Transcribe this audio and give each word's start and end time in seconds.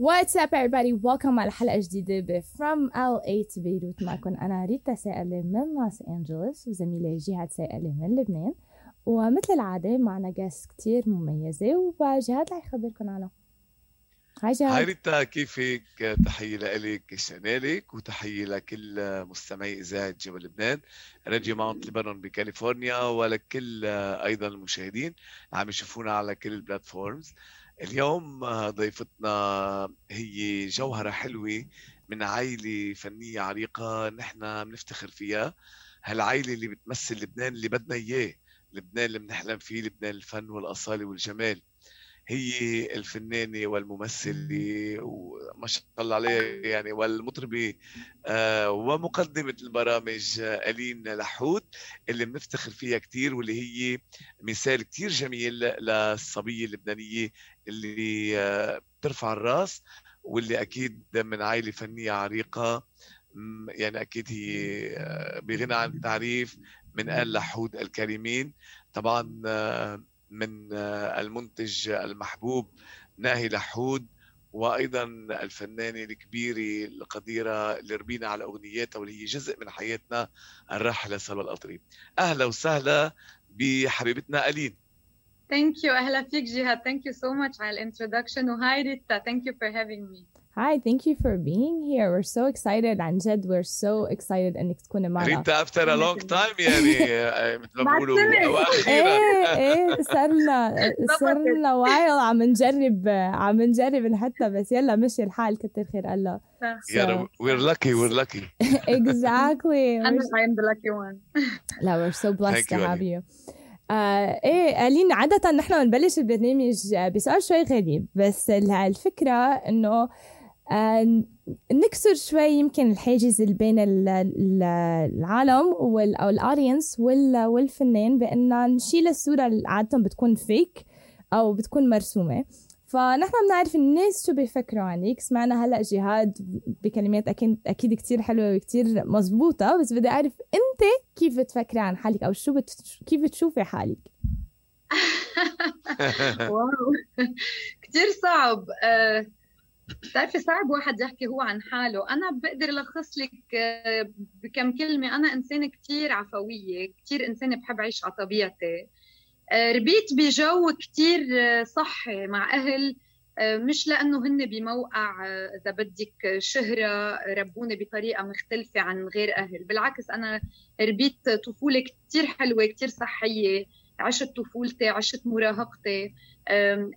What's 0.00 0.34
up 0.34 0.54
everybody? 0.54 0.92
Welcome 0.92 1.38
على 1.38 1.50
حلقة 1.50 1.80
جديدة 1.80 2.20
ب 2.20 2.42
From 2.42 2.90
LA 2.94 3.54
to 3.54 3.60
بيروت 3.60 4.02
معكم 4.02 4.34
أنا 4.34 4.64
ريتا 4.64 4.94
سائلة 4.94 5.42
من 5.42 5.74
لوس 5.74 6.02
أنجلوس 6.08 6.68
وزميلي 6.68 7.16
جهاد 7.16 7.52
سائلة 7.52 7.94
من 8.00 8.20
لبنان. 8.20 8.54
ومثل 9.06 9.52
العادة 9.52 9.98
معنا 9.98 10.34
guest 10.36 10.70
كتير 10.70 11.08
مميزة 11.08 11.94
وجهاد 11.98 12.52
رح 12.52 12.66
يخبركم 12.66 13.10
عنها 13.10 13.30
hi 14.42 14.52
جهاد 14.52 14.72
hi 14.72 14.84
ريتا. 14.84 15.22
كيفك؟ 15.22 16.18
تحية 16.26 16.56
لك 16.56 17.14
شنالك 17.14 17.94
وتحية 17.94 18.44
لكل 18.44 19.24
مستمعي 19.24 19.80
إذاعة 19.80 20.14
جبل 20.20 20.44
لبنان. 20.44 20.80
راديو 21.28 21.56
Mount 21.56 21.86
لبنان 21.86 22.20
بكاليفورنيا 22.20 23.02
ولكل 23.02 23.84
أيضا 24.24 24.46
المشاهدين. 24.46 25.14
عم 25.52 25.68
يشوفونا 25.68 26.12
على 26.12 26.34
كل 26.34 26.52
البلاتفورمز 26.52 27.34
اليوم 27.82 28.44
ضيفتنا 28.70 29.88
هي 30.10 30.66
جوهرة 30.66 31.10
حلوة 31.10 31.64
من 32.08 32.22
عائلة 32.22 32.94
فنية 32.94 33.40
عريقة 33.40 34.08
نحن 34.08 34.64
بنفتخر 34.64 35.08
فيها. 35.10 35.54
هالعائلة 36.04 36.54
اللي 36.54 36.68
بتمثل 36.68 37.22
لبنان 37.22 37.54
اللي 37.54 37.68
بدنا 37.68 37.94
إياه 37.94 38.34
لبنان 38.72 39.04
اللي 39.04 39.18
بنحلم 39.18 39.58
فيه 39.58 39.82
لبنان 39.82 40.14
الفن 40.14 40.50
والأصالة 40.50 41.04
والجمال. 41.04 41.62
هي 42.28 42.86
الفنانة 42.94 43.66
والممثلة 43.66 44.96
وما 45.02 45.66
شاء 45.66 45.82
الله 45.98 46.14
عليها 46.16 46.42
يعني 46.42 46.92
والمطربة 46.92 47.74
آه 48.26 48.70
ومقدمة 48.70 49.56
البرامج 49.62 50.40
ألين 50.40 51.08
لحود 51.14 51.62
اللي 52.08 52.24
بنفتخر 52.24 52.70
فيها 52.70 52.98
كثير 52.98 53.34
واللي 53.34 53.60
هي 53.60 53.98
مثال 54.42 54.82
كثير 54.82 55.08
جميل 55.10 55.54
للصبية 55.58 56.64
اللبنانية 56.64 57.32
اللي 57.70 58.38
آه 58.38 58.80
بترفع 59.00 59.32
الرأس 59.32 59.82
واللي 60.22 60.60
أكيد 60.62 61.04
من 61.14 61.42
عائلة 61.42 61.70
فنية 61.70 62.12
عريقة 62.12 62.86
يعني 63.68 64.00
أكيد 64.00 64.28
هي 64.32 64.96
آه 64.96 65.40
بغنى 65.40 65.74
عن 65.74 65.90
التعريف 65.90 66.56
من 66.94 67.10
آل 67.10 67.32
لحود 67.32 67.76
الكريمين. 67.76 68.52
طبعا 68.92 69.42
آه 69.46 70.04
من 70.30 70.72
المنتج 70.72 71.88
المحبوب 71.88 72.70
ناهي 73.18 73.48
لحود 73.48 74.06
وأيضا 74.52 75.02
الفنانة 75.42 76.02
الكبيرة 76.04 76.88
القديرة 76.88 77.78
اللي 77.78 77.94
ربينا 77.96 78.28
على 78.28 78.44
اغنياتها 78.44 78.98
واللي 78.98 79.20
هي 79.20 79.24
جزء 79.24 79.60
من 79.60 79.70
حياتنا 79.70 80.28
الراحله 80.72 81.18
سلوى 81.18 81.42
القطري 81.44 81.80
أهلا 82.18 82.44
وسهلا 82.44 83.14
بحبيبتنا 83.50 84.48
ألين. 84.48 84.76
thank 85.50 85.84
you 85.84 85.92
أهلا 85.92 86.22
فيك 86.22 86.44
جهاد 86.44 86.80
thank 86.84 87.06
you 87.06 87.12
so 87.12 87.32
much 87.32 87.60
على 87.60 87.70
ال 87.70 87.76
introduction 87.76 88.50
و 88.50 88.61
hi 88.61 88.82
ريتا 88.82 89.18
thank 89.18 89.46
you 89.46 89.52
for 89.60 89.68
having 89.68 90.10
me 90.10 90.26
Hi, 90.56 90.78
thank 90.80 91.06
you 91.06 91.14
for 91.22 91.38
being 91.38 91.76
here. 91.90 92.10
We're 92.10 92.24
so 92.24 92.46
excited 92.46 93.00
عن 93.00 93.18
جد 93.18 93.46
we're 93.46 93.62
so 93.62 94.12
excited 94.12 94.56
انك 94.56 94.80
تكوني 94.80 95.08
معنا. 95.08 95.26
ريتا 95.36 95.64
after 95.64 95.80
a 95.88 95.96
long 95.96 96.18
time 96.26 96.60
يعني 96.60 97.58
مثل 97.58 97.82
ما 97.82 97.92
بيقولوا 97.92 98.46
وأخيرا 98.46 99.06
إيه 99.56 99.56
إيه 99.56 100.02
صار 100.02 100.32
لنا 100.32 100.74
صار 101.20 101.38
لنا 101.38 101.74
while 101.74 102.10
عم 102.10 102.42
نجرب 102.42 103.08
عم 103.34 103.62
نجرب 103.62 104.14
حتى 104.14 104.48
بس 104.50 104.72
يلا 104.72 104.96
مشي 104.96 105.22
الحال 105.22 105.58
كتر 105.58 105.84
خير 105.92 106.14
الله. 106.14 106.40
Yeah, 106.92 107.24
we're 107.40 107.62
lucky, 107.70 107.94
we're 107.94 108.16
lucky. 108.22 108.42
exactly. 108.98 109.98
I 110.06 110.40
am 110.46 110.54
the 110.58 110.64
lucky 110.70 110.90
one. 110.90 111.16
لا, 111.82 111.96
we're 111.96 112.12
so 112.12 112.32
blessed 112.32 112.68
to 112.68 112.76
have 112.88 113.02
you. 113.02 113.22
آه 113.90 114.40
إيه 114.44 114.86
الين 114.86 115.12
عادة 115.12 115.50
نحن 115.50 115.84
بنبلش 115.84 116.18
البرنامج 116.18 116.94
بسؤال 117.14 117.42
شوي 117.42 117.62
غريب 117.62 118.06
بس 118.14 118.50
الفكرة 118.50 119.32
إنه 119.68 120.08
آه 120.72 121.22
نكسر 121.72 122.14
شوي 122.14 122.48
يمكن 122.48 122.90
الحاجز 122.90 123.40
اللي 123.42 123.54
بين 123.54 123.76
العالم 123.78 125.74
وال 125.80 126.16
أو 126.16 126.28
الاودينس 126.28 127.00
والفنان 127.00 128.18
بأن 128.18 128.74
نشيل 128.74 129.08
الصورة 129.08 129.46
اللي 129.46 129.62
عادة 129.66 129.98
بتكون 129.98 130.34
فيك 130.34 130.84
أو 131.32 131.52
بتكون 131.52 131.88
مرسومة. 131.88 132.44
فنحن 132.90 133.32
بنعرف 133.46 133.74
الناس 133.74 134.26
شو 134.26 134.32
بيفكروا 134.32 134.82
عنك 134.82 135.20
سمعنا 135.20 135.64
هلأ 135.64 135.82
جهاد 135.82 136.38
بكلمات 136.66 137.28
أكيد 137.28 137.60
أكيد 137.66 137.94
كثير 137.94 138.22
حلوة 138.22 138.54
وكثير 138.56 139.06
مزبوطه 139.06 139.80
بس 139.80 139.92
بدي 139.92 140.08
أعرف 140.08 140.32
أنت 140.54 140.82
كيف 141.16 141.38
بتفكري 141.38 141.80
عن 141.80 141.96
حالك 141.96 142.22
أو 142.22 142.32
شو 142.32 142.52
بت... 142.52 142.70
كيف 143.06 143.22
بتشوفي 143.22 143.64
حالك؟ 143.64 143.98
واو. 146.50 146.92
كثير 147.82 148.06
صعب. 148.22 148.66
بتعرفي 150.02 150.38
صعب 150.38 150.70
واحد 150.70 151.00
يحكي 151.00 151.26
هو 151.26 151.40
عن 151.40 151.62
حاله. 151.62 152.10
أنا 152.10 152.30
بقدر 152.30 152.68
ألخص 152.68 153.18
لك 153.18 153.32
بكم 154.42 154.72
كلمة. 154.76 155.16
أنا 155.16 155.32
إنسانة 155.32 155.68
كثير 155.68 156.12
عفوية 156.12 156.92
كثير 157.04 157.26
إنسانة 157.26 157.56
بحب 157.56 157.80
أعيش 157.80 158.04
على 158.04 158.14
طبيعتي. 158.18 158.86
ربيت 159.52 160.14
بجو 160.16 160.72
كتير 160.80 161.20
صحي 161.64 162.26
مع 162.26 162.54
أهل 162.54 162.96
مش 163.40 163.88
لأنه 163.88 164.26
هن 164.26 164.46
بموقع 164.46 165.26
إذا 165.26 165.70
بدك 165.70 166.38
شهرة 166.38 167.18
ربوني 167.38 167.76
بطريقة 167.76 168.22
مختلفة 168.22 168.80
عن 168.80 169.08
غير 169.08 169.36
أهل. 169.36 169.64
بالعكس 169.64 170.10
أنا 170.10 170.40
ربيت 170.80 171.28
طفولة 171.28 171.80
كتير 171.80 172.26
حلوة 172.26 172.66
كتير 172.66 172.88
صحية 172.88 173.66
عشت 174.00 174.36
طفولتي 174.36 174.88
عشت 174.88 175.26
مراهقتي. 175.26 176.14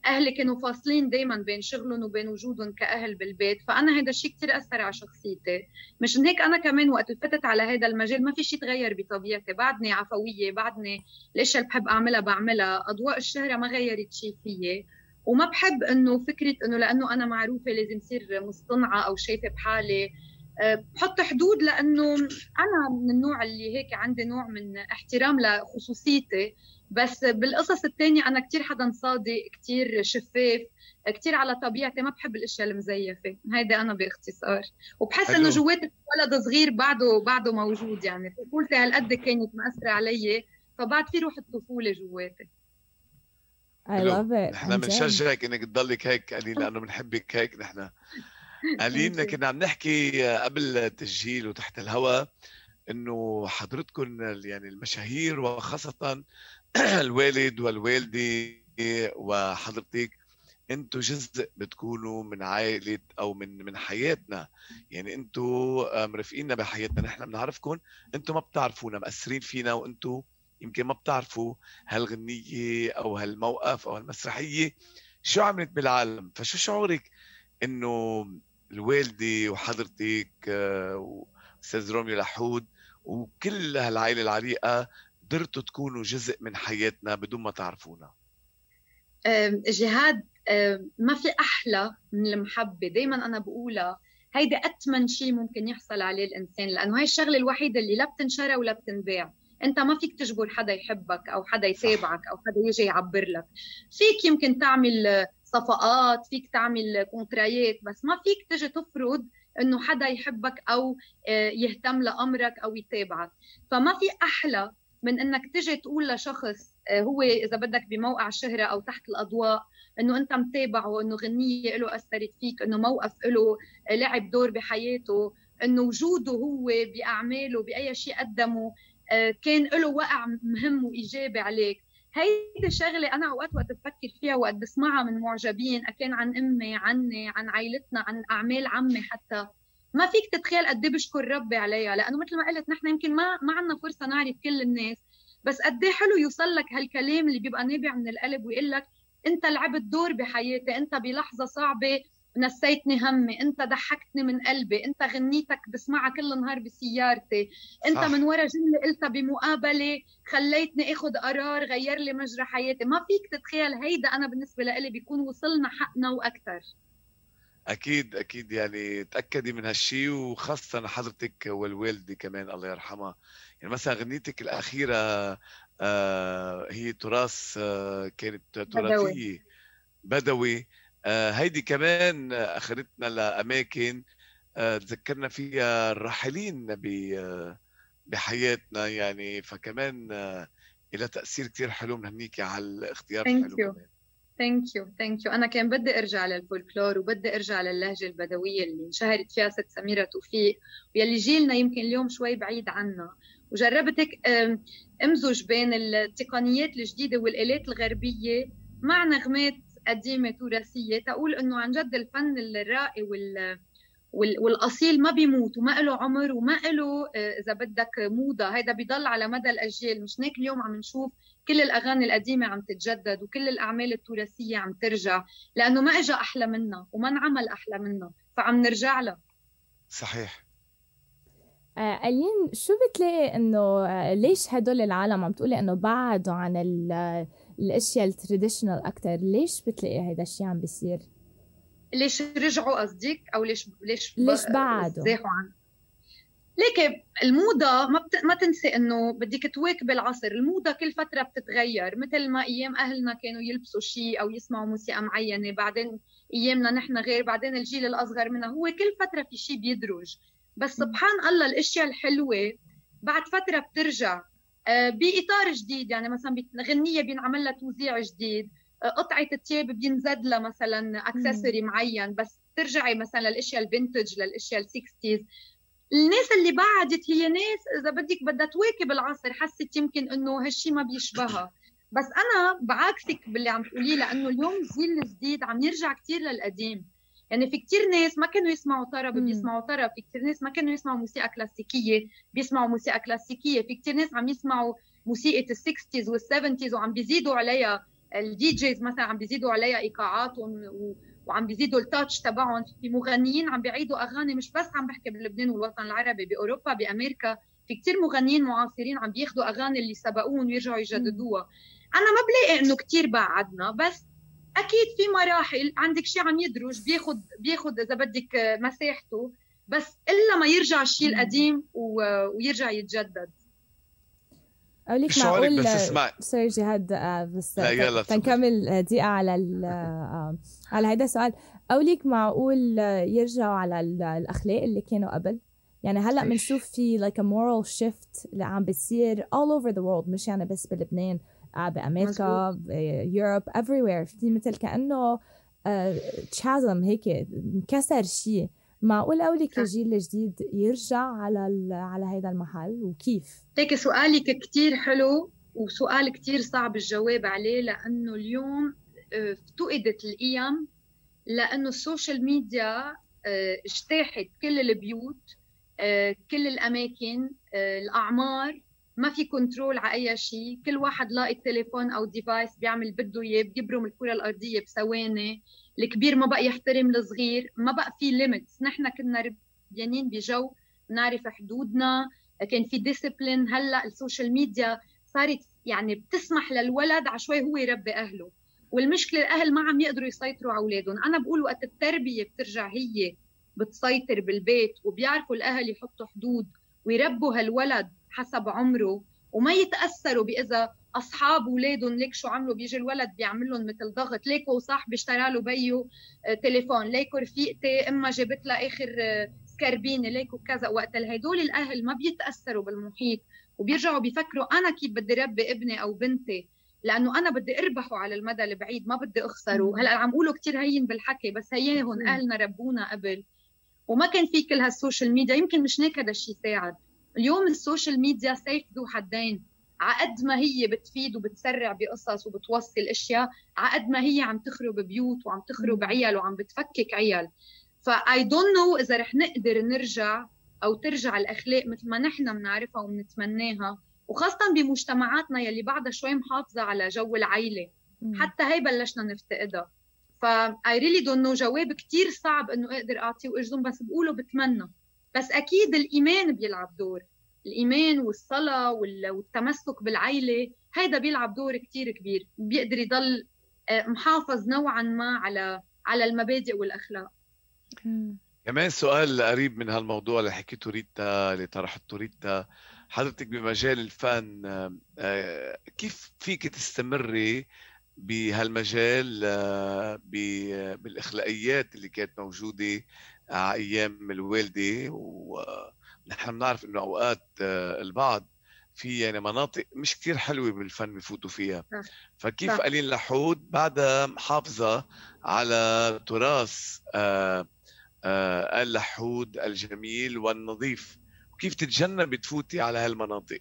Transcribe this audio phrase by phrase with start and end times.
[0.05, 4.81] أهلي كانوا فاصلين دائما بين شغلهم وبين وجودهم كأهل بالبيت فأنا هذا الشيء كثير أثر
[4.81, 5.63] على شخصيتي.
[6.01, 9.53] مشان هيك أنا كمان وقت فتت على هذا المجال ما في شيء تغير بطبيعتي.
[9.53, 11.05] بعدني عفوية بعدني
[11.35, 12.83] الاشياء اللي بحب أعملها؟ بعملها.
[12.87, 14.85] أضواء الشهرة ما غيرت شيء فيي.
[15.25, 20.09] وما بحب إنه فكرة إنه لأنه أنا معروفة لازم صير مصطنعة أو شايفة بحالي.
[20.95, 22.15] بحط حدود لأنه
[22.59, 26.55] أنا من النوع اللي هيك عندي نوع من احترام لخصوصيتي.
[26.93, 30.61] بس بالقصص الثانية أنا كتير حدا صادق كتير شفاف
[31.07, 33.37] كتير على طبيعتي ما بحب الأشياء المزيفة.
[33.53, 34.61] هيدا أنا باختصار.
[34.99, 38.29] وبحس إنه جواتي ولد صغير بعده بعده موجود يعني.
[38.29, 40.45] طفولتي هالقد كانت مأثرة علي
[40.77, 42.49] فبعد في روح الطفولة جواتي.
[43.89, 44.53] I love it.
[44.53, 47.89] نحن بنشجعك إنك تضلك هيك الين لأنه بنحبك هيك نحن.
[48.85, 52.31] الين كنا عم نحكي قبل التسجيل وتحت الهواء
[52.89, 56.23] إنه حضرتكم يعني المشاهير وخاصة
[57.01, 58.53] الوالد والوالدة
[59.15, 60.17] وحضرتك
[60.71, 64.47] أنتوا جزء بتكونوا من عائلة أو من من حياتنا.
[64.91, 67.01] يعني أنتوا مرافقيننا بحياتنا.
[67.01, 67.77] نحن بنعرفكم
[68.15, 70.21] أنتوا ما بتعرفونا مأثرين فينا وانتوا
[70.61, 71.55] يمكن ما بتعرفوا
[71.87, 74.75] هالغنية أو هالموقف أو هالمسرحية.
[75.23, 77.09] شو عملت بالعالم؟ فشو شعورك
[77.63, 78.25] إنه
[78.71, 80.31] الوالدة وحضرتك
[80.95, 82.65] واستاذ روميو لحود
[83.03, 84.87] وكل هالعائلة العريقة
[85.33, 88.11] قدرتوا تكونوا جزء من حياتنا بدون ما تعرفونا؟
[89.67, 90.23] جهاد
[90.97, 92.87] ما في أحلى من المحبة.
[92.87, 93.99] دائما أنا بقولها
[94.33, 98.73] هيدا أتمن شيء ممكن يحصل عليه الإنسان لأنه هاي الشغلة الوحيدة اللي لا بتنشرى ولا
[98.73, 99.33] بتنباع.
[99.63, 103.45] أنت ما فيك تجبر حدا يحبك أو حدا يتابعك أو حدا يجي يعبر لك.
[103.91, 109.25] فيك يمكن تعمل صفقات فيك تعمل كونترايات بس ما فيك تجي تفرض
[109.61, 110.97] إنه حدا يحبك أو
[111.53, 113.31] يهتم لأمرك أو يتابعك.
[113.71, 114.71] فما في أحلى
[115.03, 119.63] من إنك تجي تقول لشخص هو إذا بدك بموقع شهرة أو تحت الأضواء
[119.99, 123.57] إنه أنت متابعه إنه غنية له أثرت فيك إنه موقف له
[123.91, 125.33] لعب دور بحياته
[125.63, 128.73] إنه وجوده هو بأعماله بأي شيء قدمه
[129.11, 131.77] آه، كان له وقع مهم وإيجابي عليك.
[132.15, 137.29] هيدي الشغله أنا أوقات وقت بفكر فيها وقت بسمعها من معجبين أكان عن أمي عني
[137.35, 139.47] عن عائلتنا عن أعمال عمي حتى.
[139.93, 143.37] ما فيك تتخيل قد إيه بشكر ربي عليها لأنه مثل ما قلت نحن يمكن ما
[143.41, 144.97] ما عندنا فرصة نعرف كل الناس
[145.43, 148.87] بس قد إيه حلو يوصل لك هالكلام اللي بيبقى نابع من القلب ويقول لك
[149.27, 152.03] أنت لعبت دور بحياتي أنت بلحظة صعبة
[152.37, 157.49] نسيتني همي أنت ضحكتني من قلبي أنت غنيتك بسمعها كل نهار بسيارتي
[157.85, 158.07] أنت صح.
[158.09, 163.73] من ورا جملة قلتها بمقابلة خليتني آخذ قرار غير لي مجرى حياتي ما فيك تتخيل
[163.73, 166.61] هيدا أنا بالنسبة لي بيكون وصلنا حقنا وأكثر
[167.67, 168.51] أكيد أكيد.
[168.51, 173.15] يعني تأكدي من هالشيء وخاصة حضرتك والوالدة كمان الله يرحمها.
[173.61, 174.95] يعني مثلا غنيتك الأخيرة
[175.81, 179.39] آه هي تراث آه كانت تراثية.
[180.03, 180.67] بدوي.
[181.05, 184.03] آه هيدي كمان أخذتنا لأماكن
[184.57, 186.75] آه تذكرنا فيها الراحلين
[188.05, 189.43] بحياتنا يعني.
[189.43, 190.47] فكمان آه
[190.93, 193.87] لها تأثير كثير حلو بنهنيكي على الاختيار الحلو كمان.
[194.43, 199.31] thank you thank you أنا كان بدي أرجع للفولكلور وبدي أرجع للهجه البدوية اللي انشهرت
[199.31, 200.59] فيها ست سميرة توفيق
[200.95, 203.09] واللي جيلنا يمكن اليوم شوي بعيد عنا
[203.51, 204.27] وجربت هيك
[205.03, 208.45] أمزج بين التقنيات الجديدة والآلات الغربية
[208.81, 209.53] مع نغمات
[209.87, 213.57] قديمة تراثيه تقول إنه عن جد الفن الراقي وال
[214.13, 218.45] والأصيل ما بيموت وما له عمر وما له آه، إذا بدك موضة.
[218.49, 220.03] هيدا بيضل على مدى الأجيال.
[220.03, 221.11] مش هيك اليوم عم نشوف
[221.47, 225.25] كل الأغاني القديمة عم تتجدد وكل الأعمال التراثية عم ترجع
[225.55, 229.19] لأنه ما اجى أحلى منها وما انعمل أحلى منها فعم نرجع لها.
[229.89, 230.43] صحيح.
[231.77, 236.57] آه ألين شو بتلاقي إنه آه ليش هدول العالم عم تقولي إنه بعدوا عن
[237.59, 240.99] الأشياء التراديشنال أكثر ليش بتلاقي هذا الشيء عم بيصير؟
[241.93, 245.51] ليش رجعوا قصدك؟ أو ليش ليش ليش بعدوا؟ زاحوا عن
[246.57, 248.25] ليك الموضة ما بت...
[248.25, 253.41] ما تنسي إنه بدك تواكب العصر، الموضة كل فترة بتتغير، مثل ما أيام أهلنا كانوا
[253.41, 255.99] يلبسوا شيء أو يسمعوا موسيقى معينة، بعدين
[256.33, 260.17] أيامنا نحن غير، بعدين الجيل الأصغر منا، هو كل فترة في شيء بيدرج،
[260.57, 262.51] بس سبحان الله الأشياء الحلوة
[263.01, 264.21] بعد فترة بترجع.
[264.67, 266.35] آه، بإطار جديد، يعني مثلا
[266.69, 268.49] غنية بينعمل لها توزيع جديد،
[268.83, 274.61] آه، قطعة التياب بينزد لها مثلا accessory معين، بس ترجعي مثلا للأشياء ال vintage للأشياء
[274.61, 275.19] ال sixties
[275.93, 280.83] الناس اللي بعدت هي ناس إذا بدك بدها تواكب العصر حست يمكن إنه هالشيء ما
[280.83, 281.51] بيشبهها.
[281.91, 286.85] بس أنا بعكسك باللي عم تقوليه لأنه اليوم الجيل الجديد عم يرجع كثير للقديم.
[287.29, 289.89] يعني في كثير ناس ما كانوا يسمعوا طرب بيسمعوا طرب.
[289.95, 293.61] في كثير ناس ما كانوا يسمعوا موسيقى كلاسيكية بيسمعوا موسيقى كلاسيكية.
[293.61, 294.73] في كثير ناس عم يسمعوا
[295.05, 297.85] موسيقى ال sixties وال seventies وعم بيزيدوا عليها.
[298.15, 300.63] ال DJs مثلا عم بيزيدوا عليها إيقاعاتهم
[301.25, 303.49] وعم بيزيدوا ال touch تبعهم في مغنيين.
[303.49, 307.37] عم بيعيدوا أغاني مش بس عم بحكي بلبنان والوطن العربي بأوروبا بأمريكا.
[307.67, 311.47] في كثير مغنيين معاصرين عم بياخذوا أغاني اللي سبقوهم ويرجعوا يجددوها.
[311.95, 314.05] أنا ما بلاقي إنه كثير بعدنا بس
[314.57, 319.31] أكيد في مراحل عندك شيء عم يدرج بياخذ بياخذ إذا بدك مساحته
[319.67, 323.29] بس إلا ما يرجع الشيء القديم ويرجع يتجدد.
[324.87, 330.37] أقول معقول بس اسمع سوري جهاد آه، بس لا يلا تنكمل دقيقة على آه،
[330.71, 331.33] على هذا السؤال.
[331.71, 333.79] أقولك معقول يرجعوا على
[334.17, 335.39] الأخلاق اللي كانوا قبل؟
[335.83, 340.09] يعني هلأ بنشوف في like a moral shift اللي عم بتصير all over the world
[340.09, 341.19] مش يعني بس بلبنان
[341.57, 344.09] آه، بأمريكا ب Europe everywhere.
[344.19, 345.19] في مثل كأنه
[346.31, 348.49] chasm هيك انكسر شيء.
[348.83, 356.11] معقول قولك الجيل الجديد يرجع على على هذا المحل؟ وكيف؟ هيك سؤالك كثير حلو وسؤال
[356.11, 358.75] كثير صعب الجواب عليه لأنه اليوم
[359.13, 360.67] آه، افتقدت القيم
[361.25, 365.35] لأنه ال social media آه، اجتاحت كل البيوت
[365.79, 368.61] آه، كل الأماكن الأعمار
[368.97, 373.43] ما في control على أي شيء كل واحد لاقي التليفون أو device بيعمل بده إياه
[373.43, 375.43] بيبرم الكرة الأرضية بثواني.
[375.79, 379.23] الكبير ما بقى يحترم الصغير ما بقى في limits نحن كنا
[379.71, 380.53] ربيانين بجو
[380.89, 382.09] نعرف حدودنا
[382.51, 388.31] كان في discipline هلأ ال social media صارت يعني بتسمح للولد عشوي هو يربي أهله.
[388.71, 391.03] والمشكلة الأهل ما عم يقدروا يسيطروا على أولادهم.
[391.03, 393.15] أنا بقول وقت التربية بترجع هي
[393.57, 396.47] بتسيطر بالبيت وبيعرفوا الأهل يحطوا حدود
[396.85, 403.49] ويربوا هالولد حسب عمره وما يتأثروا بإذا أصحاب أولادهم ليك شو عملوا؟ بيجي الولد بيعمل
[403.49, 404.27] لهم مثل ضغط.
[404.27, 405.89] ليكو صاحبي اشترى له بيو
[406.25, 406.85] آه، تليفون.
[406.85, 410.09] ليكو رفيقتي إما جابت لها آخر آه، سكربينة.
[410.09, 410.95] ليكو كذا وقت.
[410.95, 413.19] هدول الأهل ما بيتأثروا بالمحيط
[413.57, 416.47] وبيرجعوا بيفكروا أنا كيف بدي ربي ابني أو بنتي؟
[416.83, 419.79] لأنه أنا بدي أربحه على المدى البعيد ما بدي أخسره.
[419.79, 423.23] هلأ عم قوله كثير هين بالحكي بس هيهم أهلنا ربونا قبل.
[423.87, 425.35] وما كان في كل هال social media.
[425.35, 426.75] يمكن مش هيك هذا الشيء ساعد.
[427.17, 429.52] اليوم ال social media سيف ذو حدين.
[429.83, 435.41] عقد ما هي بتفيد وبتسرع بقصص وبتوصل أشياء عقد ما هي عم تخرب بيوت وعم
[435.47, 437.29] تخرب عيال وعم بتفكك عيال.
[437.81, 440.25] ف I don't know إذا رح نقدر نرجع
[440.63, 446.87] أو ترجع الأخلاق مثل ما نحن بنعرفها وبنتمناها وخاصة بمجتمعاتنا يلي بعدها شوي محافظة على
[446.87, 447.69] جو العيلة.
[448.15, 449.71] حتى هي بلشنا نفتقدها.
[450.21, 454.71] ف I really don't know جواب كثير صعب إنه أقدر أعطيه وأجزم بس بقوله بتمنى.
[455.15, 457.01] بس أكيد الإيمان بيلعب دور.
[457.45, 462.27] الإيمان والصلاة والتمسك بالعيلة هيدا بيلعب دور كثير كبير.
[462.37, 463.27] بيقدر يضل
[463.69, 467.11] آه، محافظ نوعا ما على على المبادئ والأخلاق.
[468.45, 472.47] كمان سؤال قريب من هالموضوع اللي حكيته ريتا اللي طرحته ريتا
[472.89, 474.45] حضرتك بمجال الفن
[474.99, 477.47] آه، كيف فيك تستمري
[477.97, 479.99] بهالمجال آه،
[480.75, 482.85] بالإخلاقيات اللي كانت موجودة
[483.29, 484.89] على أيام الوالدة
[486.07, 488.27] ونحن بنعرف إنه أوقات آه، البعض
[488.75, 491.63] في يعني مناطق مش كثير حلوة بالفن بفوتوا فيها.
[492.17, 494.87] فكيف قليل لحود بعدها محافظة
[495.23, 496.79] على تراث
[498.05, 500.97] اللحود الجميل والنظيف؟
[501.33, 503.39] وكيف تتجنبي تفوتي على هالمناطق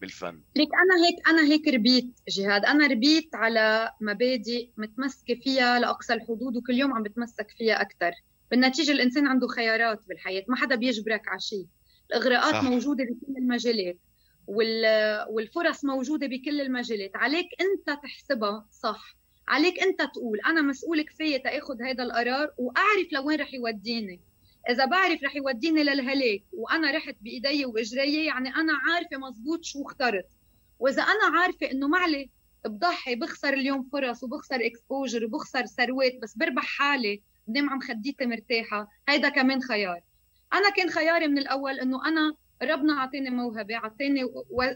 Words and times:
بالفن؟ 0.00 0.42
ليك 0.56 0.68
أنا 0.82 1.06
هيك 1.06 1.28
أنا 1.28 1.52
هيك 1.52 1.74
ربيت 1.74 2.20
جهاد. 2.28 2.64
أنا 2.64 2.86
ربيت 2.86 3.34
على 3.34 3.92
مبادئ 4.00 4.70
متمسكة 4.76 5.34
فيها 5.34 5.78
لأقصى 5.78 6.14
الحدود 6.14 6.56
وكل 6.56 6.74
يوم 6.74 6.92
عم 6.92 7.02
بتمسك 7.02 7.50
فيها 7.58 7.80
أكثر 7.80 8.12
بالنتيجة 8.50 8.92
الإنسان 8.92 9.26
عنده 9.26 9.46
خيارات 9.46 10.08
بالحياة 10.08 10.44
ما 10.48 10.56
حدا 10.56 10.74
بيجبرك 10.74 11.28
على 11.28 11.40
شيء. 11.40 11.66
الإغراءات 12.12 12.54
صح. 12.54 12.62
موجودة 12.62 13.04
بكل 13.04 13.36
المجالات 13.38 13.98
والفرص 15.28 15.84
موجودة 15.84 16.26
بكل 16.26 16.60
المجالات. 16.60 17.10
عليك 17.14 17.48
أنت 17.60 17.98
تحسبها 18.02 18.66
صح. 18.70 19.16
عليك 19.48 19.82
أنت 19.82 20.02
تقول 20.02 20.40
أنا 20.46 20.62
مسؤول 20.62 21.02
كفايه 21.02 21.42
تأخذ 21.42 21.82
هذا 21.82 22.02
القرار 22.02 22.52
وأعرف 22.58 23.12
لوين 23.12 23.40
رح 23.40 23.54
يوديني. 23.54 24.20
إذا 24.70 24.84
بعرف 24.84 25.24
رح 25.24 25.36
يوديني 25.36 25.82
للهلاك 25.82 26.42
وأنا 26.52 26.90
رحت 26.90 27.16
بإيدي 27.20 27.64
وإجري 27.66 28.24
يعني 28.24 28.48
أنا 28.48 28.72
عارفة 28.72 29.16
مزبوط 29.16 29.64
شو 29.64 29.82
اخترت. 29.82 30.26
وإذا 30.78 31.02
أنا 31.02 31.38
عارفة 31.38 31.70
إنه 31.70 31.88
معلي 31.88 32.30
بضحي 32.64 33.14
بخسر 33.14 33.52
اليوم 33.54 33.88
فرص 33.92 34.22
وبخسر 34.22 34.66
exposure 34.66 35.24
وبخسر 35.24 35.66
ثروات 35.66 36.18
بس 36.22 36.36
بربح 36.36 36.62
حالي 36.64 37.22
بنام 37.46 37.70
ع 37.70 37.80
مخدتي 37.80 38.26
مرتاحة. 38.26 38.88
هيدا 39.08 39.28
كمان 39.28 39.62
خيار. 39.62 40.00
أنا 40.54 40.70
كان 40.70 40.90
خياري 40.90 41.28
من 41.28 41.38
الأول 41.38 41.80
إنه 41.80 42.08
أنا 42.08 42.34
ربنا 42.62 42.92
اعطاني 42.92 43.30
موهبة 43.30 43.74
اعطاني 43.74 44.24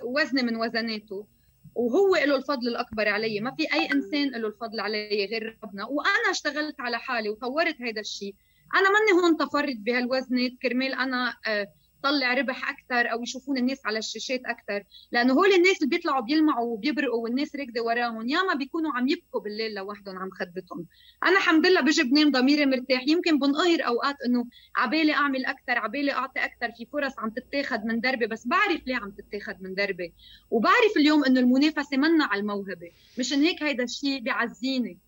وزنه 0.04 0.42
من 0.42 0.56
وزناته 0.56 1.26
وهو 1.74 2.16
له 2.16 2.36
الفضل 2.36 2.68
الأكبر 2.68 3.08
علي. 3.08 3.40
ما 3.40 3.54
في 3.54 3.72
أي 3.72 3.92
إنسان 3.92 4.30
له 4.30 4.48
الفضل 4.48 4.80
علي 4.80 5.24
غير 5.30 5.58
ربنا. 5.64 5.86
وأنا 5.86 6.30
اشتغلت 6.30 6.80
على 6.80 6.98
حالي 6.98 7.28
وطورت 7.28 7.82
هذا 7.82 8.00
الشيء. 8.00 8.34
أنا 8.74 8.90
ماني 8.90 9.22
هون 9.22 9.36
تفرد 9.36 9.84
بهالوزنات 9.84 10.50
كرمال 10.62 10.94
أنا 10.94 11.34
آه، 11.46 11.68
طلع 12.02 12.34
ربح 12.34 12.70
أكثر 12.70 13.12
أو 13.12 13.22
يشوفون 13.22 13.58
الناس 13.58 13.86
على 13.86 13.98
الشاشات 13.98 14.40
أكثر 14.46 14.82
لأنه 15.12 15.32
هول 15.32 15.52
الناس 15.52 15.76
اللي 15.76 15.88
بيطلعوا 15.88 16.20
بيلمعوا 16.20 16.72
وبيبرقوا 16.72 17.22
والناس 17.22 17.56
راكدة 17.56 17.82
وراهم 17.82 18.28
ياما 18.28 18.54
بيكونوا 18.54 18.92
عم 18.92 19.08
يبكوا 19.08 19.40
بالليل 19.40 19.74
لوحدهم 19.74 20.18
عم 20.18 20.30
خدتهم. 20.30 20.86
أنا 21.24 21.36
الحمد 21.36 21.66
لله 21.66 21.80
بجي 21.80 22.02
بنام 22.02 22.30
ضميري 22.30 22.66
مرتاح. 22.66 23.08
يمكن 23.08 23.38
بنقهر 23.38 23.86
أوقات 23.86 24.16
إنه 24.26 24.46
عبالي 24.76 25.12
أعمل 25.12 25.46
أكثر 25.46 25.78
عبالي 25.78 26.12
أعطي 26.12 26.44
أكثر 26.44 26.72
في 26.72 26.86
فرص 26.92 27.18
عم 27.18 27.30
تتاخذ 27.30 27.78
من 27.84 28.00
دربي 28.00 28.26
بس 28.26 28.46
بعرف 28.46 28.86
ليه 28.86 28.96
عم 28.96 29.10
تتاخذ 29.10 29.54
من 29.60 29.74
دربي. 29.74 30.14
وبعرف 30.50 30.96
اليوم 30.96 31.24
إنه 31.24 31.40
المنافسة 31.40 31.96
منا 31.96 32.24
على 32.24 32.40
الموهبة. 32.40 32.90
مشان 33.18 33.42
هيك 33.42 33.62
هيدا 33.62 33.84
الشيء 33.84 34.20
بيعزيني. 34.20 34.98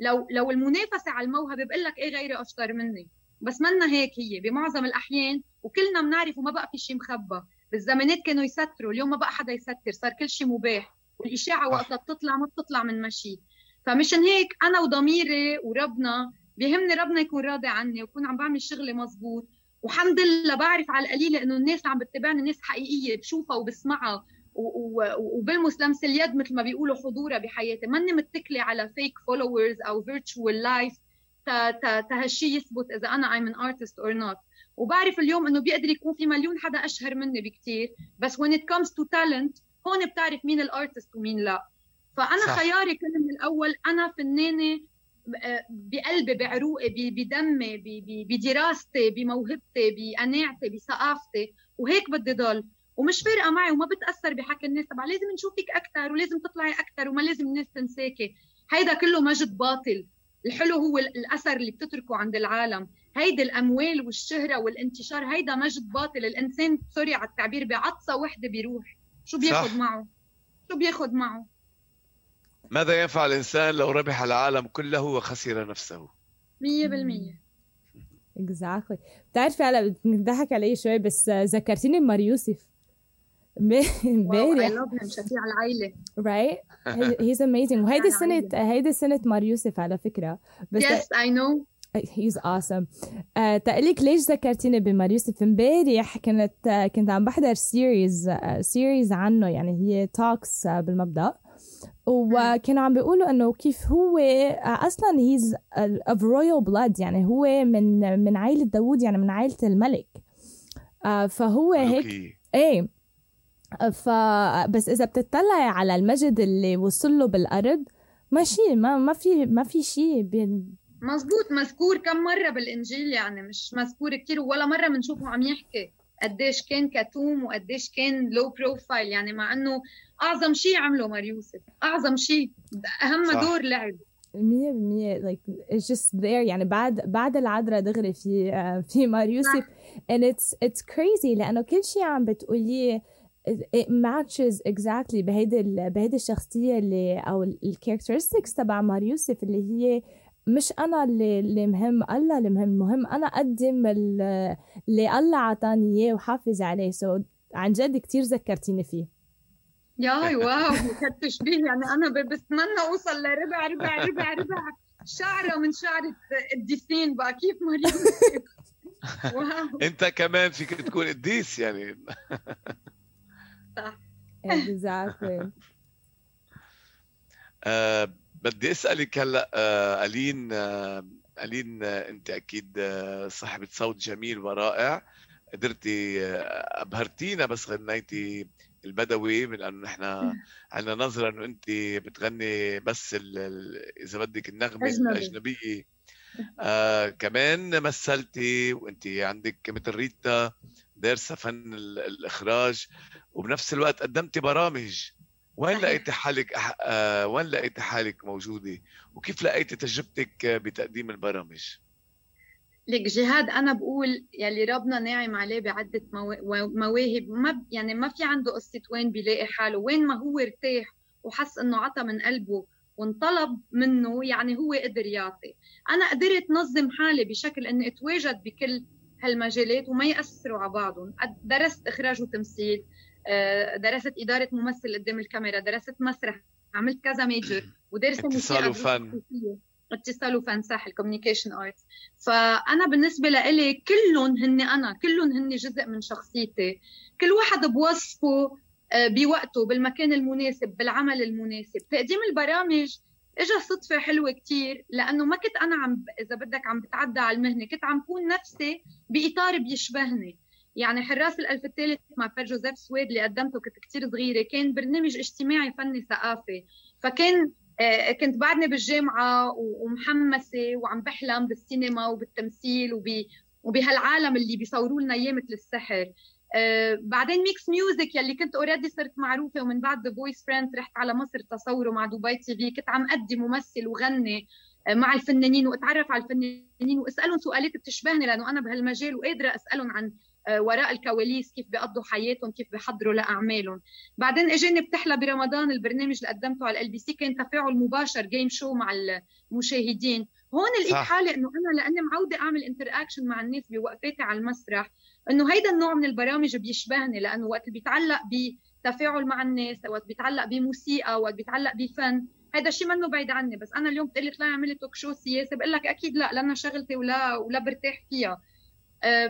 لو 0.00 0.26
لو 0.30 0.50
المنافسة 0.50 1.10
على 1.10 1.26
الموهبة 1.26 1.64
بقول 1.64 1.84
لك 1.84 1.98
إيه 1.98 2.14
غيري 2.14 2.34
أشطر 2.34 2.72
مني. 2.72 3.06
بس 3.40 3.60
منا 3.60 3.92
هيك 3.92 4.10
هي 4.18 4.40
بمعظم 4.40 4.84
الأحيان 4.84 5.42
وكلنا 5.62 6.00
بنعرف 6.00 6.38
وما 6.38 6.50
بقى 6.50 6.68
في 6.72 6.78
شيء 6.78 6.96
مخبى. 6.96 7.40
بالزمانات 7.72 8.18
كانوا 8.26 8.44
يستروا 8.44 8.92
اليوم 8.92 9.10
ما 9.10 9.16
بقى 9.16 9.28
حدا 9.28 9.52
يستر 9.52 9.74
صار 9.90 10.12
كل 10.20 10.28
شيء 10.28 10.46
مباح 10.46 10.94
والإشاعة 11.18 11.68
وقتها 11.68 11.96
بتطلع 11.96 12.36
ما 12.36 12.46
بتطلع 12.46 12.82
من 12.82 13.02
مشي. 13.02 13.40
فمشان 13.86 14.22
هيك 14.22 14.48
أنا 14.62 14.80
وضميري 14.80 15.58
وربنا 15.58 16.32
بيهمني 16.56 16.94
ربنا 16.94 17.20
يكون 17.20 17.44
راضي 17.44 17.66
عني 17.66 18.02
ويكون 18.02 18.26
عم 18.26 18.36
بعمل 18.36 18.62
شغلي 18.62 18.92
مزبوط. 18.92 19.48
والحمد 19.82 20.20
لله 20.20 20.54
بعرف 20.54 20.86
على 20.90 21.06
القليله 21.06 21.42
إنه 21.42 21.56
الناس 21.56 21.86
عم 21.86 21.98
بتتابعني 21.98 22.42
ناس 22.42 22.58
حقيقية 22.62 23.16
بشوفها 23.16 23.56
وبسمعها. 23.56 24.24
وبلمس 25.18 25.80
لمس 25.80 26.04
اليد 26.04 26.36
مثل 26.36 26.54
ما 26.54 26.62
بيقولوا 26.62 26.96
حضورها 26.96 27.38
بحياتي. 27.38 27.86
ماني 27.86 28.12
متكلة 28.12 28.62
على 28.62 28.88
fake 28.88 29.18
followers 29.26 29.76
أو 29.88 30.02
virtual 30.02 30.62
life 30.62 30.92
تهالشيء 32.10 32.56
يثبت 32.56 32.90
إذا 32.90 33.08
أنا 33.08 33.28
I'm 33.28 33.52
an 33.52 33.56
artist 33.58 33.94
or 34.04 34.14
not. 34.14 34.36
وبعرف 34.76 35.18
اليوم 35.18 35.46
إنه 35.46 35.60
بيقدر 35.60 35.88
يكون 35.88 36.14
في 36.14 36.26
مليون 36.26 36.58
حدا 36.58 36.78
أشهر 36.78 37.14
مني 37.14 37.40
بكثير 37.40 37.94
بس 38.18 38.36
when 38.40 38.52
it 38.52 38.60
comes 38.60 38.88
to 38.88 39.04
talent 39.16 39.60
هون 39.86 40.06
بتعرف 40.06 40.44
مين 40.44 40.60
ال 40.60 40.68
artist 40.68 41.16
ومين 41.16 41.44
لا. 41.44 41.68
فأنا 42.16 42.46
صح. 42.46 42.58
خياري 42.58 42.94
كان 42.94 43.22
من 43.22 43.30
الأول 43.30 43.74
أنا 43.86 44.12
فنانة 44.18 44.80
آه، 45.42 45.66
بقلبي 45.70 46.34
بعروقي 46.34 47.10
بدمي 47.10 47.82
بدراستي 48.28 49.10
بموهبتي 49.10 49.96
بقناعتي 49.96 50.68
بثقافتي. 50.68 51.54
وهيك 51.78 52.10
بدي 52.10 52.32
ضل. 52.32 52.64
ومش 52.96 53.22
فارقة 53.22 53.50
معي 53.50 53.70
وما 53.70 53.86
بتأثر 53.86 54.34
بحكي 54.34 54.66
الناس. 54.66 54.86
تبع 54.86 55.04
لازم 55.04 55.26
نشوفك 55.34 55.70
أكثر 55.70 56.12
ولازم 56.12 56.38
تطلعي 56.38 56.72
أكثر 56.72 57.08
وما 57.08 57.22
لازم 57.22 57.46
الناس 57.46 57.66
تنساكي. 57.74 58.34
هيدا 58.72 58.94
كله 58.94 59.20
مجد 59.20 59.56
باطل. 59.56 60.06
الحلو 60.46 60.74
هو 60.74 60.98
الأثر 60.98 61.56
اللي 61.56 61.70
بتتركه 61.70 62.16
عند 62.16 62.36
العالم. 62.36 62.88
هيدي 63.16 63.42
الأموال 63.42 64.06
والشهرة 64.06 64.58
والانتشار 64.58 65.24
هيدا 65.24 65.54
مجد 65.54 65.88
باطل. 65.92 66.24
الإنسان 66.24 66.78
سوري 66.90 67.14
على 67.14 67.28
التعبير 67.28 67.64
بعطسة 67.64 68.16
وحدة 68.16 68.48
بيروح. 68.48 68.96
شو 69.24 69.38
بياخذ 69.38 69.78
معه؟ 69.78 70.06
شو 70.70 70.78
بياخذ 70.78 71.12
معه؟ 71.12 71.46
ماذا 72.70 73.02
ينفع 73.02 73.26
الإنسان 73.26 73.74
لو 73.74 73.90
ربح 73.90 74.22
العالم 74.22 74.66
كله 74.66 75.02
وخسر 75.02 75.66
نفسه؟ 75.68 76.08
100% 76.60 77.34
exactly 78.36 78.98
بتعرفي 79.30 79.62
هلا 79.62 79.94
بنضحك 80.04 80.52
علي 80.52 80.76
شوي 80.76 80.98
بس 80.98 81.28
ذكرتيني 81.28 82.00
بمار 82.00 82.20
يوسف. 82.20 82.67
امبارح. 84.04 84.70
شفيع 85.06 85.38
العائله 85.44 85.92
right 86.18 86.58
he's 87.20 87.42
amazing 87.42 87.84
وهيدي 87.84 88.08
السنة 88.08 88.48
هيدي 88.54 88.92
سنة 88.92 89.20
مار 89.24 89.42
يوسف 89.42 89.80
على 89.80 89.98
فكرة. 89.98 90.38
بس 90.72 90.82
yes 90.82 91.12
I 91.12 91.30
know 91.30 91.64
he's 92.14 92.38
awesome 92.38 92.84
تقلك 93.36 94.02
ليش 94.02 94.20
ذكرتيني 94.20 94.80
بمار 94.80 95.12
يوسف 95.12 95.42
امبارح 95.42 96.18
كنت 96.18 96.52
uh, 96.68 96.86
كنت 96.86 97.10
عم 97.10 97.24
بحضر 97.24 97.54
series 97.54 98.30
series 98.60 99.12
uh, 99.12 99.16
عنه. 99.16 99.48
يعني 99.48 99.72
هي 99.72 100.06
talks 100.06 100.66
uh, 100.66 100.70
بالمبدأ. 100.70 101.34
وكانوا 102.06 102.82
عم 102.82 102.94
بيقولوا 102.94 103.30
إنه 103.30 103.52
كيف 103.52 103.86
هو 103.86 104.18
أصلا 104.62 105.18
he's 105.18 105.56
of 105.78 106.22
royal 106.22 106.60
blood 106.60 107.00
يعني 107.00 107.26
هو 107.26 107.64
من 107.64 108.18
من 108.24 108.36
عائلة 108.36 108.64
داوود 108.64 109.02
يعني 109.02 109.18
من 109.18 109.30
عائلة 109.30 109.56
الملك. 109.62 110.08
فهو 111.28 111.72
هيك 111.72 112.36
إيه. 112.54 112.97
فبس 113.92 114.88
إذا 114.88 115.04
بتطلعي 115.04 115.68
على 115.68 115.94
المجد 115.94 116.40
اللي 116.40 116.76
وصل 116.76 117.18
له 117.18 117.26
بالارض 117.26 117.84
ماشي 118.30 118.74
ما 118.74 118.96
ما 118.98 119.12
في 119.12 119.46
ما 119.46 119.64
في 119.64 119.82
شيء 119.82 120.22
بين 120.22 120.76
مزبوط 121.02 121.52
مذكور 121.52 121.98
كم 121.98 122.16
مرة 122.16 122.50
بالإنجيل 122.50 123.12
يعني 123.12 123.42
مش 123.42 123.74
مذكور 123.74 124.16
كثير 124.16 124.40
ولا 124.40 124.66
مرة 124.66 124.88
بنشوفه 124.88 125.28
عم 125.28 125.42
يحكي 125.42 125.92
قديش 126.22 126.62
كان 126.62 126.88
كتوم 126.88 127.44
وقديش 127.44 127.90
كان 127.90 128.30
low 128.30 128.48
profile 128.50 129.08
يعني 129.08 129.32
مع 129.32 129.52
إنه 129.52 129.82
أعظم 130.22 130.54
شيء 130.54 130.76
عمله 130.76 131.08
مار 131.08 131.24
يوسف 131.24 131.60
أعظم 131.82 132.16
شيء 132.16 132.50
أهم 133.02 133.24
صح. 133.24 133.40
دور 133.40 133.62
لعب. 133.62 133.96
100% 134.34 134.38
like 135.24 135.52
it's 135.70 135.86
just 135.88 136.20
there 136.20 136.24
يعني 136.24 136.64
بعد 136.64 137.00
بعد 137.12 137.36
العذراء 137.36 137.80
دغري 137.80 138.12
في 138.12 138.50
uh, 138.52 138.92
في 138.92 139.06
مار 139.06 139.28
يوسف. 139.28 139.64
and 140.12 140.22
it's 140.24 140.54
it's 140.64 140.82
crazy 140.82 141.36
لأنه 141.36 141.62
كل 141.62 141.84
شيء 141.84 142.02
عم 142.02 142.24
بتقوليه 142.24 143.02
it 143.76 143.88
matches 143.88 144.60
exactly 144.68 145.16
بهيدي 145.24 145.62
بهيدي 145.90 146.16
الشخصية 146.16 146.78
اللي 146.78 147.18
أو 147.18 147.42
ال 147.42 147.49
characteristics 147.49 148.54
تبع 148.54 148.80
مار 148.80 149.02
يوسف 149.02 149.42
اللي 149.42 149.62
هي 149.70 150.02
مش 150.46 150.72
أنا 150.78 151.04
اللي 151.04 151.40
اللي 151.40 151.66
مهم 151.66 152.02
الله 152.10 152.38
اللي 152.38 152.50
مهم. 152.50 152.62
المهم 152.62 153.06
أنا 153.06 153.26
أقدم 153.26 153.86
اللي 153.86 155.18
الله 155.18 155.38
عطاني 155.38 155.96
إياه 155.98 156.14
وحافظ 156.14 156.62
عليه. 156.62 156.90
so 156.90 157.18
so 157.18 157.22
عن 157.54 157.72
جد 157.72 157.96
كثير 157.96 158.22
ذكرتيني 158.22 158.84
فيه. 158.84 159.06
yay 159.98 160.36
wow 160.36 160.74
كتشبيه 161.00 161.64
يعني 161.66 161.84
أنا 161.94 162.08
بتمنى 162.08 162.80
أوصل 162.88 163.22
لربع 163.22 163.66
ربع 163.66 164.04
ربع 164.04 164.32
ربع 164.32 164.56
شعرة 165.06 165.58
من 165.58 165.72
شعرة 165.72 166.14
القديسين 166.56 167.16
بقى. 167.16 167.32
كيف 167.32 167.56
مريم 167.62 167.98
wow. 169.36 169.78
أنت 169.82 170.04
كمان 170.04 170.50
فيك 170.50 170.74
تكون 170.74 171.06
قديس 171.06 171.58
يعني. 171.58 171.94
صح 173.78 174.00
exactly. 174.44 175.52
آه 177.64 178.14
بدي 178.34 178.70
أسألك 178.70 179.18
هلأ 179.18 179.50
آه 179.54 180.04
ألين 180.06 180.52
آه 180.52 181.08
ألين 181.42 181.82
أنت 181.84 182.30
أكيد 182.30 182.80
صاحبة 183.28 183.68
صوت 183.70 183.96
جميل 183.96 184.38
ورائع. 184.38 185.06
قدرتي 185.54 186.20
أبهرتينا 186.82 187.46
بس 187.46 187.70
غنيتي 187.70 188.50
البدوي 188.84 189.46
من 189.46 189.62
أنه 189.62 189.80
نحن 189.82 190.02
عندنا 190.72 190.94
نظرة 190.94 191.28
أنه 191.30 191.44
أنت 191.44 191.64
بتغني 192.06 192.80
بس 192.80 193.14
إذا 194.02 194.18
بدك 194.18 194.48
النغمة 194.48 194.88
أجنبي. 194.88 195.12
الأجنبية. 195.12 195.84
آه 196.60 197.08
كمان 197.10 197.82
مثلتي 197.82 198.72
وأنت 198.72 199.06
عندك 199.06 199.60
مثل 199.70 199.94
ريتا 199.96 200.52
دارسة 200.96 201.34
فن 201.34 201.74
الإخراج. 201.74 202.86
وبنفس 203.38 203.74
الوقت 203.74 204.02
قدمتي 204.02 204.40
برامج. 204.40 205.10
وين 205.56 205.78
لقيتي 205.78 206.12
حالك 206.12 206.52
آه 206.80 207.26
وين 207.26 207.46
لقيتي 207.46 207.80
حالك 207.80 208.24
موجودة؟ 208.24 208.78
وكيف 209.14 209.42
لقيتي 209.42 209.76
تجربتك 209.76 210.46
بتقديم 210.46 211.10
البرامج؟ 211.10 211.76
لك 212.88 213.00
جهاد 213.00 213.50
أنا 213.50 213.72
بقول 213.72 214.24
يلي 214.38 214.64
ربنا 214.64 214.98
ناعم 214.98 215.36
عليه 215.36 215.60
بعدة 215.60 216.02
مواهب. 216.12 217.28
ما 217.28 217.62
يعني 217.70 217.94
ما 217.94 218.08
في 218.08 218.24
عنده 218.24 218.52
قصة 218.52 218.80
وين 218.90 219.10
بيلاقي 219.10 219.46
حاله 219.46 219.78
وين 219.78 220.06
ما 220.06 220.14
هو 220.14 220.38
ارتاح 220.38 220.94
وحس 221.22 221.58
إنه 221.58 221.76
عطى 221.76 222.02
من 222.02 222.20
قلبه 222.20 222.64
وانطلب 222.96 223.60
منه 223.72 224.24
يعني 224.24 224.56
هو 224.56 224.72
قدر 224.72 225.06
يعطي. 225.06 225.54
أنا 225.90 226.10
قدرت 226.10 226.50
نظم 226.50 226.90
حالي 226.90 227.24
بشكل 227.24 227.66
إني 227.66 227.88
أتواجد 227.88 228.42
بكل 228.42 228.84
هالمجالات 229.22 229.88
وما 229.88 230.04
يأثروا 230.04 230.58
على 230.58 230.72
بعضهم. 230.72 231.14
درست 231.44 231.88
إخراج 231.88 232.22
وتمثيل 232.22 232.78
آه، 232.78 232.97
درست 233.76 234.14
إدارة 234.18 234.48
ممثل 234.52 234.94
قدام 234.94 235.18
الكاميرا 235.18 235.58
درست 235.58 235.94
مسرح 236.00 236.40
عملت 236.74 237.04
كذا 237.04 237.24
major 237.26 237.64
ودرست 237.90 238.24
اتصال 238.24 238.68
وفن. 238.68 239.20
اتصال 239.92 240.36
وفن 240.36 240.62
صح 240.62 240.86
ال 240.86 240.91
communication 240.91 241.52
arts 241.52 241.86
فأنا 242.26 242.86
بالنسبة 242.86 243.28
لإلي 243.28 243.74
كلهم 243.74 244.36
هن 244.36 244.60
أنا 244.60 244.92
كلهم 245.02 245.32
هن 245.32 245.48
جزء 245.48 245.86
من 245.86 246.00
شخصيتي. 246.00 246.80
كل 247.20 247.32
واحد 247.32 247.66
بوصفه 247.66 248.58
آه، 248.92 249.08
بوقته 249.08 249.66
بالمكان 249.66 250.12
المناسب 250.12 250.68
بالعمل 250.68 251.22
المناسب. 251.22 251.78
تقديم 251.90 252.18
البرامج 252.30 252.96
اجى 253.38 253.60
صدفة 253.68 253.98
حلوة 253.98 254.30
كتير 254.30 254.84
لأنه 254.90 255.24
ما 255.24 255.36
كنت 255.36 255.56
أنا 255.62 255.76
عم 255.76 256.04
إذا 256.20 256.36
بدك 256.36 256.66
عم 256.66 256.80
بتعدى 256.80 257.20
على 257.20 257.36
المهنة 257.36 257.66
كنت 257.66 257.84
عم 257.84 258.00
كون 258.00 258.26
نفسي 258.26 258.82
بإطار 259.10 259.58
بيشبهني. 259.58 260.38
يعني 260.78 261.02
حراس 261.02 261.40
الألف 261.40 261.64
الثالث 261.64 262.00
مع 262.16 262.26
père 262.26 262.44
جوزيف 262.44 262.78
سويد 262.78 263.08
اللي 263.08 263.20
قدمته 263.22 263.60
كنت 263.60 263.78
كثير 263.78 264.10
صغيرة 264.10 264.46
كان 264.52 264.74
برنامج 264.74 265.16
اجتماعي 265.16 265.72
فني 265.78 266.06
ثقافي. 266.10 266.64
فكان 267.02 267.50
آه، 267.80 268.12
كنت 268.12 268.36
بعدني 268.36 268.66
بالجامعة 268.66 269.54
ومحمسة 269.56 270.76
وعم 270.76 271.00
بحلم 271.00 271.46
بالسينما 271.46 272.06
وبالتمثيل 272.06 272.90
وبهالعالم 273.62 274.36
اللي 274.36 274.56
بيصوروا 274.56 275.00
لنا 275.00 275.14
إياه 275.14 275.32
مثل 275.32 275.52
السحر. 275.52 276.12
آه، 276.54 276.98
بعدين 277.02 277.42
mix 277.42 277.68
music 277.68 278.14
يلي 278.14 278.34
كنت 278.34 278.54
already 278.56 278.88
صرت 278.88 279.12
معروفة 279.16 279.62
ومن 279.62 279.80
بعد 279.80 280.06
the 280.06 280.14
voice 280.14 280.44
friend 280.46 280.76
رحت 280.76 280.92
على 280.96 281.14
مصر 281.14 281.38
تصوره 281.50 281.90
مع 281.90 282.06
دبي 282.06 282.36
TV 282.36 282.70
كنت 282.70 282.88
عم 282.88 283.06
قدم 283.10 283.36
مثل 283.36 283.86
وغني 283.86 284.48
آه، 284.88 284.94
مع 284.94 285.14
الفنانين 285.14 285.66
وأتعرف 285.66 286.12
على 286.12 286.22
الفنانين 286.22 286.98
وأسألهم 286.98 287.38
سؤالات 287.38 287.72
بتشبهني 287.74 288.26
لأنه 288.26 288.50
أنا 288.50 288.60
بهالمجال 288.60 289.16
وقادرة 289.16 289.48
أسألهم 289.48 289.90
عن 289.90 290.12
وراء 290.50 290.92
الكواليس 290.92 291.52
كيف 291.52 291.66
بيقضوا 291.68 292.02
حياتهم 292.02 292.50
كيف 292.50 292.70
بيحضروا 292.72 293.14
لأعمالهم. 293.14 293.80
بعدين 294.18 294.50
إجاني 294.50 294.80
بتحلى 294.80 295.16
برمضان 295.16 295.70
البرنامج 295.70 296.16
اللي 296.22 296.28
قدمته 296.28 296.66
على 296.66 296.80
إل 296.80 296.90
بي 296.90 296.98
سي 296.98 297.12
كان 297.12 297.34
تفاعل 297.34 297.72
مباشر 297.72 298.26
game 298.26 298.48
show 298.48 298.74
مع 298.74 298.92
المشاهدين. 299.52 300.28
هون 300.54 300.68
لقيت 300.80 300.94
حالي 300.94 301.34
إنه 301.34 301.48
أنا 301.48 301.80
لأني 301.80 302.00
معودة 302.12 302.36
أعمل 302.40 302.64
interaction 302.64 303.26
مع 303.26 303.40
الناس 303.40 303.68
بوقفاتي 303.70 304.22
على 304.22 304.38
المسرح 304.38 304.90
إنه 305.30 305.52
هيدا 305.52 305.70
النوع 305.70 305.94
من 305.94 306.04
البرامج 306.04 306.56
بيشبهني 306.56 307.20
لأنه 307.20 307.46
وقت 307.46 307.70
بيتعلق 307.70 308.20
بتفاعل 308.84 309.24
مع 309.24 309.42
الناس 309.42 309.76
وقت 309.88 310.06
بيتعلق 310.06 310.44
بموسيقى 310.44 311.20
وقت 311.20 311.34
بيتعلق 311.34 311.72
بفن 311.76 312.26
هذا 312.54 312.68
الشيء 312.68 312.88
منه 312.88 313.08
بعيد 313.08 313.30
عني. 313.30 313.56
بس 313.56 313.72
أنا 313.76 313.88
اليوم 313.88 314.06
بتقلي 314.06 314.30
طلعي 314.30 314.50
اعملي 314.50 314.74
talk 314.74 314.94
show 314.94 315.12
سياسي 315.12 315.56
بقول 315.56 315.72
لك 315.72 315.86
أكيد 315.86 316.16
لا 316.16 316.30
لا 316.32 316.39
هي 316.39 316.54
شغلتي 316.54 316.96
ولا 316.96 317.36
ولا 317.36 317.58
برتاح 317.58 318.04
فيها. 318.10 318.30
آه، 318.30 318.40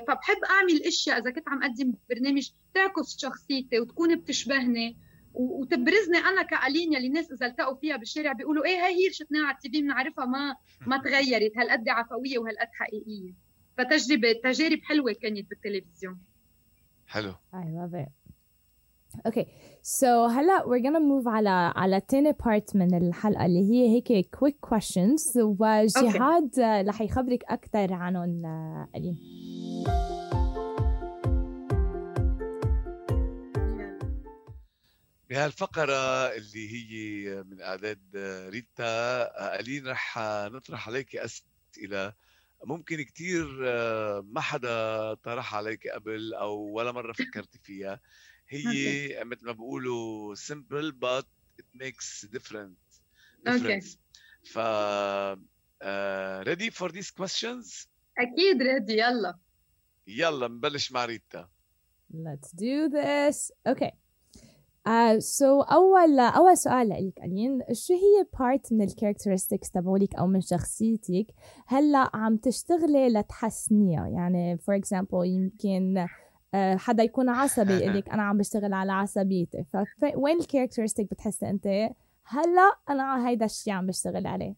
فبحب 0.09 0.37
أعمل 0.51 0.83
أشياء. 0.87 1.19
إذا 1.19 1.31
كنت 1.31 1.49
عم 1.49 1.63
أقدم 1.63 1.95
برنامج 2.11 2.51
تعكس 2.75 3.19
شخصيتي 3.19 3.81
وتكون 3.81 4.17
بتشبهني 4.17 4.97
وتبرزني 5.35 6.19
أنا 6.19 6.43
كألين 6.43 6.93
يلي 6.93 7.07
الناس 7.07 7.33
إذا 7.33 7.47
التقوا 7.47 7.77
فيها 7.77 7.97
بالشارع 7.97 8.33
بيقولوا 8.33 8.65
إيه 8.65 8.77
هي 8.77 9.07
هي 9.07 9.13
شفناها 9.13 9.47
على 9.47 9.57
ال 9.57 9.71
TV 9.71 9.83
بنعرفها 9.83 10.25
ما 10.25 10.57
ما 10.87 10.97
تغيرت. 11.05 11.53
هالقد 11.59 11.89
عفوية 11.89 12.39
وهالقد 12.39 12.69
حقيقية. 12.73 13.35
فتجربه 13.79 14.33
تجارب 14.45 14.79
حلوة 14.83 15.13
كانت 15.13 15.51
بالتلفزيون. 15.51 16.19
حلو. 17.07 17.33
I 17.33 17.57
love 17.57 18.07
it. 18.07 18.09
okay 19.27 19.47
so 19.83 20.25
هلا 20.25 20.59
we're 20.59 20.83
gonna 20.83 21.01
move 21.01 21.29
على 21.29 21.73
على 21.77 22.01
تاني 22.01 22.33
part 22.33 22.77
من 22.77 22.95
الحلقة 22.95 23.47
اللي 23.47 23.71
هي 23.71 23.89
هيك 23.89 24.35
quick 24.35 24.57
questions. 24.67 25.37
وجهاد 25.37 26.51
okay. 26.57 26.89
رح 26.89 27.01
يخبرك 27.01 27.45
أكثر 27.45 27.93
عنهم 27.93 28.47
ألين. 28.97 29.38
بهالفقرة 35.31 36.27
اللي 36.37 36.73
هي 36.73 37.43
من 37.43 37.61
أعداد 37.63 38.17
ريتا 38.49 39.61
ألين 39.61 39.89
رح 39.89 40.19
نطرح 40.53 40.89
عليك 40.89 41.17
أسئلة. 41.17 42.15
ممكن 42.65 43.03
كتير 43.03 43.47
ما 44.23 44.41
حدا 44.41 45.15
طرح 45.15 45.55
عليك 45.55 45.89
قبل 45.89 46.35
أو 46.35 46.59
ولا 46.59 46.93
مرة 46.93 47.13
فكرت 47.13 47.57
فيها. 47.57 48.01
هي 48.49 49.25
مثل 49.25 49.47
ما 49.47 49.53
بيقولوا 49.53 50.35
simple 50.35 50.93
but 50.93 51.27
it 51.61 51.83
makes 51.83 52.27
different 52.33 52.79
difference. 53.47 53.97
okay. 53.97 54.51
ف 54.53 54.59
uh, 54.59 56.45
ready 56.45 56.71
for 56.71 56.89
these 56.89 57.11
questions? 57.11 57.89
أكيد 58.19 58.63
ready 58.63 58.91
يلا. 58.91 59.39
يلا 60.07 60.49
نبلش 60.49 60.93
مع 60.93 61.05
ريتا. 61.05 61.49
Let's 62.13 62.51
do 62.53 62.89
this. 62.89 63.53
okay 63.69 64.08
uh, 64.89 65.21
so 65.21 65.73
أول 65.73 66.19
أول 66.21 66.57
سؤال 66.57 66.89
لك 66.89 67.25
ألين 67.25 67.61
شو 67.73 67.95
هي 67.95 68.27
part 68.39 68.73
من 68.73 68.83
ال 68.83 68.88
characteristics 68.88 69.71
تبعولك 69.71 70.15
أو 70.15 70.27
من 70.27 70.41
شخصيتك 70.41 71.27
هلأ 71.67 72.11
عم 72.15 72.37
تشتغلي 72.37 73.09
لتحسنيها؟ 73.09 74.09
يعني 74.09 74.59
for 74.59 74.77
example 74.77 75.27
يمكن 75.27 76.07
آه، 76.55 76.77
حدا 76.77 77.03
يكون 77.03 77.29
عصبي 77.29 77.73
يقول 77.79 77.97
لك 77.97 78.09
أنا 78.09 78.23
عم 78.23 78.39
بشتغل 78.39 78.73
على 78.73 78.93
عصبيتي. 78.93 79.65
فوين 80.01 80.41
ال 80.41 80.45
characteristic 80.45 81.11
بتحسي 81.11 81.51
أنت؟ 81.51 81.67
هلأ 82.25 82.73
أنا 82.91 83.29
هيدا 83.29 83.45
الشيء 83.45 83.73
عم 83.73 83.87
بشتغل 83.87 84.27
عليه. 84.27 84.55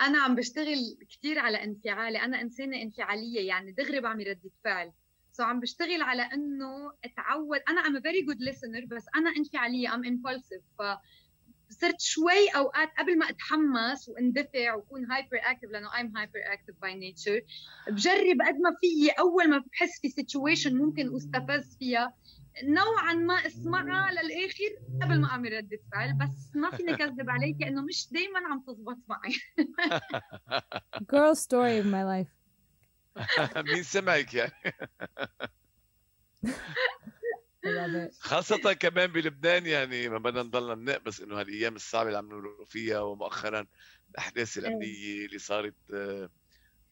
أنا 0.00 0.18
عم 0.22 0.34
بشتغل 0.34 0.76
كثير 1.10 1.38
على 1.38 1.64
انفعالي 1.64 2.18
أنا 2.18 2.40
إنسانة 2.40 2.82
انفعالية 2.82 3.48
يعني 3.48 3.72
دغري 3.72 4.00
بعمل 4.00 4.26
ردة 4.26 4.50
فعل. 4.64 4.92
so 5.32 5.42
عم 5.42 5.60
بشتغل 5.60 6.02
على 6.02 6.22
إنه 6.22 6.92
أتعود. 7.04 7.60
أنا 7.68 7.80
I'm 7.80 8.00
very 8.00 8.22
good 8.22 8.38
listener 8.38 8.86
بس 8.88 9.04
أنا 9.16 9.30
انفعالية 9.36 9.94
I'm 9.94 10.02
impulsive. 10.02 10.62
ف 10.78 10.82
صرت 11.70 12.00
شوي 12.00 12.48
أوقات 12.56 12.88
قبل 12.98 13.18
ما 13.18 13.30
أتحمس 13.30 14.08
واندفع 14.08 14.74
وأكون 14.74 15.10
hyperactive 15.10 15.70
لأنه 15.70 15.96
I'm 15.96 16.16
hyperactive 16.16 16.74
by 16.82 16.94
nature 16.94 17.40
بجرب 17.88 18.42
قد 18.46 18.54
ما 18.54 18.74
فيي 18.80 19.10
أول 19.18 19.50
ما 19.50 19.58
بحس 19.58 20.00
في 20.00 20.08
situation 20.08 20.76
ممكن 20.76 21.16
أستفز 21.16 21.76
فيها. 21.78 22.14
نوعا 22.64 23.14
ما 23.14 23.34
اسمعها 23.34 24.10
للآخر 24.10 25.00
قبل 25.02 25.20
ما 25.20 25.28
أعمل 25.28 25.52
ردة 25.52 25.78
فعل 25.92 26.18
بس 26.18 26.56
ما 26.56 26.70
فيني 26.70 26.94
اكذب 26.94 27.30
عليك 27.30 27.62
انه 27.62 27.82
مش 27.82 28.08
دائما 28.12 28.38
عم 28.38 28.60
تزبط 28.60 28.98
معي. 29.08 29.32
Girl 31.12 31.34
story 31.34 31.78
of 31.78 31.86
my 31.86 32.04
life. 32.04 32.39
مين 33.74 33.82
سمعك 33.82 34.34
يعني؟ 34.34 34.52
خاصة 38.20 38.72
كمان 38.72 39.06
بلبنان 39.06 39.66
يعني 39.66 40.08
ما 40.08 40.18
بدنا 40.18 40.42
نضلنا 40.42 40.74
ننق 40.74 41.02
بس 41.02 41.20
إنه 41.20 41.40
هالايام 41.40 41.76
الصعبة 41.76 42.06
اللي 42.08 42.18
عم 42.18 42.26
نمرق 42.26 42.64
فيها 42.66 43.00
ومؤخرا 43.00 43.66
الأحداث 44.10 44.58
إيه. 44.58 44.64
الأمنية 44.64 45.26
اللي 45.26 45.38
صارت 45.38 45.74
آه، 45.94 46.30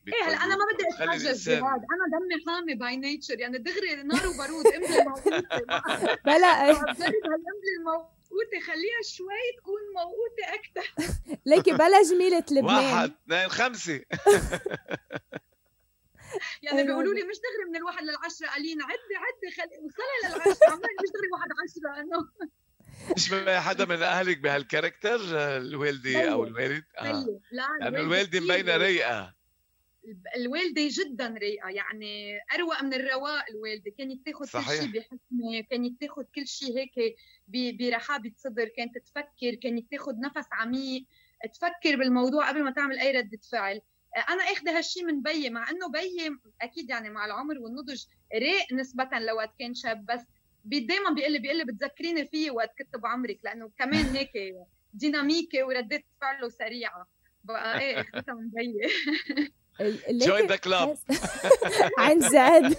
إيه 0.08 0.28
هلا 0.28 0.44
أنا 0.44 0.56
ما 0.56 0.64
بدي 0.74 0.84
أتحجج 0.94 1.36
جهاد 1.36 1.62
أنا 1.62 2.18
دمي 2.18 2.44
حامي 2.46 2.74
by 2.74 2.96
nature 2.96 3.40
يعني 3.40 3.58
دغري 3.58 3.94
نار 3.94 4.26
وبارود 4.26 4.66
إنبلة 4.66 5.02
الموقوتة 5.02 5.38
بلا 6.26 6.72
بجرب 6.72 6.88
هالإنبلة 6.88 7.72
الموقوتة. 7.78 8.18
خليها 8.66 9.02
شوي 9.04 9.58
تكون 9.58 9.80
موقوتة 9.94 10.54
أكثر 10.54 11.12
ليكي 11.46 11.72
بلا 11.72 12.02
جميلة 12.02 12.44
لبنان. 12.50 12.64
واحد 12.64 13.12
اثنين 13.26 13.48
خمسة. 13.48 14.00
يعني 16.62 16.82
بيقولوا 16.82 17.14
لي 17.14 17.22
مش 17.22 17.36
دغري 17.36 17.70
من 17.70 17.76
الواحد 17.76 18.04
للعشرة 18.04 18.46
قالين 18.46 18.82
عدي 18.82 19.14
عدي 19.16 19.56
خلي 19.56 19.78
وصلي 19.78 20.28
للعشرة 20.28 20.70
عمالي 20.70 20.94
مش 21.02 21.10
دغري 21.14 21.28
واحد 21.32 21.48
عشرة 21.62 22.00
انه 22.02 22.28
مش 23.16 23.34
حدا 23.66 23.84
من 23.84 24.02
أهلك 24.02 24.38
بهالكاركتر 24.38 25.18
الوالدة 25.56 26.32
أو 26.32 26.44
الوالد؟ 26.44 26.84
آه. 26.98 27.40
لا 27.50 27.66
لأنه 27.80 27.98
الوالدة 27.98 28.40
مبينة 28.40 28.76
ريقه 28.76 29.38
الوالدة 30.36 30.88
جدا 30.90 31.34
ريقه 31.38 31.68
يعني 31.68 32.38
اروق 32.54 32.82
من 32.82 32.94
الرواق 32.94 33.44
الوالدة. 33.50 33.90
كانت 33.98 34.26
تاخذ 34.26 34.52
كل 34.52 34.76
شيء 34.76 34.86
بحكمه 34.86 35.60
كانت 35.70 36.00
تاخذ 36.00 36.22
كل 36.34 36.46
شيء 36.46 36.78
هيك 36.78 37.16
برحابه 37.48 38.32
صدر 38.36 38.68
كانت 38.68 38.98
تفكر 38.98 39.54
كانت 39.62 39.90
تاخذ 39.90 40.12
نفس 40.20 40.48
عميق. 40.52 41.04
تفكر 41.52 41.96
بالموضوع 41.96 42.48
قبل 42.48 42.62
ما 42.62 42.70
تعمل 42.70 42.98
أي 42.98 43.18
ردة 43.18 43.38
فعل. 43.52 43.80
أنا 44.16 44.42
اخذ 44.42 44.68
هالشيء 44.68 45.04
من 45.04 45.22
بيي 45.22 45.50
مع 45.50 45.70
إنه 45.70 45.88
بيي 45.88 46.30
أكيد 46.62 46.90
يعني 46.90 47.10
مع 47.10 47.24
العمر 47.24 47.58
والنضج 47.58 48.04
ريق 48.34 48.72
نسبة 48.72 49.08
لوقت 49.18 49.50
كان 49.58 49.74
شاب 49.74 50.06
بس 50.06 50.20
دائما 50.64 51.10
بيقول 51.10 51.32
لي 51.32 51.38
بيقول 51.38 51.58
لي 51.58 51.64
بتذكريني 51.64 52.26
فيه 52.26 52.50
وقت 52.50 52.70
كنت 52.78 52.96
بعمرك 53.02 53.38
لأنه 53.44 53.70
كمان 53.78 54.04
هيك 54.16 54.30
ديناميكي 54.94 55.62
وردات 55.62 56.04
فعله 56.20 56.48
سريعة. 56.48 57.06
بقى 57.44 57.80
إيه 57.80 58.00
اخذتها 58.00 58.34
من 58.34 58.50
بيي. 58.50 58.80
جوين 60.10 60.46
ذا 60.46 60.56
كلاب 60.56 60.98
عن 61.98 62.18
جد. 62.18 62.76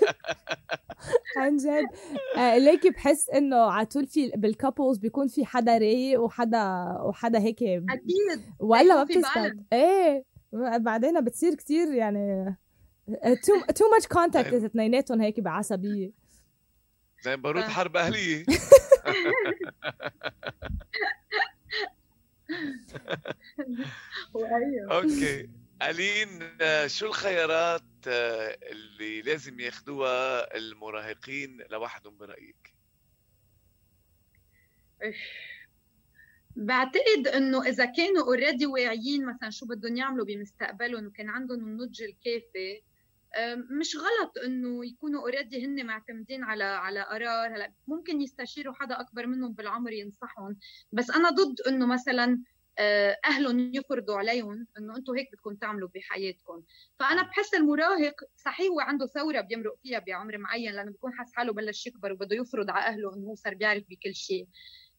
عن 1.38 1.58
جد. 1.58 1.88
آه، 2.38 2.58
ليكي 2.58 2.90
بحس 2.90 3.30
إنه 3.30 3.58
على 3.58 3.86
طول 3.86 4.08
في 4.08 4.32
بال 4.36 4.49
couples 4.49 4.98
بيكون 4.98 5.28
في 5.28 5.46
حدا 5.46 5.78
رايق 5.78 6.22
وحدا 6.22 6.98
وحدا 7.02 7.40
هيك 7.40 7.64
أكيد. 7.64 8.44
ولا 8.60 8.96
ما 8.96 9.04
بتثبت 9.04 9.58
إيه. 9.74 10.24
بعدين 10.78 11.22
بتصير 11.22 11.56
كثير 11.56 11.94
يعني 11.94 12.56
too 13.44 13.62
too 13.76 13.90
much 13.92 14.08
contact 14.08 14.54
اذا 14.54 14.66
اثنيناتهم 14.66 15.22
هيك 15.22 15.40
بعصبية. 15.40 16.12
زي 17.22 17.38
بارود 17.38 17.64
حرب 17.64 17.98
أهلية. 17.98 18.46
okay. 24.92 25.50
ألين 25.82 26.58
شو 26.88 27.06
الخيارات 27.06 27.82
اللي 28.08 29.22
لازم 29.22 29.60
ياخذوها 29.60 30.58
المراهقين 30.58 31.62
لوحدهم 31.70 32.18
برأيك؟ 32.18 32.76
بعتقد 36.56 37.28
إنه 37.36 37.64
إذا 37.68 37.86
كانوا 37.86 38.24
already 38.24 38.66
واعيين 38.66 39.26
مثلا 39.26 39.50
شو 39.50 39.66
بدهم 39.66 39.98
يعملوا 39.98 40.26
بمستقبلهم 40.26 41.06
وكان 41.08 41.30
عندهم 41.30 41.60
النضج 41.60 42.02
الكافي 42.04 42.82
مش 43.80 43.96
غلط 43.96 44.38
إنه 44.46 44.86
يكونوا 44.86 45.22
already 45.22 45.66
هن 45.66 45.86
معتمدين 45.86 46.44
على 46.44 46.64
على 46.64 47.02
قرار. 47.02 47.56
هلا 47.56 47.74
ممكن 47.88 48.22
يستشيروا 48.22 48.74
حدا 48.74 49.00
أكبر 49.00 49.28
منهم 49.28 49.54
بالعمر 49.54 49.92
ينصحهم 49.92 50.58
بس 50.92 51.12
أنا 51.12 51.30
ضد 51.30 51.62
إنه 51.68 51.86
مثلا 51.86 52.42
أهلهم 53.26 53.76
يفرضوا 53.76 54.16
عليهم 54.16 54.68
إنه 54.78 54.98
أنتم 54.98 55.14
هيك 55.18 55.28
بدكم 55.34 55.56
تعملوا 55.56 55.90
بحياتكم. 55.96 56.64
فأنا 57.00 57.24
بحس 57.24 57.54
المراهق 57.54 58.16
صحيح 58.36 58.68
هو 58.68 58.80
عنده 58.80 59.06
ثورة 59.08 59.42
بيمرق 59.42 59.76
فيها 59.84 60.00
بعمر 60.00 60.38
معين 60.38 60.74
لأنه 60.74 60.92
بيكون 60.92 61.14
حاسس 61.14 61.34
حاله 61.36 61.54
بلش 61.54 61.88
يكبر 61.88 62.12
وبده 62.12 62.36
يفرض 62.36 62.70
على 62.70 62.86
أهله 62.86 63.16
إنه 63.16 63.28
هو 63.28 63.36
صار 63.36 63.54
بيعرف 63.54 63.84
بكل 63.90 64.16
شيء. 64.16 64.48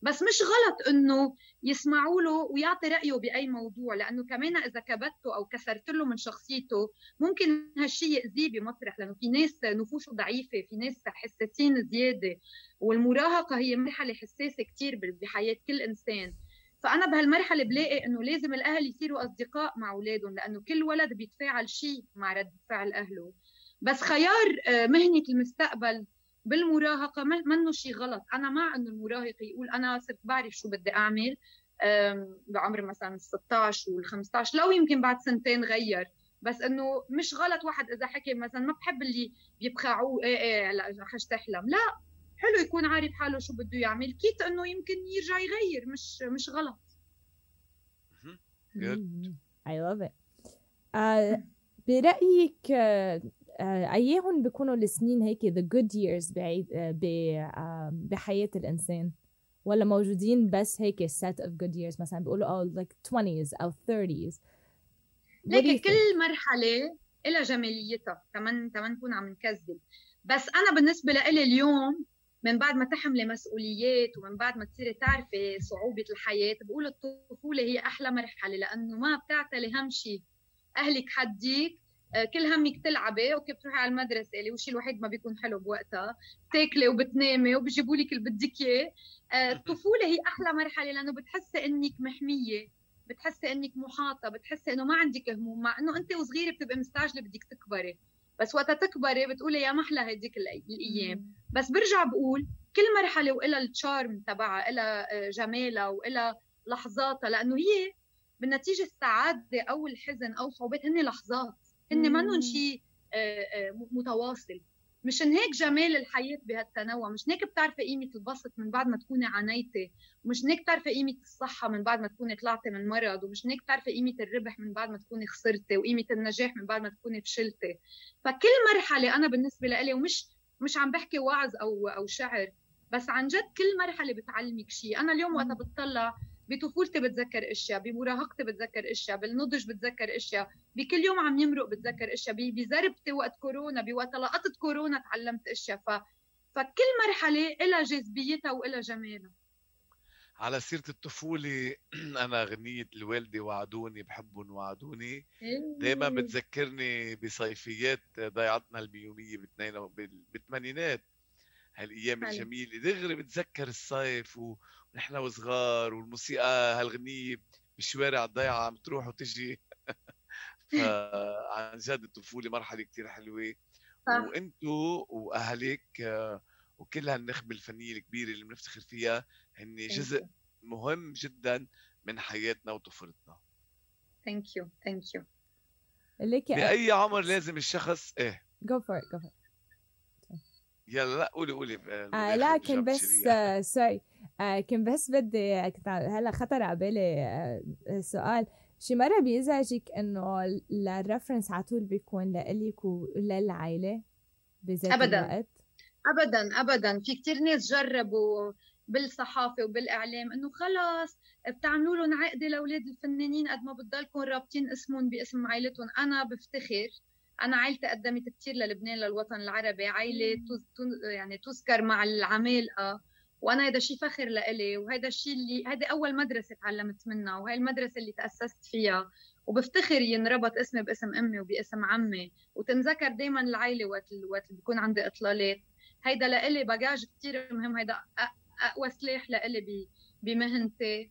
بس 0.02 0.22
مش 0.22 0.42
غلط 0.42 0.88
إنه 0.88 1.34
يسمعوا 1.62 2.22
له 2.22 2.32
ويعطي 2.32 2.88
رأيه 2.88 3.12
بأي 3.12 3.48
موضوع 3.48 3.94
لأنه 3.94 4.24
كمان 4.24 4.56
إذا 4.56 4.80
كبته 4.80 5.34
أو 5.36 5.44
كسرت 5.44 5.90
له 5.90 6.04
من 6.04 6.16
شخصيته 6.16 6.90
ممكن 7.20 7.72
هالشيء 7.78 8.10
يأذيه 8.10 8.50
بمطرح 8.60 8.98
لأنه 8.98 9.14
في 9.14 9.28
ناس 9.28 9.60
نفوسه 9.64 10.12
ضعيفة 10.12 10.62
في 10.70 10.76
ناس 10.76 11.02
حساسين 11.06 11.82
زيادة 11.82 12.36
والمراهقة 12.80 13.58
هي 13.58 13.76
مرحلة 13.76 14.14
حساسة 14.14 14.64
كثير 14.74 15.00
بحياة 15.22 15.56
كل 15.68 15.80
إنسان. 15.80 16.34
فأنا 16.82 17.06
بهالمرحلة 17.06 17.64
بلاقي 17.64 18.06
إنه 18.06 18.22
لازم 18.22 18.54
الأهل 18.54 18.86
يصيروا 18.86 19.24
أصدقاء 19.24 19.78
مع 19.78 19.90
أولادهم 19.90 20.34
لأنه 20.34 20.62
كل 20.68 20.82
ولد 20.82 21.12
بيتفاعل 21.12 21.68
شيء 21.68 22.04
مع 22.14 22.32
رد 22.32 22.52
فعل 22.68 22.92
أهله. 22.92 23.32
بس 23.80 24.00
خيار 24.00 24.56
آه، 24.68 24.86
مهنة 24.86 25.22
المستقبل 25.28 26.06
بالمراهقة 26.44 27.24
منه 27.24 27.72
شيء 27.72 27.96
غلط. 27.96 28.22
أنا 28.35 28.50
مع 28.50 28.74
إنه 28.74 28.90
المراهق 28.90 29.35
يقول 29.40 29.70
أنا 29.70 29.98
صرت 29.98 30.18
بعرف 30.24 30.53
شو 30.53 30.68
بدي 30.68 30.92
أعمل 30.94 31.37
بعمر 32.46 32.83
مثلا 32.83 33.14
ال 33.14 33.20
16 33.20 33.92
وال 33.92 34.05
15 34.05 34.59
لو 34.59 34.70
يمكن 34.70 35.00
بعد 35.00 35.18
سنتين 35.18 35.64
غير. 35.64 36.05
بس 36.42 36.62
إنه 36.62 37.05
مش 37.11 37.35
غلط 37.35 37.64
واحد 37.64 37.90
إذا 37.90 38.07
حكي 38.07 38.35
مثلا 38.35 38.61
ما 38.61 38.72
بحب 38.72 39.03
اللي 39.03 39.33
بيبخعوه 39.61 40.24
إيه 40.24 40.37
إيه 40.38 40.70
هلا 40.70 41.05
حش 41.05 41.24
تحلم 41.24 41.68
لا 41.68 41.96
حلو 42.37 42.64
يكون 42.64 42.87
عارف 42.87 43.12
حاله 43.12 43.38
شو 43.38 43.53
بده 43.53 43.79
يعمل. 43.79 44.12
كيت 44.12 44.42
إنه 44.42 44.68
يمكن 44.68 44.94
يرجع 45.07 45.38
يغير 45.38 45.88
مش 45.88 46.22
مش 46.22 46.50
غلط. 46.50 46.79
Good. 48.76 49.35
I 49.66 49.72
love 49.87 50.00
it. 50.09 50.14
Uh, 50.94 51.40
برأيك 51.88 52.66
uh, 53.61 53.94
أيهم 53.94 54.42
بيكونوا 54.42 54.75
السنين 54.75 55.23
هيك 55.23 55.46
the 55.46 55.62
good 55.62 55.94
years 55.94 56.33
بعيد 56.35 56.66
uh, 56.66 57.92
بحياة 57.92 58.51
الإنسان. 58.57 59.11
ولا 59.64 59.85
موجودين 59.85 60.51
بس 60.51 60.81
هيك 60.81 61.03
set 61.07 61.44
of 61.44 61.51
good 61.62 61.75
years. 61.75 62.01
مثلا 62.01 62.18
بيقولوا 62.18 62.64
oh 62.64 62.68
like 62.79 63.11
20s 63.12 63.51
أو 63.62 63.70
30s 63.70 64.38
ليك 65.46 65.85
كل 65.85 66.18
مرحلة 66.18 66.96
إلها 67.27 67.42
جماليتها. 67.42 68.23
كمان 68.35 68.70
كمان 68.70 68.92
نكون 68.92 69.12
عم 69.12 69.29
نكذب. 69.29 69.79
بس 70.25 70.49
أنا 70.55 70.75
بالنسبة 70.75 71.12
لإلي 71.12 71.42
اليوم 71.42 72.05
من 72.42 72.59
بعد 72.59 72.75
ما 72.75 72.85
تحملي 72.85 73.25
مسؤوليات 73.25 74.18
ومن 74.18 74.37
بعد 74.37 74.59
ما 74.59 74.64
تصيري 74.64 74.94
تعرفي 74.94 75.61
صعوبة 75.61 76.05
الحياة 76.11 76.57
بقول 76.62 76.87
الطفولة 76.87 77.62
هي 77.62 77.79
أحلى 77.79 78.11
مرحلة 78.11 78.57
لأنه 78.57 78.99
ما 78.99 79.16
بتعتلي 79.16 79.73
هم 79.75 79.90
شيء 79.90 80.23
أهلك 80.77 81.05
حديك 81.09 81.73
آه، 81.73 81.79
كل 82.35 82.53
همك 82.53 82.85
تلعبي 82.85 83.35
أوكي 83.35 83.53
بتروحي 83.53 83.79
على 83.79 83.90
المدرسة 83.90 84.38
اللي 84.38 84.51
هو 84.51 84.55
الشيء 84.55 84.75
الوحيد 84.75 85.01
ما 85.01 85.09
بيكون 85.09 85.38
حلو 85.38 85.59
بوقتها؟ 85.59 86.16
بتاكلي 86.51 86.88
وبتنامي 86.88 87.57
وبيجيبوا 87.57 87.96
لك 87.96 88.12
اللي 88.12 88.31
بدك 88.31 88.61
إياه. 88.61 88.92
آه، 89.33 89.53
الطفولة 89.53 90.07
هي 90.07 90.18
أحلى 90.27 90.53
مرحلة 90.53 90.92
لأنه 90.92 91.12
بتحسي 91.12 91.64
إنك 91.64 91.92
محمية 91.99 92.68
بتحسي 93.07 93.53
إنك 93.53 93.73
محاطة 93.77 94.29
بتحسي 94.29 94.73
إنه 94.73 94.85
ما 94.85 94.94
عندك 94.96 95.31
هموم 95.31 95.61
مع 95.62 95.79
إنه 95.79 95.96
انت 95.96 96.14
وصغيرة 96.14 96.55
بتبقي 96.55 96.77
مستعجلة 96.77 97.23
بدك 97.23 97.44
تكبري. 97.44 97.99
بس 98.40 98.55
وقتها 98.55 98.75
تكبري 98.75 99.27
بتقولي 99.27 99.61
يا 99.61 99.73
محلى 99.73 100.01
هديك 100.01 100.37
الأيام. 100.37 101.35
بس 101.53 101.70
برجع 101.70 102.05
بقول 102.05 102.46
كل 102.77 102.83
مرحلة 103.03 103.33
وإلها 103.33 103.59
التشارم 103.59 104.20
تبعها 104.27 104.68
إلها 104.70 105.27
آه، 105.27 105.31
جمالها 105.31 105.88
وإلها 105.88 106.37
لحظاتها 106.66 107.31
لأنه 107.31 107.57
هي 107.57 107.92
بالنتيجة 108.40 108.83
السعادة 108.83 109.62
أو 109.70 109.87
الحزن 109.87 110.33
أو 110.33 110.51
صعوبات 110.51 110.87
هن 110.87 111.05
لحظات. 111.05 111.55
هن 111.92 112.12
منهم 112.12 112.40
شيء 112.40 112.83
متواصل. 113.92 114.61
مشان 115.05 115.33
هيك 115.33 115.50
جمال 115.50 115.96
الحياة 115.96 116.38
بهالتنوع. 116.42 117.09
مش 117.11 117.24
هيك 117.29 117.44
بتعرفي 117.44 117.83
قيمة 117.83 118.11
البسط 118.14 118.53
من 118.57 118.70
بعد 118.70 118.87
ما 118.88 118.96
تكوني 118.96 119.26
عانيتي 119.26 119.90
ومش 120.24 120.44
هيك 120.44 120.62
بتعرفي 120.62 120.90
قيمة 120.90 121.14
الصحة 121.22 121.68
من 121.68 121.83
بعد 121.83 122.00
ما 122.00 122.09
تكوني 122.09 122.37
طلعتي 122.37 122.70
من 122.70 122.88
مرض 122.88 123.24
ومش 123.24 123.46
هيك 123.46 123.62
بتعرفي 123.62 123.90
قيمة 123.92 124.14
الربح 124.20 124.59
من 124.59 124.72
بعد 124.72 124.90
ما 124.90 124.98
تكوني 124.98 125.26
خسرتي 125.26 125.76
وقيمة 125.76 126.05
النجاح 126.11 126.57
من 126.57 126.66
بعد 126.66 126.83
ما 126.83 126.88
تكوني 126.88 127.20
فشلتي. 127.20 127.79
فكل 128.24 128.48
مرحلة 128.74 129.14
أنا 129.16 129.26
بالنسبة 129.29 129.68
لي 129.68 129.94
ومش 129.94 130.26
مش 130.61 130.76
عم 130.76 130.90
بحكي 130.90 131.18
وعظ 131.18 131.50
أو 131.61 131.88
أو 131.88 132.07
شعر 132.07 132.48
بس 132.92 133.09
عن 133.09 133.26
جد 133.26 133.44
كل 133.57 133.79
مرحلة 133.87 134.12
بتعلمك 134.12 134.70
شيء 134.70 135.00
أنا 135.00 135.12
اليوم 135.12 135.35
وقتها 135.35 135.55
بتطلع 135.55 136.14
بطفولتي 136.50 137.00
بتذكر 137.00 137.50
إشياء 137.50 137.80
بمراهقتي 137.80 138.44
بتذكر 138.44 138.90
إشياء 138.90 139.16
بالنضج 139.16 139.66
بتذكر 139.68 140.16
إشياء 140.16 140.50
بكل 140.76 141.04
يوم 141.04 141.18
عم 141.18 141.38
يمرق 141.38 141.68
بتذكر 141.68 142.14
إشياء 142.14 142.36
بزربتي 142.50 143.12
وقت 143.12 143.36
كورونا 143.36 143.82
بوقت 143.82 144.14
لقطت 144.14 144.56
كورونا 144.56 144.98
تعلمت 144.98 145.48
إشياء. 145.48 145.78
ف... 145.86 145.90
فكل 146.54 146.90
مرحلة 147.06 147.56
لها 147.60 147.82
جاذبيتها 147.82 148.52
ولها 148.52 148.80
جمالها. 148.80 149.30
على 150.36 150.60
سيرة 150.60 150.82
الطفولة 150.88 151.74
أنا 152.24 152.44
غنية 152.44 152.88
الوالدة 152.96 153.40
وعدوني 153.40 154.02
بحبهم 154.02 154.50
وعدوني. 154.50 155.26
دائما 155.78 156.08
إيه. 156.08 156.14
بتذكرني 156.14 157.16
بصيفيات 157.16 158.00
ضيعتنا 158.20 158.78
البيومية 158.78 159.36
بالثمانينات. 160.32 161.04
هالأيام 161.76 162.24
الجميلة. 162.24 162.78
دغري 162.83 163.14
بتذكر 163.16 163.68
الصيف 163.68 164.38
ونحن 164.38 165.16
وصغار 165.16 165.94
والموسيقى 165.94 166.74
هالغنية 166.80 167.37
بالشوارع 167.76 168.24
الضيعة 168.24 168.66
عم 168.66 168.76
تروح 168.76 169.06
وتجي. 169.09 169.61
فعن 170.68 171.78
جد 171.78 172.02
الطفوله 172.04 172.50
مرحلة 172.50 172.83
كتير 172.83 173.09
حلوة. 173.09 173.54
وأنتو 174.09 175.06
وأهلك 175.09 175.83
وكل 176.78 177.09
هالنخبة 177.09 177.54
الفنية 177.56 177.92
الكبيرة 177.92 178.30
اللي 178.30 178.44
بنفتخر 178.44 178.80
فيها 178.80 179.26
هن 179.56 179.76
جزء 179.76 180.26
مهم 180.62 181.12
جدا 181.12 181.68
من 182.04 182.20
حياتنا 182.20 182.72
وطفولتنا. 182.72 183.40
thank 184.24 184.56
you 184.56 184.70
thank 184.85 185.14
you 185.14 185.24
bye 186.54 186.90
عمر 186.92 187.20
لازم 187.20 187.56
الشخص 187.56 188.12
إيه؟ 188.18 188.42
go 188.68 188.80
for 188.80 188.96
it 188.98 189.04
go 189.12 189.18
for 189.18 189.30
يلا 190.90 191.16
لا 191.18 191.31
قولي 191.35 191.53
قولي 191.53 191.79
آه 192.14 192.37
لكن 192.37 192.85
بس 192.85 193.26
آه 193.26 193.61
sorry. 193.61 194.00
آه 194.40 194.61
كان 194.61 194.85
بس 194.85 195.11
بدي 195.11 195.55
هلا 195.87 196.31
خطر 196.31 196.62
على 196.62 196.76
بالي 196.79 197.16
آه 197.88 198.00
سؤال. 198.00 198.46
شي 198.79 198.94
مرة 198.94 199.20
بيزعجك 199.20 199.90
إنه 199.96 200.44
ال 200.72 200.80
reference 200.80 201.50
على 201.50 201.62
طول 201.62 201.81
بيكون 201.81 202.33
لإلك 202.33 202.85
وللعائلة 202.85 204.03
بذات 204.62 204.92
ابدا. 204.92 205.18
الوقت؟ 205.20 205.46
ابدا 206.07 206.61
ابدا. 206.61 207.00
في 207.00 207.14
كتير 207.14 207.38
ناس 207.38 207.72
جربوا 207.72 208.53
بالصحافة 208.88 209.64
وبالإعلام 209.64 210.33
إنه 210.33 210.50
خلص 210.50 211.18
بتعملوا 211.48 211.96
لهم 211.96 212.22
عقده 212.22 212.48
لأولاد 212.48 212.83
الفنانين 212.87 213.48
قد 213.48 213.59
ما 213.64 213.72
بتضلكم 213.72 214.20
رابطين 214.20 214.70
اسمهم 214.70 215.09
باسم 215.09 215.46
عائلتهم. 215.46 215.87
أنا 215.98 216.24
بفتخر. 216.24 216.88
أنا 217.42 217.57
عائلتي 217.57 217.87
قدمت 217.87 218.29
كثير 218.29 218.55
للبنان 218.55 218.98
للوطن 218.98 219.40
العربي 219.40 219.87
عائلة 219.87 220.42
يعني 221.12 221.38
تذكر 221.38 221.83
مع 221.83 222.05
العمالقه 222.05 223.00
وأنا 223.40 223.66
هذا 223.66 223.79
شيء 223.79 223.96
فخر 223.96 224.24
لإلي 224.24 224.76
وهذا 224.76 225.09
الشيء 225.09 225.33
اللي 225.33 225.64
هذه 225.66 225.85
أول 225.85 226.16
مدرسة 226.16 226.55
تعلمت 226.55 227.09
منها 227.09 227.38
وهي 227.38 227.55
المدرسة 227.55 227.98
اللي 227.98 228.12
تأسست 228.12 228.64
فيها. 228.64 229.11
وبفتخر 229.46 230.00
ينربط 230.03 230.59
اسمي 230.59 230.83
باسم 230.83 231.14
أمي 231.14 231.40
وباسم 231.40 231.85
عمي 231.85 232.33
وتنذكر 232.55 233.09
دائما 233.09 233.40
العائلة 233.40 233.85
وقت 233.85 234.12
وقت 234.31 234.53
بيكون 234.53 234.79
عندي 234.79 235.07
إطلالات. 235.07 235.61
هيدا 236.05 236.29
لإلي 236.29 236.64
باجاج 236.64 237.05
كثير 237.18 237.55
مهم 237.55 237.76
هيدا 237.76 238.00
أقوى 238.61 238.90
سلاح 238.90 239.31
لإلي 239.31 239.88
بمهنتي. 240.22 241.11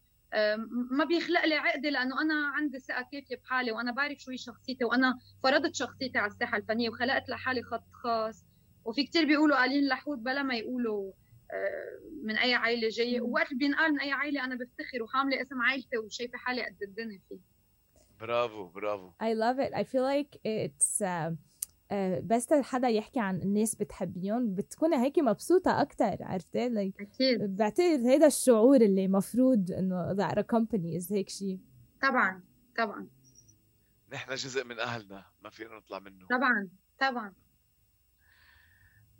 ما 0.91 1.05
بيخلق 1.05 1.45
لي 1.45 1.55
عقدة 1.55 1.89
لأنه 1.89 2.21
أنا 2.21 2.47
عندي 2.47 2.79
ثقة 2.79 3.01
كافيه 3.01 3.35
بحالي 3.35 3.71
وأنا 3.71 3.91
بعرف 3.91 4.17
شو 4.17 4.31
هي 4.31 4.37
شخصيتي 4.37 4.85
وأنا 4.85 5.19
فرضت 5.43 5.75
شخصيتي 5.75 6.17
على 6.17 6.31
الساحة 6.31 6.57
الفنية 6.57 6.89
وخلقت 6.89 7.29
لحالي 7.29 7.63
خط 7.63 7.83
خاص. 7.91 8.45
وفي 8.85 9.03
كتير 9.03 9.25
بيقولوا 9.25 9.57
قالين 9.57 9.87
لحود 9.87 10.23
بلا 10.23 10.43
ما 10.43 10.55
يقولوا 10.55 11.11
من 12.23 12.37
أي 12.37 12.53
عائله 12.53 12.89
جاية. 12.89 13.21
ووقت 13.21 13.53
بينقال 13.53 13.91
من 13.93 13.99
أي 13.99 14.11
عائله 14.11 14.43
أنا 14.43 14.55
بفتخر 14.55 15.03
وحاملة 15.03 15.41
اسم 15.41 15.61
عائلتي 15.61 15.97
وشايفة 15.97 16.37
حالي 16.37 16.65
قد 16.65 16.77
الدنيا 16.81 17.19
فيه. 17.29 17.39
برافو 18.19 18.67
برافو. 18.67 19.11
I 19.23 19.33
love 19.33 19.59
it. 19.59 19.73
I 19.73 19.83
feel 19.83 20.03
like 20.03 20.35
it's 20.45 21.01
uh, 21.01 21.31
بس 22.21 22.53
حدا 22.53 22.87
يحكي 22.87 23.19
عن 23.19 23.41
الناس 23.41 23.75
بتحبيهم 23.75 24.55
بتكوني 24.55 24.97
هيك 24.97 25.19
مبسوطة 25.19 25.81
أكتر 25.81 26.17
عرفتي؟ 26.21 26.69
like 26.69 27.01
أكيد. 27.01 27.55
بعتقد 27.55 28.05
هيدا 28.05 28.27
الشعور 28.27 28.81
اللي 28.81 29.07
مفروض 29.07 29.71
إنه 29.71 30.15
that 30.15 30.35
a 30.35 30.43
company 30.43 31.01
is 31.03 31.11
هيك 31.11 31.29
شيء 31.29 31.59
طبعا 32.01 32.43
طبعا. 32.77 33.07
نحن 34.13 34.35
جزء 34.35 34.63
من 34.63 34.79
أهلنا 34.79 35.25
ما 35.41 35.49
فينا 35.49 35.75
نطلع 35.75 35.99
منه. 35.99 36.27
طبعا 36.27 36.69
طبعا. 36.99 37.33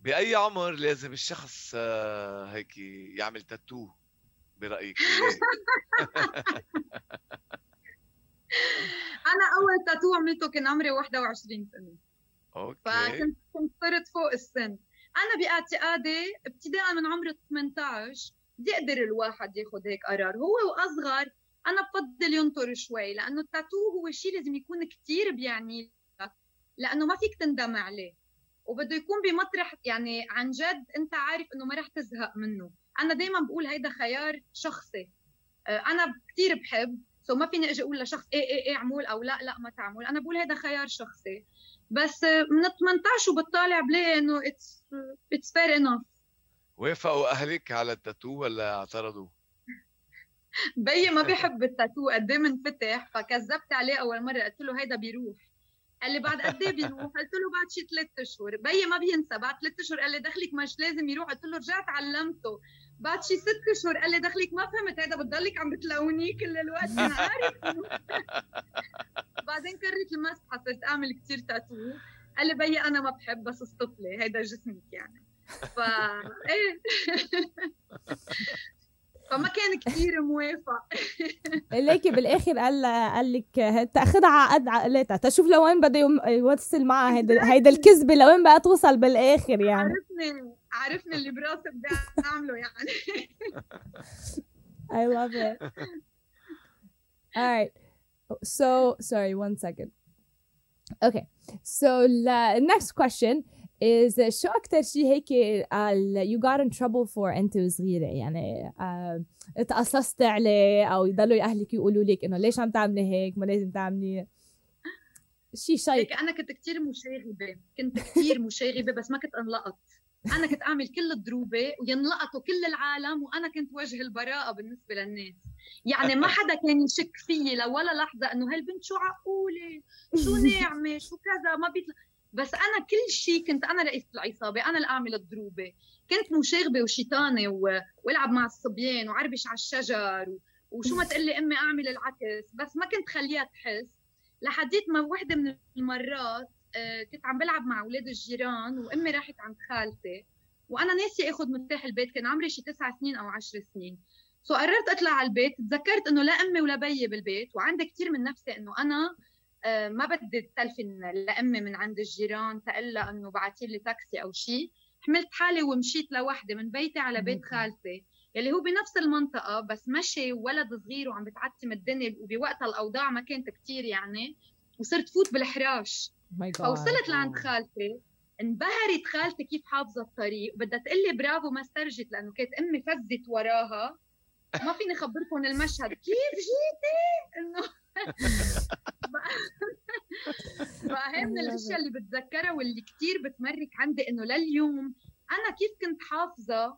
بأي 0.01 0.35
عمر 0.35 0.71
لازم 0.71 1.13
الشخص 1.13 1.71
آه، 1.75 2.45
هيك 2.45 2.77
يعمل 3.17 3.41
تاتو 3.41 3.89
برأيك؟ 4.57 4.97
أنا 9.31 9.45
أول 9.57 9.85
تاتو 9.85 10.13
عملته 10.15 10.49
كان 10.49 10.67
عمري 10.67 10.91
21 10.91 11.65
سنة. 11.71 12.08
أوكي. 12.59 12.79
فكنت 12.85 13.37
كنت 13.53 13.71
صرت 13.81 14.07
فوق 14.07 14.31
السن. 14.33 14.77
أنا 15.17 15.35
باعتقادي 15.39 16.33
ابتداء 16.47 16.93
من 16.93 17.05
عمر 17.05 17.31
18 17.49 18.33
بيقدر 18.57 19.03
الواحد 19.03 19.57
ياخذ 19.57 19.87
هيك 19.87 20.05
قرار. 20.05 20.37
هو 20.37 20.55
وأصغر 20.69 21.29
أنا 21.67 21.81
بفضل 21.81 22.33
ينطر 22.33 22.73
شوي 22.73 23.13
لأنه 23.13 23.41
التاتو 23.41 23.77
هو 23.97 24.11
شيء 24.11 24.35
لازم 24.35 24.55
يكون 24.55 24.87
كثير 24.87 25.31
بيعني 25.31 25.91
لك 26.21 26.31
لأنه 26.77 27.05
ما 27.05 27.15
فيك 27.15 27.35
تندم 27.39 27.75
عليه. 27.75 28.13
وبده 28.65 28.95
يكون 28.95 29.17
بمطرح 29.21 29.75
يعني 29.85 30.27
عن 30.29 30.51
جد 30.51 30.85
أنت 30.97 31.13
عارف 31.13 31.47
إنه 31.55 31.65
ما 31.65 31.75
رح 31.75 31.87
تزهق 31.87 32.37
منه. 32.37 32.71
أنا 32.99 33.13
دائما 33.13 33.39
بقول 33.39 33.67
هيدا 33.67 33.89
خيار 33.89 34.39
شخصي. 34.53 35.09
آه، 35.67 35.83
أنا 35.87 36.13
كثير 36.29 36.55
بحب 36.55 36.99
so 37.23 37.35
ما 37.35 37.47
فيني 37.47 37.69
أجي 37.71 37.81
أقول 37.81 37.99
لشخص 37.99 38.27
إيه 38.33 38.39
إيه 38.39 38.63
إيه 38.69 38.75
اعمل 38.75 39.05
أو 39.05 39.23
لا 39.23 39.37
لا 39.41 39.59
ما 39.59 39.69
تعمل. 39.69 40.05
أنا 40.05 40.19
بقول 40.19 40.37
هيدا 40.37 40.55
خيار 40.55 40.87
شخصي. 40.87 41.45
بس 41.91 42.23
من 42.23 42.63
18 42.63 43.31
وبالطالع 43.31 43.79
بلاقي 43.79 44.17
إنه 44.17 44.47
it's 44.47 44.85
it's 45.33 45.53
fair 45.53 45.75
enough 45.75 46.01
وافقوا 46.77 47.31
أهلك 47.31 47.71
على 47.71 47.91
التاتو 47.91 48.29
ولا 48.29 48.75
اعترضوا؟ 48.75 49.27
بيي 50.77 51.09
ما 51.09 51.21
بيحب 51.21 51.63
التاتو 51.63 52.09
قد 52.09 52.31
إيه 52.31 52.37
منفتح. 52.37 53.11
فكذبت 53.13 53.73
عليه 53.73 53.95
أول 53.95 54.23
مرة 54.23 54.39
قلت 54.39 54.61
له 54.61 54.81
هيدا 54.81 54.95
بيروح. 54.95 55.35
قال 56.01 56.11
لي 56.11 56.19
بعد 56.19 56.41
قد 56.41 56.63
إيه 56.63 56.71
بيروح؟ 56.71 57.03
قلت 57.03 57.33
له 57.33 57.49
بعد 57.53 57.71
شي 57.71 57.87
ثلاث 57.91 58.07
أشهر، 58.19 58.57
بيي 58.57 58.85
ما 58.85 58.97
بينسى. 58.97 59.37
بعد 59.37 59.55
ثلاث 59.61 59.79
أشهر 59.79 59.99
قال 59.99 60.11
لي 60.11 60.19
دخلك 60.19 60.53
مش 60.53 60.79
لازم 60.79 61.09
يروح، 61.09 61.29
قلت 61.29 61.45
له 61.45 61.57
رجعت 61.57 61.85
علمته، 61.87 62.59
بعد 62.99 63.23
شي 63.23 63.37
ست 63.37 63.61
اشهر 63.77 63.97
قال 63.97 64.11
لي 64.11 64.19
دخلك 64.19 64.53
ما 64.53 64.65
فهمت 64.65 64.99
هيدا 64.99 65.15
بتضلك 65.15 65.57
عم 65.57 65.69
بتلونيه 65.69 66.37
كل 66.37 66.57
الوقت 66.57 66.89
أنا 66.91 67.15
عارف 67.15 67.53
بعدين 69.47 69.77
كررت 69.77 70.11
المسحه 70.13 70.63
صرت 70.65 70.83
أعمل 70.87 71.19
كثير 71.23 71.39
تاتو 71.39 71.75
قال 72.37 72.47
لي 72.47 72.53
بيي 72.53 72.81
أنا 72.81 73.01
ما 73.01 73.09
بحب 73.09 73.43
بس 73.43 73.61
اصطفلي 73.61 74.23
هيدا 74.23 74.41
جسمك 74.41 74.83
يعني. 74.91 75.23
ف 75.75 75.79
إيه. 76.49 76.81
فما 79.31 79.47
كان 79.47 79.79
كثير 79.85 80.21
موافق. 80.21 80.85
ليكي 81.71 82.11
بالآخر 82.11 82.57
قال 82.59 82.85
قال 82.85 83.33
لك 83.33 83.45
تأخذها 83.93 84.29
على 84.29 84.53
قد 84.59 84.67
عقلتها 84.67 85.17
تشوف 85.17 85.47
لوين 85.47 85.81
بده 85.81 85.99
يوصل 86.27 86.85
معها 86.85 87.17
هيدا 87.17 87.51
هيدا 87.53 87.69
الكذبة 87.69 88.13
لوين 88.15 88.43
بقى 88.43 88.59
توصل 88.59 88.97
بالآخر 88.97 89.61
يعني. 89.61 89.93
عرفني. 89.93 90.58
عرفني 90.71 91.15
اللي 91.15 91.31
براسي 91.31 91.69
بدي 91.69 91.95
أعمله 92.25 92.55
يعني 92.55 92.89
I 94.91 95.05
love 95.05 95.35
it. 95.35 95.57
All 97.35 97.43
right. 97.55 97.71
So, 98.43 98.95
sorry, 98.99 99.35
one 99.35 99.55
second. 99.57 99.91
Okay. 101.03 101.27
So, 101.63 102.07
the 102.07 102.59
next 102.59 102.93
question 102.93 103.43
is 103.81 104.19
شو 104.29 104.47
أكتر 104.47 104.81
شيء 104.81 105.05
هيك 105.05 105.29
you 106.27 106.39
got 106.39 106.59
in 106.59 106.69
trouble 106.69 107.05
for 107.05 107.37
أنت 107.37 107.57
وصغيرة 107.57 108.05
يعني 108.05 108.73
uh, 108.79 109.23
تقصصت 109.63 110.21
عليه 110.21 110.85
أو 110.85 111.05
يضلوا 111.05 111.41
أهلك 111.41 111.73
يقولوا 111.73 112.03
لك 112.03 112.25
إنه 112.25 112.37
ليش 112.37 112.59
عم 112.59 112.71
تعملي 112.71 113.01
هيك 113.01 113.37
ما 113.37 113.45
لازم 113.45 113.71
تعملي 113.71 114.27
شيء 115.55 115.77
شيء 115.77 116.19
أنا 116.19 116.31
كنت 116.31 116.51
كثير 116.51 116.79
مشاغبة 116.79 117.57
كنت 117.77 117.99
كثير 117.99 118.39
مشاغبة 118.39 118.91
بس 118.91 119.11
ما 119.11 119.19
كنت 119.19 119.35
أنلقط 119.35 119.79
أنا 120.25 120.47
كنت 120.47 120.61
أعمل 120.61 120.87
كل 120.87 121.11
الضروبة 121.11 121.73
وينلقطوا 121.81 122.41
كل 122.41 122.65
العالم 122.67 123.23
وأنا 123.23 123.47
كنت 123.47 123.69
وجه 123.73 124.01
البراءة 124.01 124.51
بالنسبة 124.51 124.95
للناس. 124.95 125.33
يعني 125.85 126.15
ما 126.15 126.27
حدا 126.27 126.55
كان 126.55 126.81
يشك 126.81 127.11
فيي 127.17 127.55
لولا 127.55 127.93
لحظة 127.93 128.27
إنه 128.27 128.53
هالبنت 128.53 128.83
شو 128.83 128.95
عقولة؟ 128.95 129.81
شو 130.23 130.35
ناعمة؟ 130.47 130.97
شو 130.97 131.17
كذا؟ 131.17 131.55
ما 131.55 131.69
بيطلع. 131.69 131.93
بس 132.33 132.53
أنا 132.53 132.85
كل 132.85 133.11
شيء 133.11 133.47
كنت 133.47 133.65
أنا 133.65 133.83
رئيسة 133.83 134.07
العصابة 134.15 134.65
أنا 134.65 134.77
اللي 134.77 134.87
أعمل 134.87 135.15
الضروبة. 135.15 135.73
كنت 136.09 136.39
مشاغبة 136.39 136.81
وشيطانة 136.83 137.47
و... 137.47 137.79
والعب 138.03 138.29
مع 138.29 138.45
الصبيان 138.45 139.09
وعربش 139.09 139.47
على 139.47 139.53
الشجر 139.53 140.25
و... 140.29 140.39
وشو 140.71 140.95
ما 140.95 141.03
تقول 141.03 141.25
لي 141.25 141.37
أمي 141.37 141.55
أعمل 141.55 141.87
العكس. 141.87 142.53
بس 142.53 142.77
ما 142.77 142.85
كنت 142.85 143.09
خليها 143.09 143.43
تحس. 143.43 143.87
لحديت 144.41 144.89
ما 144.89 145.01
وحدة 145.01 145.35
من 145.35 145.55
المرات 145.77 146.49
كنت 147.11 147.25
عم 147.25 147.37
بلعب 147.37 147.65
مع 147.65 147.81
أولاد 147.81 148.07
الجيران 148.07 148.79
وأمي 148.79 149.11
راحت 149.11 149.35
عند 149.39 149.55
خالتي 149.69 150.25
وأنا 150.69 150.93
ناسي 150.93 151.29
آخذ 151.29 151.51
مفتاح 151.51 151.85
البيت 151.85 152.11
كان 152.11 152.27
عمري 152.27 152.49
شي 152.49 152.61
تسع 152.61 152.91
سنين 152.99 153.15
أو 153.15 153.27
عشر 153.27 153.59
سنين. 153.73 153.97
so 154.43 154.53
قررت 154.55 154.89
أطلع 154.89 155.11
على 155.11 155.27
البيت 155.27 155.57
تذكرت 155.57 156.07
إنه 156.07 156.23
لا 156.23 156.31
أمي 156.31 156.61
ولا 156.61 156.75
بيي 156.75 157.07
بالبيت 157.07 157.55
وعندي 157.55 157.85
كثير 157.85 158.11
من 158.11 158.23
نفسي 158.23 158.57
إنه 158.57 158.73
أنا 158.79 159.15
آه، 159.65 159.89
ما 159.89 160.05
بدي 160.05 160.37
اتلفن 160.37 161.11
لامي 161.13 161.61
من 161.61 161.75
عند 161.75 161.99
الجيران 161.99 162.63
تقلها 162.63 163.09
إنه 163.09 163.31
بعتي 163.31 163.67
لي 163.67 163.79
تاكسي 163.79 164.21
أو 164.21 164.31
شيء 164.31 164.71
حملت 165.01 165.27
حالي 165.31 165.63
ومشيت 165.63 166.11
لوحدي 166.11 166.55
من 166.55 166.69
بيتي 166.71 166.99
على 166.99 167.21
بيت 167.21 167.45
خالتي 167.45 168.03
يلي 168.35 168.51
هو 168.51 168.61
بنفس 168.61 168.97
المنطقة 168.97 169.59
بس 169.59 169.87
مشي 169.87 170.33
ولد 170.33 170.81
صغير 170.85 171.09
وعم 171.09 171.23
بتعتم 171.23 171.71
الدنيا 171.71 172.15
وبوقتها 172.19 172.65
الأوضاع 172.65 173.09
ما 173.09 173.21
كانت 173.21 173.49
كتير 173.49 173.85
يعني 173.85 174.37
وصرت 174.79 175.09
فوت 175.09 175.33
بالحراش. 175.33 176.11
Oh 176.31 176.57
فوصلت 176.57 177.09
لعند 177.09 177.35
خالتي. 177.35 177.99
انبهرت 178.41 179.07
خالتي 179.07 179.43
كيف 179.43 179.61
حافظة 179.65 180.01
الطريق. 180.01 180.53
وبدها 180.53 180.79
تقول 180.79 180.97
لي 181.07 181.13
برافو 181.17 181.49
ما 181.49 181.61
استرجت 181.61 182.11
لأنه 182.11 182.33
كانت 182.33 182.53
أمي 182.53 182.81
فزت 182.81 183.27
وراها. 183.27 183.97
ما 184.63 184.73
فيني 184.73 184.93
اخبركم 184.93 185.45
المشهد. 185.45 185.93
كيف 185.93 186.35
جيتي؟ 186.35 187.37
إنه 187.37 187.61
بقى 190.83 191.15
هي 191.15 191.25
من 191.25 191.39
الأشياء 191.39 191.79
اللي 191.79 191.99
بتذكرها 191.99 192.51
واللي 192.51 192.81
كثير 192.81 193.21
بتمرك 193.25 193.69
عندي 193.79 194.09
إنه 194.09 194.23
لليوم 194.23 194.95
أنا 195.31 195.55
كيف 195.55 195.71
كنت 195.81 196.01
حافظة 196.01 196.77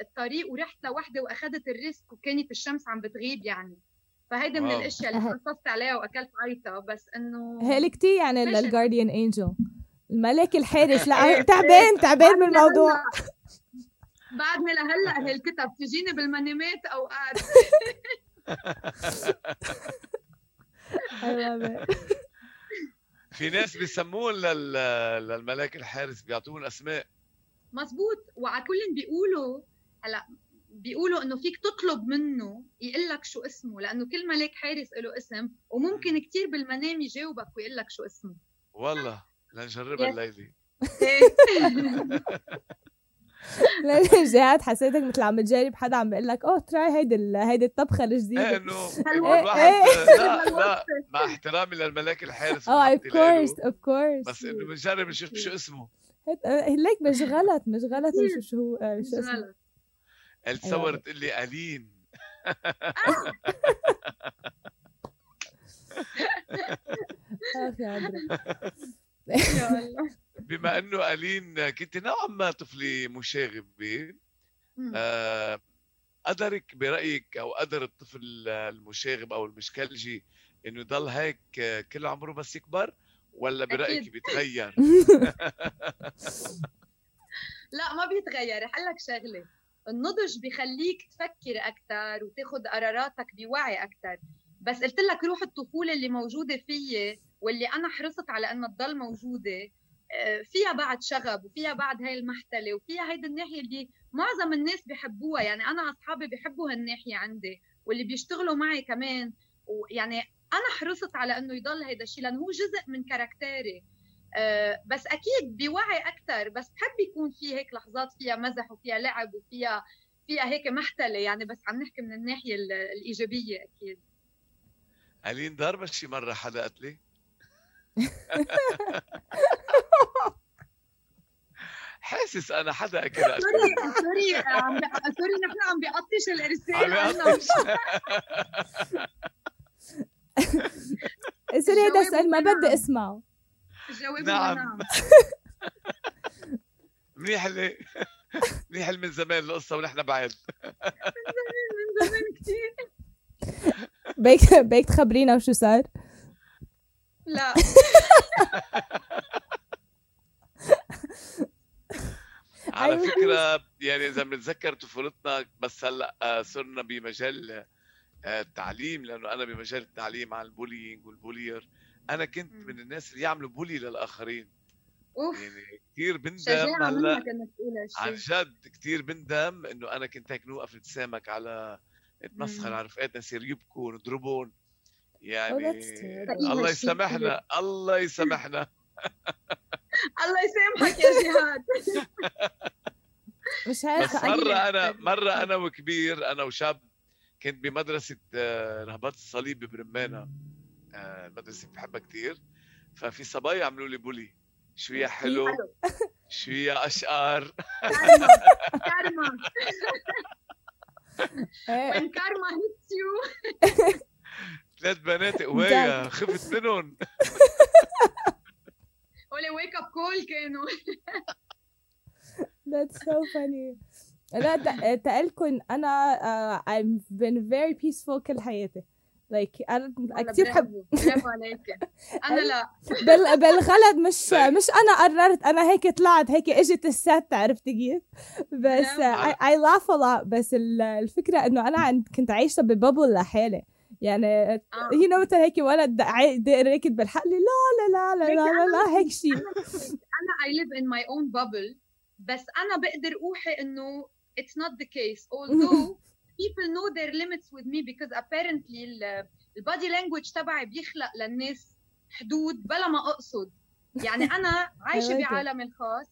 الطريق 0.00 0.50
ورحت 0.50 0.84
لوحدي 0.84 1.20
وأخذت 1.20 1.68
ال 1.68 1.77
risk 1.77 2.12
وكانت 2.12 2.50
الشمس 2.50 2.88
عم 2.88 3.00
بتغيب 3.00 3.46
يعني. 3.46 3.76
فهيدي 4.34 4.60
من 4.60 4.70
الأشياء 4.70 5.16
اللي 5.16 5.30
حصصت 5.30 5.66
عليها 5.66 5.96
وأكلت 5.96 6.30
عيطة 6.42 6.78
بس 6.78 7.06
إنه 7.16 7.58
هي 7.62 7.90
كثير 7.90 8.14
يعني 8.16 8.42
الجارديان 8.42 9.10
انجل 9.10 9.54
الملاك 10.10 10.56
الحارس 10.56 11.08
لا 11.08 11.42
تعبان 11.42 11.94
تعبان 12.00 12.38
من 12.38 12.56
الموضوع. 12.56 13.04
بعدني 14.32 14.72
لهلا 14.74 15.26
هي 15.26 15.34
الكتب 15.34 15.70
تجيني 15.80 16.12
بالمانيمات 16.12 16.86
أوقات. 16.86 17.38
في 23.38 23.50
ناس 23.50 23.76
بيسمون 23.76 24.34
للملاك 24.34 25.76
الحارس 25.76 26.22
بيعطوهم 26.22 26.64
اسماء 26.64 27.06
مزبوط 27.72 28.26
وعلى 28.36 28.64
كل 28.64 28.94
بيقولوا 28.94 29.60
هلا 30.02 30.26
بيقولوا 30.70 31.22
إنه 31.22 31.36
فيك 31.36 31.56
تطلب 31.56 32.06
منه 32.08 32.63
يقول 32.84 33.08
لك 33.08 33.24
شو 33.24 33.40
اسمه 33.40 33.80
لأنه 33.80 34.08
كل 34.08 34.28
ملاك 34.28 34.54
حارس 34.54 34.92
له 34.92 35.16
اسم 35.16 35.48
وممكن 35.70 36.18
كثير 36.18 36.46
بالمنام 36.46 37.00
يجاوبك 37.00 37.56
ويقول 37.56 37.76
لك 37.76 37.90
شو 37.90 38.04
اسمه. 38.04 38.34
والله 38.74 39.22
لنجربها 39.54 40.10
الليلة. 40.10 40.52
جهاد 44.32 44.62
حسيتك 44.62 45.02
مثل 45.02 45.22
عم 45.22 45.40
تجارب 45.40 45.74
حدا 45.74 45.96
عم 45.96 46.10
بيقول 46.10 46.26
لك 46.26 46.44
oh 46.44 46.58
try 46.58 46.92
هيدي 46.92 47.38
هيدي 47.38 47.64
الطبخة 47.64 48.04
الجديدة. 48.04 48.50
إيه 48.50 48.56
إنه 48.56 48.88
الواحد 49.16 49.58
إيه. 49.58 50.04
لا 50.16 50.44
لا 50.50 50.84
مع 51.10 51.24
احترامي 51.24 51.76
للملاك 51.76 52.24
الحارس 52.24 52.68
آه 52.68 52.88
of 52.92 53.08
course 53.08 53.60
of 53.60 53.74
course 53.76 54.28
بس 54.28 54.44
إنه 54.44 54.66
بنجرب 54.66 55.08
نشوف 55.08 55.34
شو 55.34 55.54
اسمه. 55.54 55.88
هيك 56.46 57.02
مش 57.02 57.22
غلط 57.22 57.62
مش 57.66 57.82
غلط 57.84 58.14
مش 58.38 58.50
شو 58.50 58.56
هو 58.56 58.76
آه، 58.76 59.02
شو 59.10 59.18
اسمه. 59.18 59.54
قال 60.46 60.58
تصور 60.58 60.96
تقول 60.96 61.16
لي 61.16 61.44
ألين. 61.44 61.93
بما 70.38 70.78
انه 70.78 71.12
ألين 71.12 71.70
كنت 71.70 71.96
نوعا 71.96 72.26
ما 72.26 72.50
طفلة 72.50 73.08
مشاغبة 73.08 74.14
آه 74.94 75.60
قدرك 76.26 76.76
برأيك 76.76 77.36
أو 77.36 77.52
قدر 77.52 77.84
الطفل 77.84 78.48
المشاغب 78.48 79.32
أو 79.32 79.44
المشكلجي 79.44 80.24
إنه 80.66 80.80
يضل 80.80 81.08
هيك 81.08 81.38
كل 81.92 82.06
عمره 82.06 82.32
بس 82.32 82.56
يكبر 82.56 82.94
ولا 83.32 83.64
برأيك 83.64 84.10
بيتغير؟ 84.10 84.74
لا 87.72 87.94
ما 87.94 88.06
بيتغير. 88.06 88.62
رح 88.62 88.78
لك 88.78 89.00
شغلة. 89.06 89.44
النضج 89.88 90.38
بخليك 90.42 91.02
تفكر 91.10 91.58
أكثر 91.58 92.24
وتاخذ 92.24 92.62
قراراتك 92.72 93.26
بوعي 93.34 93.82
أكثر 93.82 94.18
بس 94.60 94.82
قلت 94.82 95.00
لك 95.00 95.24
روح 95.24 95.42
الطفولة 95.42 95.92
اللي 95.92 96.08
موجودة 96.08 96.56
فيي 96.56 97.20
واللي 97.40 97.66
أنا 97.66 97.88
حرصت 97.88 98.30
على 98.30 98.50
إنها 98.50 98.68
تضل 98.68 98.98
موجودة 98.98 99.68
آه، 100.12 100.42
فيها 100.42 100.72
بعد 100.72 101.02
شغب 101.02 101.44
وفيها 101.44 101.72
بعد 101.72 102.02
هاي 102.02 102.18
المحتلة 102.18 102.74
وفيها 102.74 103.12
هيدي 103.12 103.26
الناحية 103.26 103.60
اللي 103.60 103.88
معظم 104.12 104.52
الناس 104.52 104.88
بحبوها 104.88 105.42
يعني 105.42 105.64
أنا 105.66 105.90
أصحابي 105.90 106.26
بحبوا 106.26 106.70
هالناحية 106.70 107.16
عندي 107.16 107.62
واللي 107.86 108.04
بيشتغلوا 108.04 108.54
معي 108.54 108.82
كمان. 108.82 109.32
ويعني 109.66 110.18
أنا 110.52 110.78
حرصت 110.78 111.16
على 111.16 111.38
إنه 111.38 111.54
يضل 111.54 111.82
هيدا 111.82 112.02
الشيء 112.02 112.24
لأنه 112.24 112.38
هو 112.38 112.50
جزء 112.50 112.90
من 112.90 113.04
character 113.04 113.69
ي. 113.69 113.84
بس 114.86 115.06
أكيد 115.06 115.56
بوعي 115.56 115.98
أكثر 115.98 116.48
بس 116.48 116.68
بحب 116.68 117.00
يكون 117.08 117.30
في 117.30 117.54
هيك 117.54 117.74
لحظات 117.74 118.12
فيها 118.12 118.36
مزح 118.36 118.70
وفيها 118.70 118.98
لعب 118.98 119.34
وفيها 119.34 119.84
فيها 120.26 120.48
هيك 120.48 120.66
محتلة 120.66 121.18
يعني 121.18 121.44
بس 121.44 121.58
عم 121.68 121.82
نحكي 121.82 122.02
من 122.02 122.12
الناحية 122.12 122.54
الإيجابية 122.54 123.64
أكيد. 123.64 123.98
ألين 125.26 125.56
ضربت 125.56 125.92
شي 125.92 126.06
مرة 126.06 126.32
حدا 126.32 126.64
قتلة 126.64 126.98
حاسس 132.00 132.50
أنا 132.50 132.72
حدا 132.72 133.06
آكل 133.06 133.22
sorry 133.22 133.74
sorry 134.02 134.36
عم 134.36 134.80
sorry 135.18 135.34
نحن 135.46 135.58
عم 135.70 135.80
بيقطش 135.80 136.28
الإرسال 136.28 136.74
sorry 141.66 141.80
هذا 141.80 142.00
السؤال 142.00 142.30
ما 142.30 142.40
بدي 142.40 142.74
أسمعه. 142.74 143.33
جاوبي 144.00 144.22
نعم. 144.22 144.78
منيح 147.16 147.44
اللي 147.44 147.78
منيح 148.70 148.88
من 148.88 149.10
زمان 149.10 149.44
القصة 149.44 149.76
ونحن 149.76 150.02
بعد. 150.02 150.32
من 150.64 150.72
زمان 150.80 151.70
من 151.78 152.08
زمان 152.08 152.22
كثير 152.40 152.74
بيك 154.18 154.54
بيك 154.54 154.88
تخبرينا 154.88 155.34
وشو 155.34 155.52
صار؟ 155.52 155.82
لا. 157.26 157.54
على 162.72 162.98
فكرة 162.98 163.64
يعني 163.80 164.06
إذا 164.06 164.22
بنتذكر 164.22 164.74
طفولتنا 164.74 165.44
بس 165.60 165.84
هلأ 165.84 166.14
آه، 166.22 166.42
صرنا 166.42 166.82
بمجال 166.82 167.64
آه، 168.24 168.40
التعليم 168.40 169.04
لأنه 169.04 169.32
أنا 169.32 169.44
بمجال 169.44 169.82
التعليم 169.82 170.34
عن 170.34 170.46
ال 170.46 170.53
bullying 170.53 171.06
وال 171.06 171.18
bullier. 171.18 171.68
أنا 172.10 172.24
كنت 172.24 172.52
من 172.52 172.80
الناس 172.80 173.12
اللي 173.12 173.22
يعملوا 173.22 173.48
bully 173.50 173.78
للآخرين. 173.78 174.48
أوف. 175.18 175.42
يعني 175.42 175.80
كثير 175.92 176.16
بندم 176.16 176.82
هلا 176.82 177.24
عن 177.96 178.14
جد 178.14 178.68
كثير 178.72 179.02
بندم 179.02 179.66
إنه 179.66 179.92
أنا 179.92 180.06
كنت 180.06 180.32
هيك 180.32 180.46
نوقف 180.46 180.74
نتسامك 180.74 181.28
على 181.28 181.78
نتمسخر 182.24 182.72
على 182.72 182.86
رفقاتنا 182.86 183.18
نصير 183.18 183.44
يبكوا 183.44 183.92
نضربون 183.92 184.52
يعني 185.22 185.72
oh, 185.72 186.50
الله 186.50 186.70
يسامحنا 186.70 187.44
الله 187.58 187.98
يسامحنا. 187.98 188.68
الله 190.24 190.40
يسامحك 190.44 190.98
يا 191.04 191.10
جهاد. 191.22 191.64
مش 193.68 193.84
عارفة 193.90 194.18
بس 194.18 194.24
مرة 194.24 194.54
أنا 194.54 194.92
مرة 194.92 195.30
أنا 195.30 195.56
وكبير 195.56 196.32
أنا 196.32 196.42
وشاب 196.42 196.80
كنت 197.42 197.54
بمدرسة 197.54 198.16
آه، 198.34 198.84
رهبات 198.84 199.14
الصليب 199.14 199.64
برمانه 199.64 200.28
آه، 200.94 201.26
المدرسة 201.26 201.68
بحبها 201.68 202.00
كثير 202.00 202.38
ففي 202.96 203.24
صبايا 203.24 203.64
عملوا 203.64 203.88
لي 203.88 203.96
بولي. 203.96 204.34
شوية 204.76 205.06
حلو 205.06 205.46
شوية 206.28 206.86
أشقر. 206.86 207.52
كارما. 208.84 209.38
When 211.68 212.10
karma 212.10 212.48
hits 212.60 212.90
you. 212.98 213.08
ثلاث 214.80 214.98
بنات 214.98 215.42
قوايا 215.42 216.08
خفت 216.08 216.54
منهم. 216.54 216.96
ولا 219.32 219.50
wake 219.50 219.76
up 219.76 219.84
call 219.92 220.26
كانوا. 220.28 220.66
That's 222.66 222.96
so 222.96 223.14
funny. 223.34 223.76
لا 224.32 224.96
تقلكن 224.96 225.60
أنا 225.70 226.18
uh, 226.18 226.70
I've 226.70 227.18
been 227.18 227.48
very 227.48 227.74
peaceful 227.74 228.18
كل 228.26 228.40
حياتي. 228.40 228.82
like 229.34 229.70
أنا 229.70 229.92
كثير 230.32 230.44
بحب 230.44 230.84
برافو 230.92 231.28
عليك. 231.28 231.60
أنا 232.30 232.40
لا. 232.40 232.70
بال... 233.06 233.40
بالغلط 233.40 233.96
مش 233.96 234.32
مش 234.32 234.70
أنا 234.70 235.04
قررت 235.04 235.42
أنا 235.42 235.70
هيك 235.70 235.98
طلعت 235.98 236.30
هيك 236.30 236.50
إجت 236.50 236.84
الست 236.86 237.26
عرفتي 237.32 237.72
كيف؟ 237.72 238.02
بس 238.52 238.98
I 239.42 239.56
love 239.56 239.90
a 239.90 240.22
بس 240.22 240.56
الفكرة 240.80 241.38
إنه 241.46 241.68
أنا 241.68 242.04
كنت 242.16 242.30
عايشة 242.30 242.60
ب 242.60 242.67
bubble 242.67 243.12
لحالي. 243.12 243.62
يعني 244.00 244.26
هي 244.92 245.06
نو 245.06 245.20
مثل 245.20 245.36
هيك 245.36 245.54
ولد 245.58 246.02
راكد 246.48 246.96
بالحق 246.96 247.26
لي 247.26 247.38
لا 247.38 247.92
لا 247.92 248.14
لا 248.14 248.24
لا 248.24 248.34
لا 248.34 248.66
لا 248.72 248.98
هيك 248.98 249.10
شيء 249.10 249.32
أنا 249.34 250.34
اي 250.46 250.52
ليف 250.52 250.68
ان 250.78 250.88
ماي 250.88 251.04
اون 251.08 251.30
بابل 251.30 251.76
بس 252.18 252.44
أنا 252.58 252.76
بقدر 252.76 253.16
أوحي 253.22 253.50
إنه 253.60 254.06
اتس 254.38 254.58
نوت 254.58 254.70
ذا 254.78 254.84
كيس 254.84 255.28
although 255.28 255.94
people 256.40 256.66
know 256.74 256.86
their 256.98 257.12
limits 257.22 257.48
with 257.52 257.66
me 257.66 257.82
because 257.82 258.10
apparently 258.12 258.88
البادي 259.56 259.88
لانجوج 259.88 260.30
تبعي 260.32 260.66
بيخلق 260.66 261.10
للناس 261.20 261.76
حدود 262.10 262.62
بلا 262.62 262.88
ما 262.88 262.98
أقصد. 262.98 263.50
يعني 264.04 264.24
أنا 264.24 264.68
عايشة 264.86 265.18
بعالم 265.18 265.60
الخاص 265.60 266.06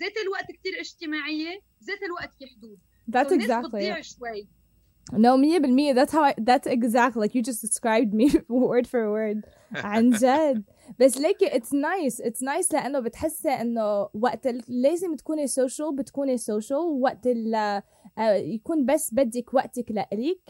ذات 0.00 0.16
الوقت 0.24 0.44
كثير 0.44 0.80
اجتماعية 0.80 1.60
ذات 1.84 2.02
الوقت 2.02 2.30
في 2.38 2.46
حدود. 2.46 2.78
That's 3.10 3.30
so 3.30 3.34
exactly 3.34 3.66
بتضيع 3.66 4.00
شوي. 4.00 4.48
No, 5.12 5.36
مية 5.36 5.58
بالمية. 5.58 5.94
That's 5.94 6.12
how 6.12 6.22
I, 6.22 6.34
that's 6.38 6.66
exactly 6.66 7.20
like 7.22 7.34
you 7.34 7.42
just 7.42 7.62
described 7.62 8.12
me 8.14 8.26
word 8.48 8.86
for 8.86 9.10
word. 9.10 9.44
عن 9.72 10.10
جد. 10.22 10.64
بس 10.98 11.16
ليكي 11.18 11.46
it's 11.46 11.72
nice. 11.72 12.20
It's 12.20 12.40
nice 12.42 12.72
لأنه 12.72 13.00
بتحسي 13.00 13.48
إنه 13.48 14.08
وقت 14.14 14.48
لازم 14.68 15.16
تكوني 15.16 15.48
social 15.48 15.94
بتكوني 15.94 16.38
social. 16.38 16.72
وقت 17.00 17.26
ال 17.26 17.82
يكون 18.26 18.86
بس 18.86 19.14
بدك 19.14 19.54
وقتك 19.54 19.90
لإلك. 19.90 20.40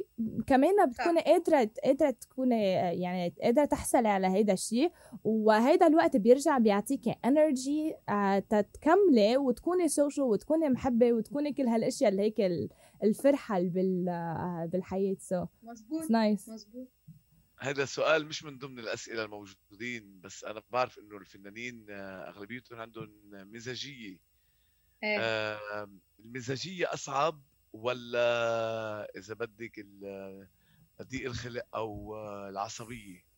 كمان 0.47 0.91
بتكوني 0.91 1.21
قادرة 1.21 1.71
قادرة 1.85 2.11
تكوني 2.11 2.73
يعني 2.73 3.35
قادرة 3.43 3.65
تحصلي 3.65 4.09
على 4.09 4.27
هيدا 4.27 4.53
الشيء 4.53 4.93
وهيدا 5.25 5.87
الوقت 5.87 6.17
بيرجع 6.17 6.59
بيعطيكي 6.59 7.15
energy 7.25 7.95
آه، 8.09 8.39
تتكملي 8.39 9.37
وتكوني 9.37 9.89
social 9.89 10.27
وتكوني 10.27 10.69
محبة 10.69 11.13
وتكوني 11.13 11.53
كل 11.53 11.67
هالأشياء 11.67 12.11
اللي 12.11 12.23
هيك 12.23 12.69
الفرحة 13.05 13.61
بال 13.61 14.09
آه، 14.09 14.69
بالحياة. 14.73 15.17
so 15.19 15.47
مزبوط 15.63 16.11
nice 16.11 16.49
مزبوط 16.49 16.89
هذا 17.61 17.85
سؤال 17.85 18.27
مش 18.27 18.45
من 18.45 18.59
ضمن 18.59 18.79
الأسئلة 18.79 19.25
الموجودين 19.25 20.21
بس 20.21 20.45
أنا 20.45 20.63
بعرف 20.71 20.99
إنه 20.99 21.17
الفنانين 21.17 21.87
أغلبيتهم 21.91 22.81
عندهم 22.81 23.11
مزاجية. 23.33 24.19
إيه. 25.03 25.59
المزاجية 26.19 26.93
أصعب 26.95 27.43
ولا 27.83 29.09
إذا 29.17 29.35
بدك 29.35 29.87
ضيق 31.03 31.27
الخلق 31.27 31.67
أو 31.75 32.17
العصبية؟ 32.49 33.29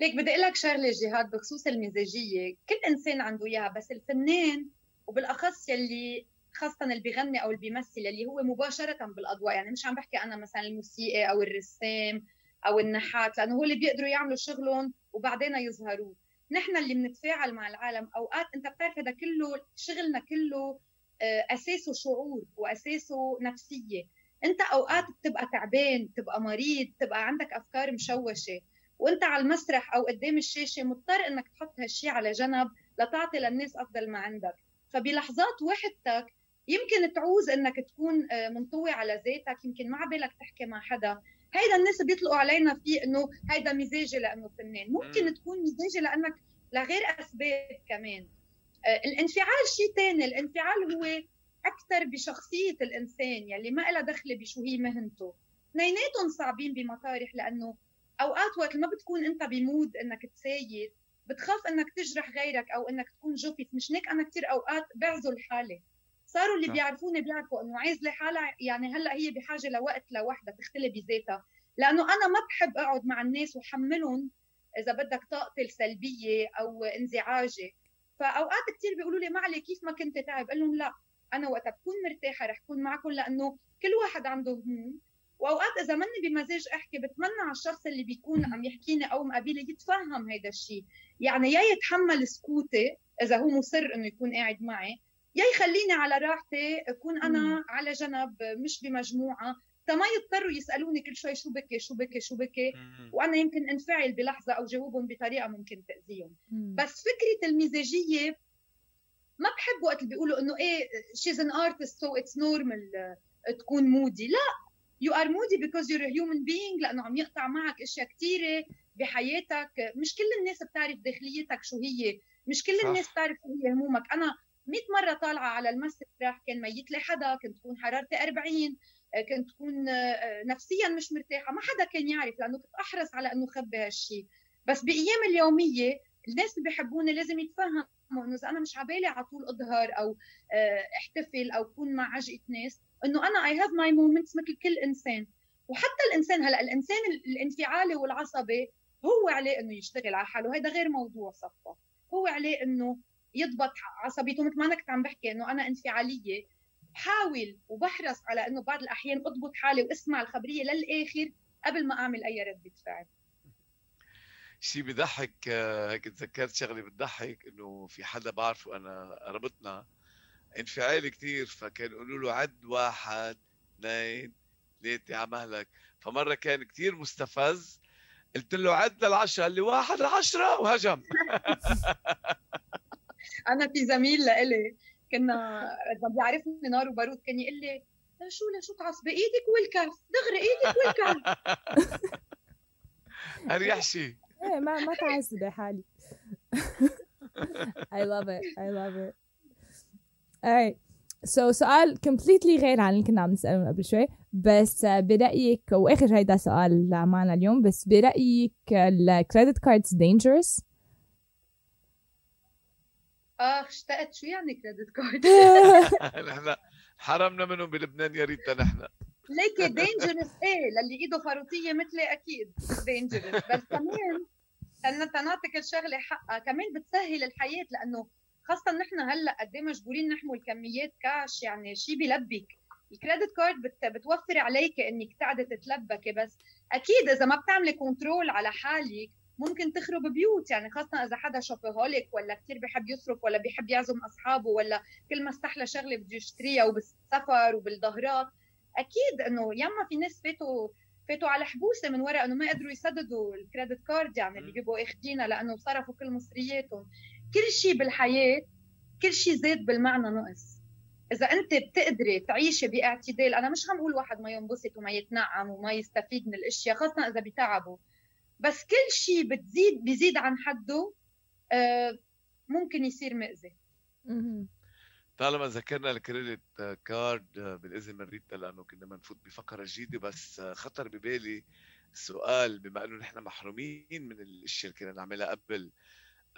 ليك 0.00 0.14
بدي 0.16 0.30
أقول 0.30 0.42
لك 0.42 0.56
شغلة 0.56 0.90
جهاد 1.02 1.30
بخصوص 1.30 1.66
المزاجية. 1.66 2.56
كل 2.68 2.74
إنسان 2.88 3.20
عنده 3.20 3.46
إياها 3.46 3.68
بس 3.76 3.90
الفنان 3.90 4.68
وبالأخص 5.06 5.68
يلي 5.68 6.26
خاصة 6.54 6.76
اللي 6.82 7.00
بيغني 7.00 7.42
أو 7.42 7.46
اللي 7.46 7.60
بيمثل 7.60 8.00
اللي 8.00 8.26
هو 8.26 8.42
مباشرة 8.42 9.06
بالأضواء. 9.06 9.54
يعني 9.54 9.70
مش 9.70 9.86
عم 9.86 9.94
بحكي 9.94 10.16
أنا 10.16 10.36
مثلا 10.36 10.62
الموسيقي 10.62 11.30
أو 11.30 11.42
الرسام 11.42 12.24
أو 12.66 12.78
النحات 12.78 13.38
لأنه 13.38 13.54
هو 13.54 13.64
اللي 13.64 13.74
بيقدروا 13.74 14.08
يعملوا 14.08 14.36
شغلهم 14.36 14.94
وبعدين 15.12 15.56
يظهروا 15.56 16.14
نحن 16.50 16.76
اللي 16.76 16.94
بنتفاعل 16.94 17.54
مع 17.54 17.68
العالم 17.68 18.10
أوقات 18.16 18.46
أنت 18.54 18.66
بتعرف 18.66 18.98
هذا 18.98 19.10
كله 19.10 19.60
شغلنا 19.76 20.20
كله 20.20 20.78
أساسه 21.22 21.92
شعور 21.92 22.42
وأساسه 22.56 23.38
نفسية. 23.40 24.04
أنت 24.44 24.60
أوقات 24.60 25.04
بتبقى 25.20 25.48
تعبان 25.52 26.06
بتبقى 26.06 26.40
مريض 26.40 26.86
بتبقى 26.88 27.26
عندك 27.26 27.52
أفكار 27.52 27.92
مشوشة 27.92 28.60
وأنت 28.98 29.24
على 29.24 29.42
المسرح 29.42 29.94
أو 29.94 30.02
قدام 30.02 30.38
الشاشة 30.38 30.82
مضطر 30.82 31.26
إنك 31.26 31.48
تحط 31.48 31.80
هالشيء 31.80 32.10
على 32.10 32.32
جنب 32.32 32.68
لتعطي 33.00 33.38
للناس 33.38 33.76
أفضل 33.76 34.10
ما 34.10 34.18
عندك. 34.18 34.54
فبلحظات 34.92 35.62
وحدتك 35.62 36.34
يمكن 36.68 37.12
تعوز 37.12 37.50
إنك 37.50 37.76
تكون 37.76 38.32
آه، 38.32 38.48
منطوي 38.48 38.90
على 38.90 39.12
ذاتك 39.12 39.64
يمكن 39.64 39.90
ما 39.90 39.96
عبالك 39.98 40.32
تحكي 40.40 40.66
مع 40.66 40.80
حدا. 40.80 41.20
هيدا 41.54 41.76
الناس 41.76 42.02
بيطلقوا 42.02 42.36
علينا 42.36 42.74
فيه 42.74 43.04
إنه 43.04 43.28
هيدا 43.50 43.72
مزاجي 43.72 44.18
لأنه 44.18 44.48
فنان. 44.58 44.92
ممكن 44.92 45.34
تكون 45.34 45.62
مزاجي 45.62 46.00
لأنك 46.00 46.34
لغير 46.72 47.02
اسباب 47.20 47.68
كمان. 47.88 48.22
آه، 48.22 48.39
الانفعال 48.86 49.68
شيء 49.76 49.94
ثاني 49.96 50.24
الانفعال 50.24 50.94
هو 50.94 51.22
أكثر 51.66 52.04
بشخصية 52.04 52.76
الإنسان 52.80 53.48
يلي 53.48 53.70
ما 53.70 53.82
لها 53.82 54.00
دخل 54.00 54.38
بشو 54.38 54.62
هي 54.62 54.78
مهنته. 54.78 55.34
اثنيناتهم 55.70 56.28
صعبين 56.38 56.74
بمطارح 56.74 57.34
لأنه 57.34 57.76
أوقات 58.20 58.58
وقت 58.58 58.76
ما 58.76 58.88
بتكون 58.88 59.24
أنت 59.24 59.42
بمود 59.42 59.96
إنك 59.96 60.26
تساير 60.26 60.92
بتخاف 61.26 61.66
إنك 61.68 61.86
تجرح 61.96 62.30
غيرك 62.30 62.70
أو 62.70 62.88
إنك 62.88 63.10
تكون 63.10 63.34
جوفيت. 63.34 63.68
مش 63.72 63.92
هيك 63.92 64.08
أنا 64.08 64.22
كثير 64.22 64.50
أوقات 64.50 64.84
بعزل 64.94 65.38
حالي. 65.50 65.82
صاروا 66.26 66.56
اللي 66.56 66.68
بيعرفوني 66.68 67.20
بيعرفوا 67.20 67.62
إنه 67.62 67.78
عازله 67.78 68.10
حالها 68.10 68.54
يعني 68.60 68.94
هلأ 68.94 69.14
هي 69.14 69.30
بحاجة 69.30 69.68
لوقت 69.68 70.04
لوحدها 70.10 70.54
تختلي 70.54 70.88
بذاتها. 70.88 71.44
لأنه 71.76 72.02
أنا 72.02 72.28
ما 72.28 72.40
بحب 72.48 72.78
أقعد 72.78 73.06
مع 73.06 73.20
الناس 73.22 73.56
وحملهم 73.56 74.30
إذا 74.78 74.92
بدك 74.92 75.20
طاقتي 75.30 75.62
السلبيه 75.62 76.48
أو 76.60 76.84
انزعاجي. 76.84 77.74
فأوقات 78.20 78.64
كثير 78.78 78.94
بيقولوا 78.96 79.20
لي 79.20 79.28
ما 79.28 79.40
علي 79.40 79.60
كيف 79.60 79.84
ما 79.84 79.92
كنت 79.92 80.18
تعب؟ 80.18 80.48
قال 80.48 80.60
لهم 80.60 80.74
لا 80.76 80.92
أنا 81.34 81.48
وقت 81.48 81.68
بكون 81.68 81.94
مرتاحة 82.10 82.46
رح 82.46 82.58
كون 82.66 82.82
معكم 82.82 83.10
لأنه 83.10 83.58
كل 83.82 83.88
واحد 84.02 84.26
عنده 84.26 84.52
هموم. 84.52 84.98
وأوقات 85.38 85.78
إذا 85.80 85.94
ماني 85.94 86.12
بمزاج 86.22 86.64
أحكي 86.74 86.98
بتمنى 86.98 87.40
على 87.42 87.52
الشخص 87.52 87.86
اللي 87.86 88.04
بيكون 88.04 88.44
عم 88.44 88.64
يحكيني 88.64 89.04
أو 89.04 89.24
مقابلي 89.24 89.66
يتفهم 89.68 90.30
هيدا 90.30 90.48
الشيء. 90.48 90.84
يعني 91.20 91.52
يا 91.52 91.60
يتحمل 91.60 92.28
سكوتي 92.28 92.96
إذا 93.22 93.36
هو 93.36 93.48
مصر 93.48 93.90
إنه 93.94 94.06
يكون 94.06 94.34
قاعد 94.34 94.62
معي 94.62 95.00
يا 95.34 95.44
يخليني 95.54 95.92
على 95.92 96.26
راحتي 96.26 96.78
أكون 96.88 97.22
أنا 97.22 97.64
على 97.68 97.92
جنب 97.92 98.36
مش 98.42 98.82
بمجموعة. 98.82 99.56
ما 99.94 100.04
يضطروا 100.16 100.50
يسألوني 100.50 101.00
كل 101.00 101.16
شوي 101.16 101.34
شو 101.34 101.50
بكي 101.50 101.78
شو 101.78 101.94
بكي 101.94 102.20
شو 102.20 102.36
بكي. 102.36 102.72
وأنا 103.12 103.36
يمكن 103.36 103.70
انفعل 103.70 104.12
بلحظة 104.12 104.52
أو 104.52 104.64
جاوبهم 104.64 105.06
بطريقة 105.06 105.48
ممكن 105.48 105.82
تأذيهم. 105.88 106.36
بس 106.50 107.02
فكرة 107.02 107.48
المزاجية 107.48 108.38
ما 109.38 109.48
بحب 109.56 109.82
وقت 109.82 109.98
اللي 109.98 110.08
بيقولوا 110.08 110.38
إنه 110.40 110.56
إيه 110.56 110.88
she's 111.14 111.40
an 111.40 111.52
artist 111.52 112.00
so 112.00 112.16
it's 112.16 112.38
normal 112.38 113.16
تكون 113.58 113.84
moody 113.84 114.28
لا 114.28 114.38
you 115.00 115.12
are 115.12 115.28
moody 115.28 115.56
because 115.56 115.90
you're 115.90 116.02
human 116.02 116.44
being 116.44 116.80
لأنه 116.80 117.02
عم 117.02 117.16
يقطع 117.16 117.48
معك 117.48 117.82
أشياء 117.82 118.06
كثيره 118.06 118.64
بحياتك. 118.96 119.70
مش 119.96 120.14
كل 120.14 120.24
الناس 120.40 120.62
بتعرف 120.62 120.98
داخليتك 120.98 121.58
شو 121.62 121.76
هي. 121.76 122.20
مش 122.46 122.64
كل 122.64 122.78
الناس 122.84 123.10
بتعرف 123.10 123.36
شو 123.42 123.48
هي 123.62 123.72
همومك. 123.72 124.02
أنا 124.12 124.34
100 124.66 124.80
مرة 125.02 125.14
طالعة 125.14 125.48
على 125.48 125.70
المسرح 125.70 126.42
كان 126.46 126.60
ميت 126.60 126.90
لي 126.90 126.98
حدا 126.98 127.38
كنت 127.42 127.56
تكون 127.56 127.76
حرارتي 127.76 128.16
40 128.16 128.76
كنت 129.14 129.50
تكون 129.50 129.88
آه، 129.88 130.42
نفسيا 130.42 130.88
مش 130.88 131.12
مرتاحة. 131.12 131.52
ما 131.52 131.60
حدا 131.60 131.84
كان 131.84 132.08
يعرف 132.08 132.34
لأنه 132.38 132.58
كنت 132.58 132.74
أحرص 132.80 133.14
على 133.14 133.32
أنه 133.32 133.46
خبي 133.46 133.76
هالشيء 133.76 134.26
بس 134.66 134.84
بأيام 134.84 135.22
اليومية 135.28 135.98
الناس 136.28 136.58
اللي 136.58 136.70
بيحبوني 136.70 137.12
لازم 137.12 137.38
يتفهموا 137.38 137.84
إنه 138.12 138.34
إذا 138.34 138.48
أنا 138.48 138.60
مش 138.60 138.78
عبالي 138.78 139.06
على 139.06 139.24
طول 139.24 139.44
أظهر 139.44 139.98
أو 139.98 140.16
آه، 140.52 140.84
أحتفل 140.98 141.50
أو 141.50 141.62
أكون 141.62 141.94
مع 141.94 142.14
عجقة 142.14 142.40
ناس 142.48 142.80
إنه 143.04 143.28
أنا 143.28 143.46
I 143.46 143.58
have 143.58 143.70
my 143.70 143.92
moments 143.92 144.36
مثل 144.36 144.58
كل 144.62 144.78
إنسان. 144.84 145.26
وحتى 145.68 146.02
الإنسان 146.10 146.44
هلأ 146.44 146.60
الإنسان 146.60 146.96
الانفعالي 147.26 147.96
والعصبي 147.96 148.70
هو 149.04 149.28
عليه 149.28 149.60
إنه 149.60 149.74
يشتغل 149.74 150.14
على 150.14 150.26
حاله. 150.26 150.56
هذا 150.56 150.70
غير 150.70 150.88
موضوع 150.88 151.30
صفه 151.30 151.76
هو 152.14 152.26
عليه 152.26 152.62
إنه 152.62 152.98
يضبط 153.34 153.72
عصبيته 154.04 154.44
مثل 154.44 154.58
ما 154.58 154.66
أنا 154.66 154.74
كنت 154.74 154.90
عم 154.90 155.02
بحكي 155.02 155.32
إنه 155.32 155.50
أنا 155.50 155.66
انفعالية 155.66 156.44
بحاول 156.94 157.58
وبحرص 157.68 158.18
على 158.28 158.46
إنه 158.46 158.62
بعض 158.62 158.82
الأحيان 158.82 159.18
أضبط 159.26 159.50
حالي 159.54 159.82
وأسمع 159.82 160.20
الخبرية 160.20 160.62
للآخر 160.62 161.32
قبل 161.66 161.86
ما 161.86 161.94
أعمل 161.94 162.24
أي 162.24 162.42
رده 162.42 162.70
فعل. 162.86 163.06
شيء 164.60 164.82
بضحك 164.82 165.48
هيك 165.90 166.04
تذكرت 166.04 166.54
شغلة 166.54 166.82
بتضحك 166.82 167.46
إنه 167.46 167.86
في 167.86 168.04
حدا 168.04 168.30
بعرفه 168.30 168.76
أنا 168.76 169.18
قربتنا 169.26 169.86
انفعالي 170.58 171.10
كثير 171.10 171.46
فكان 171.46 171.90
يقولوا 171.90 172.18
له 172.18 172.32
عد 172.32 172.64
واحد 172.64 173.38
اثنين 173.78 174.32
ثلاثة 174.82 175.16
على 175.16 175.30
مهلك. 175.30 175.68
فمرة 176.00 176.34
كان 176.34 176.64
كثير 176.64 176.96
مستفز 176.96 177.80
قلت 178.36 178.54
له 178.54 178.74
عد 178.74 179.04
للعشرة 179.04 179.42
قال 179.42 179.52
لي 179.52 179.60
واحد 179.60 179.98
لعشرة 180.00 180.60
وهجم. 180.60 181.02
أنا 183.48 183.68
في 183.68 183.86
زميل 183.86 184.24
لإلي. 184.24 184.76
كنا 185.12 185.64
اذا 185.92 186.08
بيعرفني 186.08 186.68
نار 186.70 186.88
وبارود 186.88 187.18
كان 187.26 187.38
يقول 187.40 187.60
لي 187.60 187.82
لشو 188.26 188.44
لشو 188.58 188.74
تعصبي 188.74 189.10
إيدك 189.10 189.46
والكف 189.48 190.02
دغري 190.14 190.40
إيدك 190.40 190.76
والكف 190.84 191.38
أريح 193.54 193.82
شيء 193.82 194.14
إيه 194.42 194.60
ما 194.60 194.80
ما 194.80 194.94
تعصبي 194.94 195.50
حالي. 195.50 195.82
I 197.98 198.02
love 198.04 198.28
it 198.28 198.44
I 198.58 198.68
love 198.70 198.96
it. 198.96 199.14
Alright. 200.46 200.76
so 201.24 201.48
so, 201.48 201.50
سؤال 201.50 201.98
completely 202.06 202.60
غير 202.60 202.80
عن 202.80 202.92
اللي 202.92 203.04
كنا 203.04 203.20
عم 203.20 203.30
نسأله 203.30 203.68
قبل 203.68 203.84
شوي. 203.84 204.06
بس 204.32 204.86
برأيك 204.86 205.62
وآخر 205.72 206.16
هيدا 206.16 206.36
سؤال 206.36 206.90
معنا 206.90 207.34
اليوم 207.34 207.62
بس 207.62 207.88
برأيك 207.88 208.54
ال 208.72 208.84
credit 208.84 209.58
cards 209.58 209.94
dangerous 209.94 210.69
آخ 213.40 213.66
اشتقت 213.66 214.14
شو 214.14 214.26
يعني 214.26 214.54
credit 214.54 214.90
card. 214.90 215.26
نحن 216.28 216.54
حرمنا 216.98 217.44
منهم 217.44 217.70
بلبنان 217.70 218.14
يا 218.14 218.24
ريتنا 218.24 218.54
نحن. 218.64 218.86
ليكي 219.30 219.68
dangerous 219.74 220.30
إيه 220.42 220.70
للي 220.70 221.00
إيده 221.00 221.18
فاروتيه 221.18 221.72
مثلي 221.72 222.12
أكيد. 222.12 222.52
dangerous 222.86 223.42
بس 223.52 223.60
كمان 223.70 224.26
تنعطيك 225.12 225.56
الشغلة 225.56 225.98
حقها. 225.98 226.38
كمان 226.38 226.66
بتسهل 226.74 227.24
الحياة 227.24 227.64
لأنه 227.70 228.06
خاصة 228.44 228.72
نحن 228.72 229.00
هلأ 229.10 229.36
قد 229.40 229.54
إيه 229.56 229.62
مجبورين 229.62 230.08
نحمل 230.08 230.40
كميات 230.46 230.92
كاش 231.02 231.42
يعني 231.42 231.74
شيء 231.76 231.98
بلبك 231.98 232.46
ال 232.92 232.98
credit 232.98 233.36
card 233.36 233.62
بت... 233.62 233.84
بتوفر 233.84 234.38
عليك 234.38 234.80
إنك 234.80 235.08
تقعدي 235.20 235.44
تتلبكي 235.44 236.12
بس. 236.12 236.38
أكيد 236.72 237.08
إذا 237.08 237.26
ما 237.26 237.36
بتعملي 237.36 237.72
control 237.72 238.30
على 238.30 238.52
حالك 238.52 239.10
ممكن 239.40 239.72
تخرب 239.72 240.02
بيوت 240.14 240.50
يعني 240.50 240.70
خاصة 240.70 241.04
إذا 241.04 241.16
حدا 241.16 241.40
شوبيهوليك 241.40 242.08
ولا 242.12 242.34
كثير 242.34 242.58
بحب 242.58 242.88
يصرف 242.90 243.24
ولا 243.24 243.38
بيحب 243.38 243.70
يعزم 243.70 243.98
أصحابه 243.98 244.48
ولا 244.48 244.82
كل 245.10 245.24
ما 245.24 245.30
استحلى 245.30 245.66
شغلة 245.66 245.96
بده 245.96 246.16
يشتريها 246.16 246.64
وبالسفر 246.64 247.54
وبالظهرات 247.54 248.26
أكيد 248.78 249.20
إنه 249.26 249.54
ياما 249.54 249.86
في 249.88 249.96
ناس 249.96 250.20
فاتوا 250.24 250.68
فاتوا 251.08 251.28
على 251.28 251.44
حبوسة 251.44 251.88
من 251.88 252.00
وراء 252.00 252.24
إنه 252.24 252.34
ما 252.34 252.50
قدروا 252.50 252.70
يسددوا 252.70 253.34
الكريدت 253.34 253.86
كارد 253.86 254.16
يعني 254.16 254.38
اللي 254.38 254.52
بيبقوا 254.52 254.82
اخذينها 254.82 255.26
لأنه 255.26 255.56
صرفوا 255.56 255.94
كل 255.94 256.10
مصرياتهم. 256.10 256.86
كل 257.34 257.52
شيء 257.52 257.76
بالحياة 257.78 258.40
كل 259.02 259.12
شيء 259.12 259.34
زاد 259.34 259.58
بالمعنى 259.64 260.08
نقص. 260.10 260.60
إذا 261.12 261.26
أنت 261.26 261.54
بتقدري 261.54 262.20
تعيشي 262.20 262.68
باعتدال 262.68 263.34
أنا 263.34 263.48
مش 263.48 263.70
عم 263.70 263.78
أقول 263.78 263.94
واحد 263.94 264.20
ما 264.20 264.30
ينبسط 264.30 264.76
وما 264.76 264.90
يتنعم 264.90 265.50
وما 265.50 265.72
يستفيد 265.72 266.28
من 266.28 266.34
الأشياء 266.34 266.76
خاصة 266.76 267.08
إذا 267.08 267.20
بتعبه 267.20 267.78
بس 268.40 268.64
كل 268.64 268.92
شيء 268.92 269.28
بتزيد 269.28 269.84
بيزيد 269.84 270.16
عن 270.16 270.38
حده 270.38 270.94
آه، 271.52 271.98
ممكن 272.48 272.84
يصير 272.84 273.14
مأذي. 273.14 273.56
طالما 275.18 275.46
ذكرنا 275.46 275.90
الكريدت 275.90 276.78
كارد 276.84 277.32
بالإذن 277.62 277.94
من 277.96 278.04
ريتا 278.04 278.36
لأنه 278.36 278.64
كنا 278.64 278.86
بنفوت 278.86 279.18
بفقرة 279.24 279.64
جديدة 279.68 279.98
بس 279.98 280.40
خطر 280.40 280.88
ببالي 280.88 281.44
سؤال 281.92 282.58
بما 282.58 282.84
إنه 282.84 282.96
نحن 282.96 283.18
محرومين 283.18 283.86
من 283.90 284.20
الأشياء 284.20 284.72
اللي 284.72 284.78
كنا 284.80 284.92
نعملها 284.92 285.30
قبل. 285.30 285.70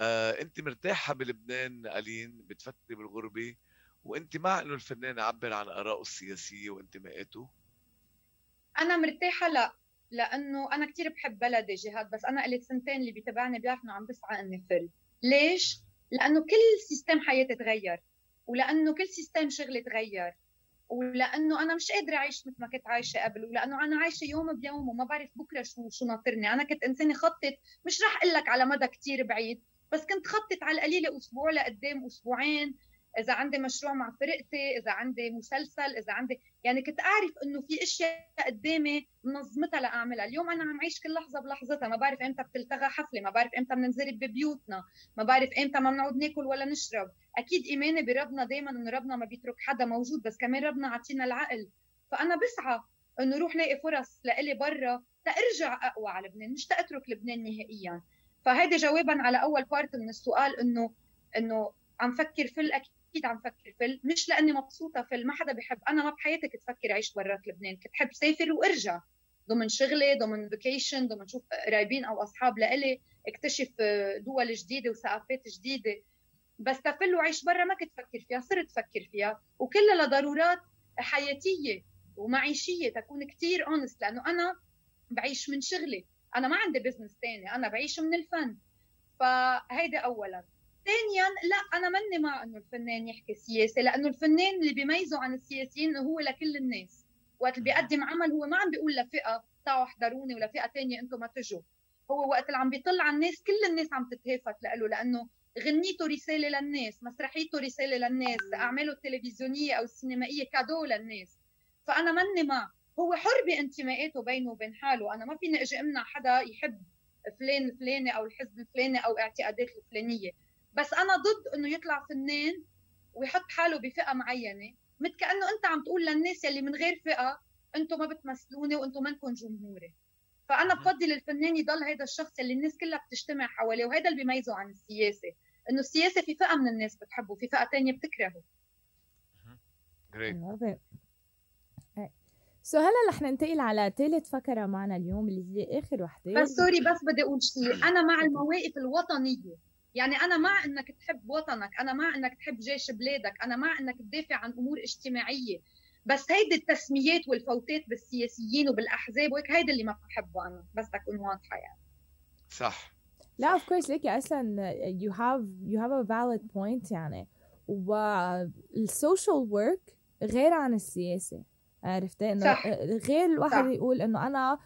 آه، 0.01 0.43
أنت 0.43 0.61
مرتاحة 0.61 1.15
بلبنان 1.15 1.87
ألين؟ 1.87 2.43
بتفكري 2.47 2.97
بالغربة؟ 2.97 3.57
وأنت 4.05 4.37
مع 4.37 4.61
إنه 4.61 4.75
الفنان 4.75 5.19
يعبر 5.19 5.53
عن 5.53 5.69
آرائه 5.69 6.01
السياسية 6.01 6.71
وانتماءاته 6.71 7.51
أنا 8.79 8.97
مرتاحة 8.97 9.49
لا. 9.49 9.82
لأنه 10.13 10.73
أنا 10.73 10.87
كثير 10.87 11.09
بحب 11.09 11.39
بلدي 11.39 11.75
جهاد 11.75 12.11
بس 12.11 12.25
أنا 12.25 12.45
قلت 12.45 12.63
سنتين 12.63 13.01
اللي 13.01 13.13
بيتابعني 13.13 13.59
بيعرف 13.59 13.85
إنه 13.85 13.93
عم 13.93 14.07
بسعى 14.07 14.41
إني 14.41 14.65
فل. 14.71 14.89
ليش؟ 15.23 15.79
لأنه 16.11 16.41
كل 16.41 16.81
system 16.89 17.21
حياتي 17.21 17.55
تغير 17.55 18.03
ولأنه 18.47 18.95
كل 18.95 19.07
system 19.09 19.51
شغلي 19.51 19.83
تغير 19.83 20.33
ولأنه 20.89 21.63
أنا 21.63 21.75
مش 21.75 21.93
قادرة 21.93 22.17
أعيش 22.17 22.47
مثل 22.47 22.57
ما 22.59 22.69
كنت 22.69 22.89
عايشة 22.89 23.21
قبل 23.25 23.45
ولأنه 23.45 23.85
أنا 23.85 23.97
عايشة 24.03 24.25
يوم 24.25 24.53
بيوم 24.61 24.89
وما 24.89 25.05
بعرف 25.05 25.31
بكرة 25.37 25.63
شو 25.63 25.89
شو 25.91 26.05
ناطرني. 26.07 26.53
أنا 26.53 26.65
كنت 26.65 26.85
إنسانة 26.85 27.15
خطط 27.15 27.55
مش 27.87 28.03
راح 28.03 28.17
أقول 28.23 28.35
لك 28.35 28.49
على 28.49 28.65
مدى 28.67 28.87
كثير 28.87 29.27
بعيد 29.27 29.63
بس 29.93 30.01
كنت 30.07 30.27
خطط 30.27 30.63
على 30.63 30.79
القليله 30.79 31.17
أسبوع 31.19 31.51
لقدام 31.51 32.07
أسبوعين 32.07 32.75
إذا 33.19 33.33
عندي 33.33 33.59
مشروع 33.59 33.93
مع 33.93 34.11
فرقتي 34.21 34.79
إذا 34.79 34.93
عندي 34.93 35.31
مسلسل 35.31 35.97
إذا 35.97 36.13
عندي 36.13 36.41
يعني 36.65 36.83
كنت 36.83 37.01
أعرف 37.01 37.31
إنه 37.45 37.61
في 37.61 37.83
أشياء 37.83 38.29
قدامي 38.47 39.09
منظمتها 39.25 39.81
لأعملها. 39.81 40.25
اليوم 40.25 40.51
أنا 40.51 40.63
عم 40.63 40.81
عيش 40.81 41.01
كل 41.01 41.15
لحظة 41.15 41.41
بلحظتها. 41.41 41.89
ما 41.89 41.97
بعرف 41.97 42.23
إمتى 42.23 42.43
بتلتغى 42.43 42.89
حفلة 42.89 43.21
ما 43.21 43.31
بعرف 43.31 43.51
إمتى 43.59 43.75
بننزرب 43.75 44.19
ببيوتنا 44.19 44.85
ما 45.17 45.25
بعرف 45.25 45.51
إمتى 45.59 45.81
ما 45.81 45.91
بنقعد 45.91 46.17
ناكل 46.17 46.47
ولا 46.47 46.65
نشرب. 46.65 47.11
أكيد 47.39 47.67
إيماني 47.67 48.03
بربنا 48.03 48.45
دائما 48.45 48.71
إنه 48.71 48.91
ربنا 48.91 49.17
ما 49.17 49.27
بيترك 49.27 49.55
حدا 49.59 49.85
موجود 49.85 50.23
بس 50.23 50.37
كمان 50.37 50.65
ربنا 50.65 50.89
عطينا 50.89 51.25
العقل. 51.25 51.69
فأنا 52.11 52.37
بسعى 52.37 52.81
إنه 53.21 53.39
روح 53.39 53.57
لاقي 53.57 53.81
فرص 53.81 54.21
لإلي 54.25 54.55
برا 54.55 55.03
تأرجع 55.25 55.87
أقوى 55.87 56.11
على 56.11 56.29
لبنان 56.29 56.53
مش 56.53 56.67
تأترك 56.67 57.11
لبنان 57.11 57.43
نهائيا. 57.43 58.03
فهيدي 58.45 58.77
جوابا 58.77 59.23
على 59.23 59.43
أول 59.43 59.65
part 59.65 59.97
من 59.97 60.09
السؤال 60.09 60.61
إنه 60.61 60.93
إنه 61.37 61.73
عم 62.01 62.15
فكر 62.15 62.47
في 62.47 62.61
الأكيد. 62.61 62.93
أكيد 63.13 63.27
عم 63.27 63.39
فكر 63.39 63.75
فل 63.81 64.01
مش 64.05 64.29
لأني 64.29 64.53
مبسوطة 64.53 65.03
فل 65.03 65.27
ما 65.27 65.35
حدا 65.35 65.53
بحب 65.53 65.79
أنا 65.89 66.05
ما 66.05 66.11
بحياتي 66.11 66.49
كنت 66.49 66.63
فكر 66.63 66.93
اعيش 66.93 67.15
برات 67.15 67.49
لبنان. 67.49 67.77
كنت 67.77 67.93
حب 67.95 68.13
سافر 68.13 68.53
وأرجع. 68.53 69.01
ضمن 69.49 69.69
شغلي 69.69 70.15
ضمن 70.15 70.49
vacation 70.49 71.09
ضمن 71.09 71.27
شوف 71.29 71.43
قرايبين 71.67 72.05
أو 72.05 72.23
أصحاب 72.23 72.59
لإلي 72.59 73.01
اكتشف 73.29 73.69
دول 74.19 74.53
جديدة 74.55 74.91
وثقافات 74.91 75.49
جديدة. 75.49 76.03
بس 76.59 76.83
تفل 76.83 77.15
وعيش 77.15 77.45
برا 77.45 77.65
ما 77.65 77.75
كنت 77.75 77.93
فكر 77.97 78.25
فيها 78.29 78.41
صرت 78.41 78.71
فكر 78.71 79.09
فيها. 79.13 79.43
وكلها 79.59 80.07
لضرورات 80.07 80.59
حياتية 80.99 81.83
ومعيشية 82.17 82.93
تكون 82.93 83.27
كثير 83.27 83.67
honest 83.67 84.01
لأنه 84.01 84.27
أنا 84.27 84.57
بعيش 85.11 85.51
من 85.51 85.61
شغلي. 85.61 86.07
أنا 86.37 86.49
ما 86.49 86.57
عندي 86.57 86.79
business 86.79 87.19
ثاني 87.23 87.55
أنا 87.55 87.69
بعيش 87.69 88.01
من 88.01 88.15
الفن. 88.15 88.57
فهيدا 89.21 89.99
اولا. 89.99 90.45
ثانيا 90.85 91.29
لا 91.45 91.79
أنا 91.79 91.89
ماني 91.89 92.19
مع 92.19 92.43
إنه 92.43 92.59
الفنان 92.59 93.09
يحكي 93.09 93.35
سياسة 93.35 93.83
لأنه 93.83 94.09
الفنان 94.09 94.61
اللي 94.61 94.73
بيميزه 94.73 95.23
عن 95.23 95.35
السياسيين 95.35 95.97
هو 95.97 96.21
لكل 96.21 96.57
الناس. 96.57 97.05
وقت 97.41 97.59
اللي 97.59 97.65
بيقدم 97.65 98.05
عمل 98.05 98.33
هو 98.33 98.47
ما 98.47 98.57
عم 98.57 98.71
بيقول 98.71 98.97
لفئة 98.97 99.45
تعوا 99.65 99.85
احضروني 99.85 100.35
ولا 100.35 100.47
فئه 100.47 100.67
ثانية 100.75 101.01
أنتم 101.01 101.21
ما 101.21 101.27
تجوا. 101.27 101.61
هو 102.11 102.31
وقت 102.31 102.47
اللي 102.47 102.59
عم 102.59 102.71
بيطل 102.71 103.01
على 103.01 103.15
الناس 103.15 103.43
كل 103.43 103.71
الناس 103.71 103.93
عم 103.93 104.09
تتهافت 104.09 104.57
له 104.63 104.89
لأنه 104.89 105.29
غنيته 105.59 106.07
رسالة 106.07 106.61
للناس 106.61 107.03
مسرحيته 107.03 107.59
رسالة 107.59 108.09
للناس 108.09 108.39
أعماله 108.55 108.93
التلفزيونية 108.93 109.75
أو 109.75 109.85
السينمائية 109.85 110.45
كادو 110.53 110.85
للناس. 110.85 111.39
فأنا 111.87 112.13
ماني 112.13 112.43
مع. 112.43 112.71
هو 112.99 113.15
حر 113.15 113.47
بانتماءاته 113.47 114.23
بينه 114.23 114.51
وبين 114.51 114.75
حاله. 114.75 115.15
أنا 115.15 115.25
ما 115.25 115.37
فيني 115.37 115.63
أجي 115.63 115.81
أمنع 115.81 116.05
حدا 116.05 116.41
يحب 116.41 116.83
فلان 117.41 117.65
الفلاني 117.69 118.17
أو 118.17 118.25
الحزب 118.25 118.59
الفلاني 118.59 118.99
أو 118.99 119.19
اعتقادات 119.19 119.69
الفلانية. 119.77 120.31
بس 120.73 120.95
أنا 120.95 121.17
ضد 121.17 121.55
إنه 121.55 121.69
يطلع 121.69 122.07
فنان 122.09 122.63
ويحط 123.15 123.45
حاله 123.49 123.79
بفئة 123.79 124.13
معينة 124.13 124.75
مثل 125.01 125.17
كأنه 125.17 125.51
أنت 125.57 125.67
عم 125.67 125.85
تقول 125.85 126.07
للناس 126.07 126.45
يلي 126.45 126.63
من 126.63 126.75
غير 126.75 127.01
فئة 127.05 127.41
أنتم 127.77 127.99
ما 127.99 128.07
بتمثلوني 128.07 128.77
وأنتم 128.77 129.03
منكم 129.03 129.33
جمهوري. 129.33 129.95
فأنا 130.49 130.75
بفضل 130.75 131.13
الفنان 131.13 131.57
يضل 131.57 131.85
هذا 131.85 132.05
الشخص 132.05 132.39
اللي 132.41 132.53
الناس 132.53 132.79
كلها 132.79 133.01
بتجتمع 133.07 133.47
حواليه 133.47 133.85
وهذا 133.85 134.09
اللي 134.11 134.17
بيميزه 134.17 134.55
عن 134.55 134.71
السياسة 134.71 135.29
إنه 135.71 135.81
السياسة 135.81 136.21
في 136.21 136.35
فئة 136.35 136.57
من 136.57 136.69
الناس 136.69 136.97
بتحبه 136.97 137.35
في 137.35 137.49
فئة 137.49 137.69
ثانية 137.73 137.93
بتكرهه. 137.93 138.43
so 142.63 142.79
هلا 142.79 143.09
رح 143.09 143.23
ننتقل 143.23 143.61
على 143.61 143.93
ثالث 143.99 144.31
فقرة 144.31 144.67
معنا 144.67 144.97
اليوم 144.97 145.29
اللي 145.29 145.45
هي 145.57 145.79
آخر 145.79 146.03
وحدة. 146.03 146.43
بس 146.43 146.49
sorry 146.49 146.81
بس 146.81 147.05
بدي 147.13 147.23
أقول 147.23 147.43
شيء 147.43 147.85
أنا 147.85 148.03
مع 148.03 148.21
المواقف 148.23 148.77
الوطنية. 148.77 149.57
يعني 149.95 150.17
أنا 150.17 150.37
مع 150.39 150.65
إنك 150.65 150.91
تحب 151.01 151.31
وطنك 151.31 151.71
أنا 151.81 151.93
مع 151.93 152.15
إنك 152.15 152.35
تحب 152.39 152.59
جيش 152.59 152.91
بلادك 152.91 153.35
أنا 153.43 153.57
مع 153.57 153.79
إنك 153.81 153.99
تدافع 153.99 154.37
عن 154.37 154.53
أمور 154.53 154.79
اجتماعية. 154.79 155.61
بس 156.07 156.33
هيدي 156.33 156.55
التسميات 156.55 157.29
والفوتات 157.29 157.89
بالسياسيين 157.89 158.69
وبالأحزاب 158.69 159.33
وهيك 159.33 159.51
هيدا 159.51 159.73
اللي 159.73 159.85
ما 159.85 159.97
بحبه 160.09 160.47
أنا 160.47 160.65
بس 160.75 160.91
تكون 160.91 161.19
واضحه 161.19 161.57
يعني 161.57 161.79
صح. 162.51 162.93
لا 163.39 163.49
of 163.49 163.65
course 163.69 163.91
ليكي 163.91 164.19
أصلا 164.19 164.71
you 165.01 165.13
have 165.13 165.45
you 165.67 165.81
have 165.81 165.91
a 165.93 166.05
valid 166.05 166.47
point 166.55 166.91
يعني. 166.93 167.29
وال 167.69 168.11
social 168.11 169.37
work 169.51 169.97
غير 170.23 170.53
عن 170.53 170.75
السياسة 170.75 171.45
عرفتي 171.85 172.33
إنه 172.33 172.53
غير 173.09 173.25
الواحد 173.25 173.65
صح. 173.65 173.67
يقول 173.67 174.03
إنه 174.03 174.27
أنا 174.27 174.59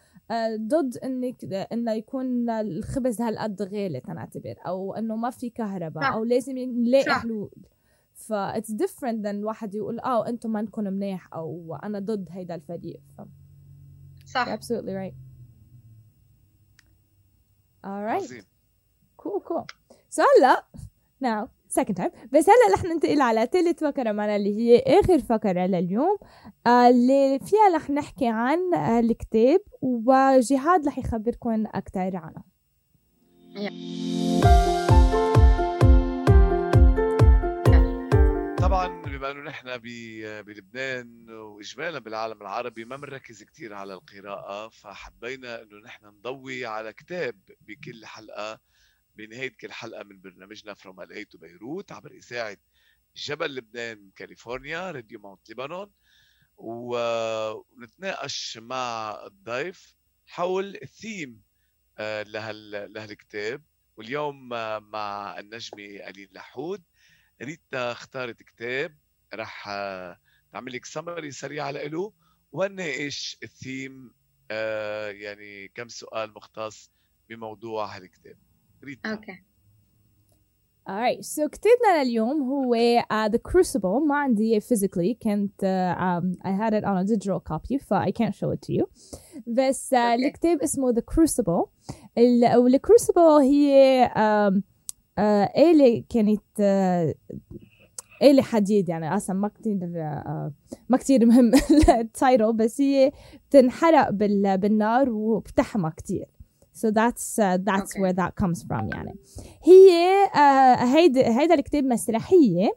ضد 0.55 0.97
إنك 0.97 1.53
إنه 1.53 1.91
يكون 1.91 2.49
الخبز 2.49 3.21
هالقد 3.21 3.61
غالي 3.61 3.99
تنعتبر 3.99 4.55
أو 4.67 4.93
إنه 4.93 5.15
ما 5.15 5.29
في 5.29 5.49
كهرباء 5.49 6.13
أو 6.13 6.23
لازم 6.23 6.57
نلاقي 6.57 7.13
حلول. 7.13 7.51
ف 8.13 8.33
it's 8.33 8.71
different 8.71 9.23
than 9.23 9.35
الواحد 9.35 9.75
يقول 9.75 9.99
آه 9.99 10.27
أنتم 10.29 10.51
ما 10.51 10.59
انكم 10.59 10.83
منيح 10.83 11.33
أو 11.33 11.75
أنا 11.83 11.99
ضد 11.99 12.27
هيدا 12.31 12.55
الفريق. 12.55 13.01
ف 13.17 13.21
صح. 14.25 14.55
Absolutely 14.55 14.93
right. 14.93 15.15
Alright 17.85 18.43
cool 19.17 19.39
cool. 19.47 19.65
so 20.09 20.21
هلا 20.37 20.65
now. 21.23 21.47
Second 21.69 21.95
time. 21.99 22.11
بس 22.31 22.45
هلا 22.49 22.73
رح 22.73 22.83
ننتقل 22.83 23.21
على 23.21 23.49
ثالث 23.53 23.83
فقرة 23.83 24.11
معنا 24.11 24.35
اللي 24.35 24.57
هي 24.57 24.79
آخر 24.79 25.19
فقرة 25.19 25.65
لليوم. 25.65 26.17
آه، 26.67 26.89
اللي 26.89 27.39
فيها 27.39 27.75
رح 27.75 27.89
نحكي 27.89 28.27
عن 28.27 28.59
الكتاب 28.99 29.59
وجهاد 29.81 30.87
رح 30.87 30.97
يخبركم 30.97 31.65
أكثر 31.67 32.11
عنه. 32.15 32.57
طبعا 38.57 39.01
بما 39.01 39.31
إنه 39.31 39.41
نحن 39.41 39.77
بلبنان 40.41 41.29
واجمالا 41.29 41.99
بالعالم 41.99 42.41
العربي 42.41 42.85
ما 42.85 42.95
بنركز 42.95 43.43
كثير 43.43 43.73
على 43.73 43.93
القراءة 43.93 44.69
فحبينا 44.69 45.61
إنه 45.61 45.77
نحن 45.85 46.05
نضوي 46.05 46.65
على 46.65 46.93
كتاب 46.93 47.35
بكل 47.61 48.05
حلقة 48.05 48.59
بنهاية 49.17 49.57
كل 49.61 49.71
حلقة 49.71 50.03
من 50.03 50.21
برنامجنا 50.21 50.73
From 50.73 51.01
LA 51.01 51.29
to 51.29 51.37
Beirut 51.37 51.91
عبر 51.91 52.11
إذاعة 52.11 52.57
جبل 53.15 53.55
لبنان 53.55 54.11
كاليفورنيا 54.15 54.91
Radio 54.91 55.19
Mount 55.19 55.49
Lebanon. 55.49 55.91
ونتناقش 56.57 58.57
مع 58.57 59.19
الضيف 59.25 59.95
حول 60.27 60.75
الثيم 60.81 61.41
آه، 61.97 62.23
لهال 62.23 62.71
لهالكتاب. 62.93 63.63
واليوم 63.97 64.49
مع 64.89 65.39
النجمة 65.39 65.83
ألين 65.83 66.29
لحود. 66.31 66.83
ريتا 67.41 67.91
اختارت 67.91 68.43
كتاب. 68.43 68.97
رح 69.33 69.67
نعمل 70.53 70.73
لك 70.73 70.85
سمري 70.85 71.31
سريعة 71.31 71.71
له 71.71 72.13
ونناقش 72.51 73.37
الثيم 73.43 74.13
آه 74.51 75.11
يعني 75.11 75.67
كم 75.67 75.87
سؤال 75.87 76.33
مختص 76.33 76.91
بموضوع 77.29 77.95
هالكتاب. 77.95 78.46
okay. 79.05 79.43
Alright, 80.89 81.25
so 81.25 81.47
كتابنا 81.49 82.03
لليوم 82.03 82.41
هو 82.43 82.75
uh, 82.99 83.29
The 83.31 83.39
Crucible. 83.51 84.07
ما 84.07 84.15
عندي 84.15 84.59
physically. 84.61 85.17
كانت 85.19 85.51
uh, 85.61 85.99
um, 85.99 86.47
I 86.47 86.51
had 86.51 86.73
it 86.73 86.83
on 86.85 86.97
a 86.97 87.03
digital 87.03 87.39
copy 87.39 87.77
ف 87.77 87.93
I 87.93 88.11
can't 88.11 88.35
show 88.35 88.51
it 88.51 88.61
to 88.67 88.73
you. 88.73 88.85
بس 89.47 89.93
uh, 89.93 89.97
okay. 89.97 89.97
الكتاب 89.97 90.61
اسمه 90.61 90.93
The 90.93 91.01
Crucible. 91.01 91.67
وال 92.17 92.79
Crucible 92.87 93.41
هي 93.41 94.05
um, 94.15 94.55
uh, 94.55 95.57
آلة 95.57 96.03
كانت 96.09 96.41
uh, 96.57 97.17
آلة 98.23 98.41
حديد. 98.41 98.89
يعني 98.89 99.15
أصلا 99.15 99.35
ما 99.35 99.47
كتير 99.47 99.79
uh, 99.79 100.51
ما 100.89 100.97
كتير 100.97 101.25
مهم 101.25 101.51
التايتل. 101.99 102.53
بس 102.53 102.81
هي 102.81 103.11
بتنحرق 103.49 104.09
بال, 104.09 104.57
بالنار 104.57 105.09
وبتحمى 105.09 105.91
كتير. 105.97 106.36
So 106.81 106.91
that's 106.91 107.25
uh, 107.39 107.57
that's 107.69 107.91
okay. 107.93 108.01
where 108.01 108.13
that 108.13 108.31
comes 108.35 108.59
from 108.63 108.89
يعني. 108.93 109.15
هي 109.63 110.25
uh, 110.33 110.83
هيدا 110.95 111.39
هيدا 111.39 111.53
الكتاب 111.53 111.83
مسرحية 111.83 112.69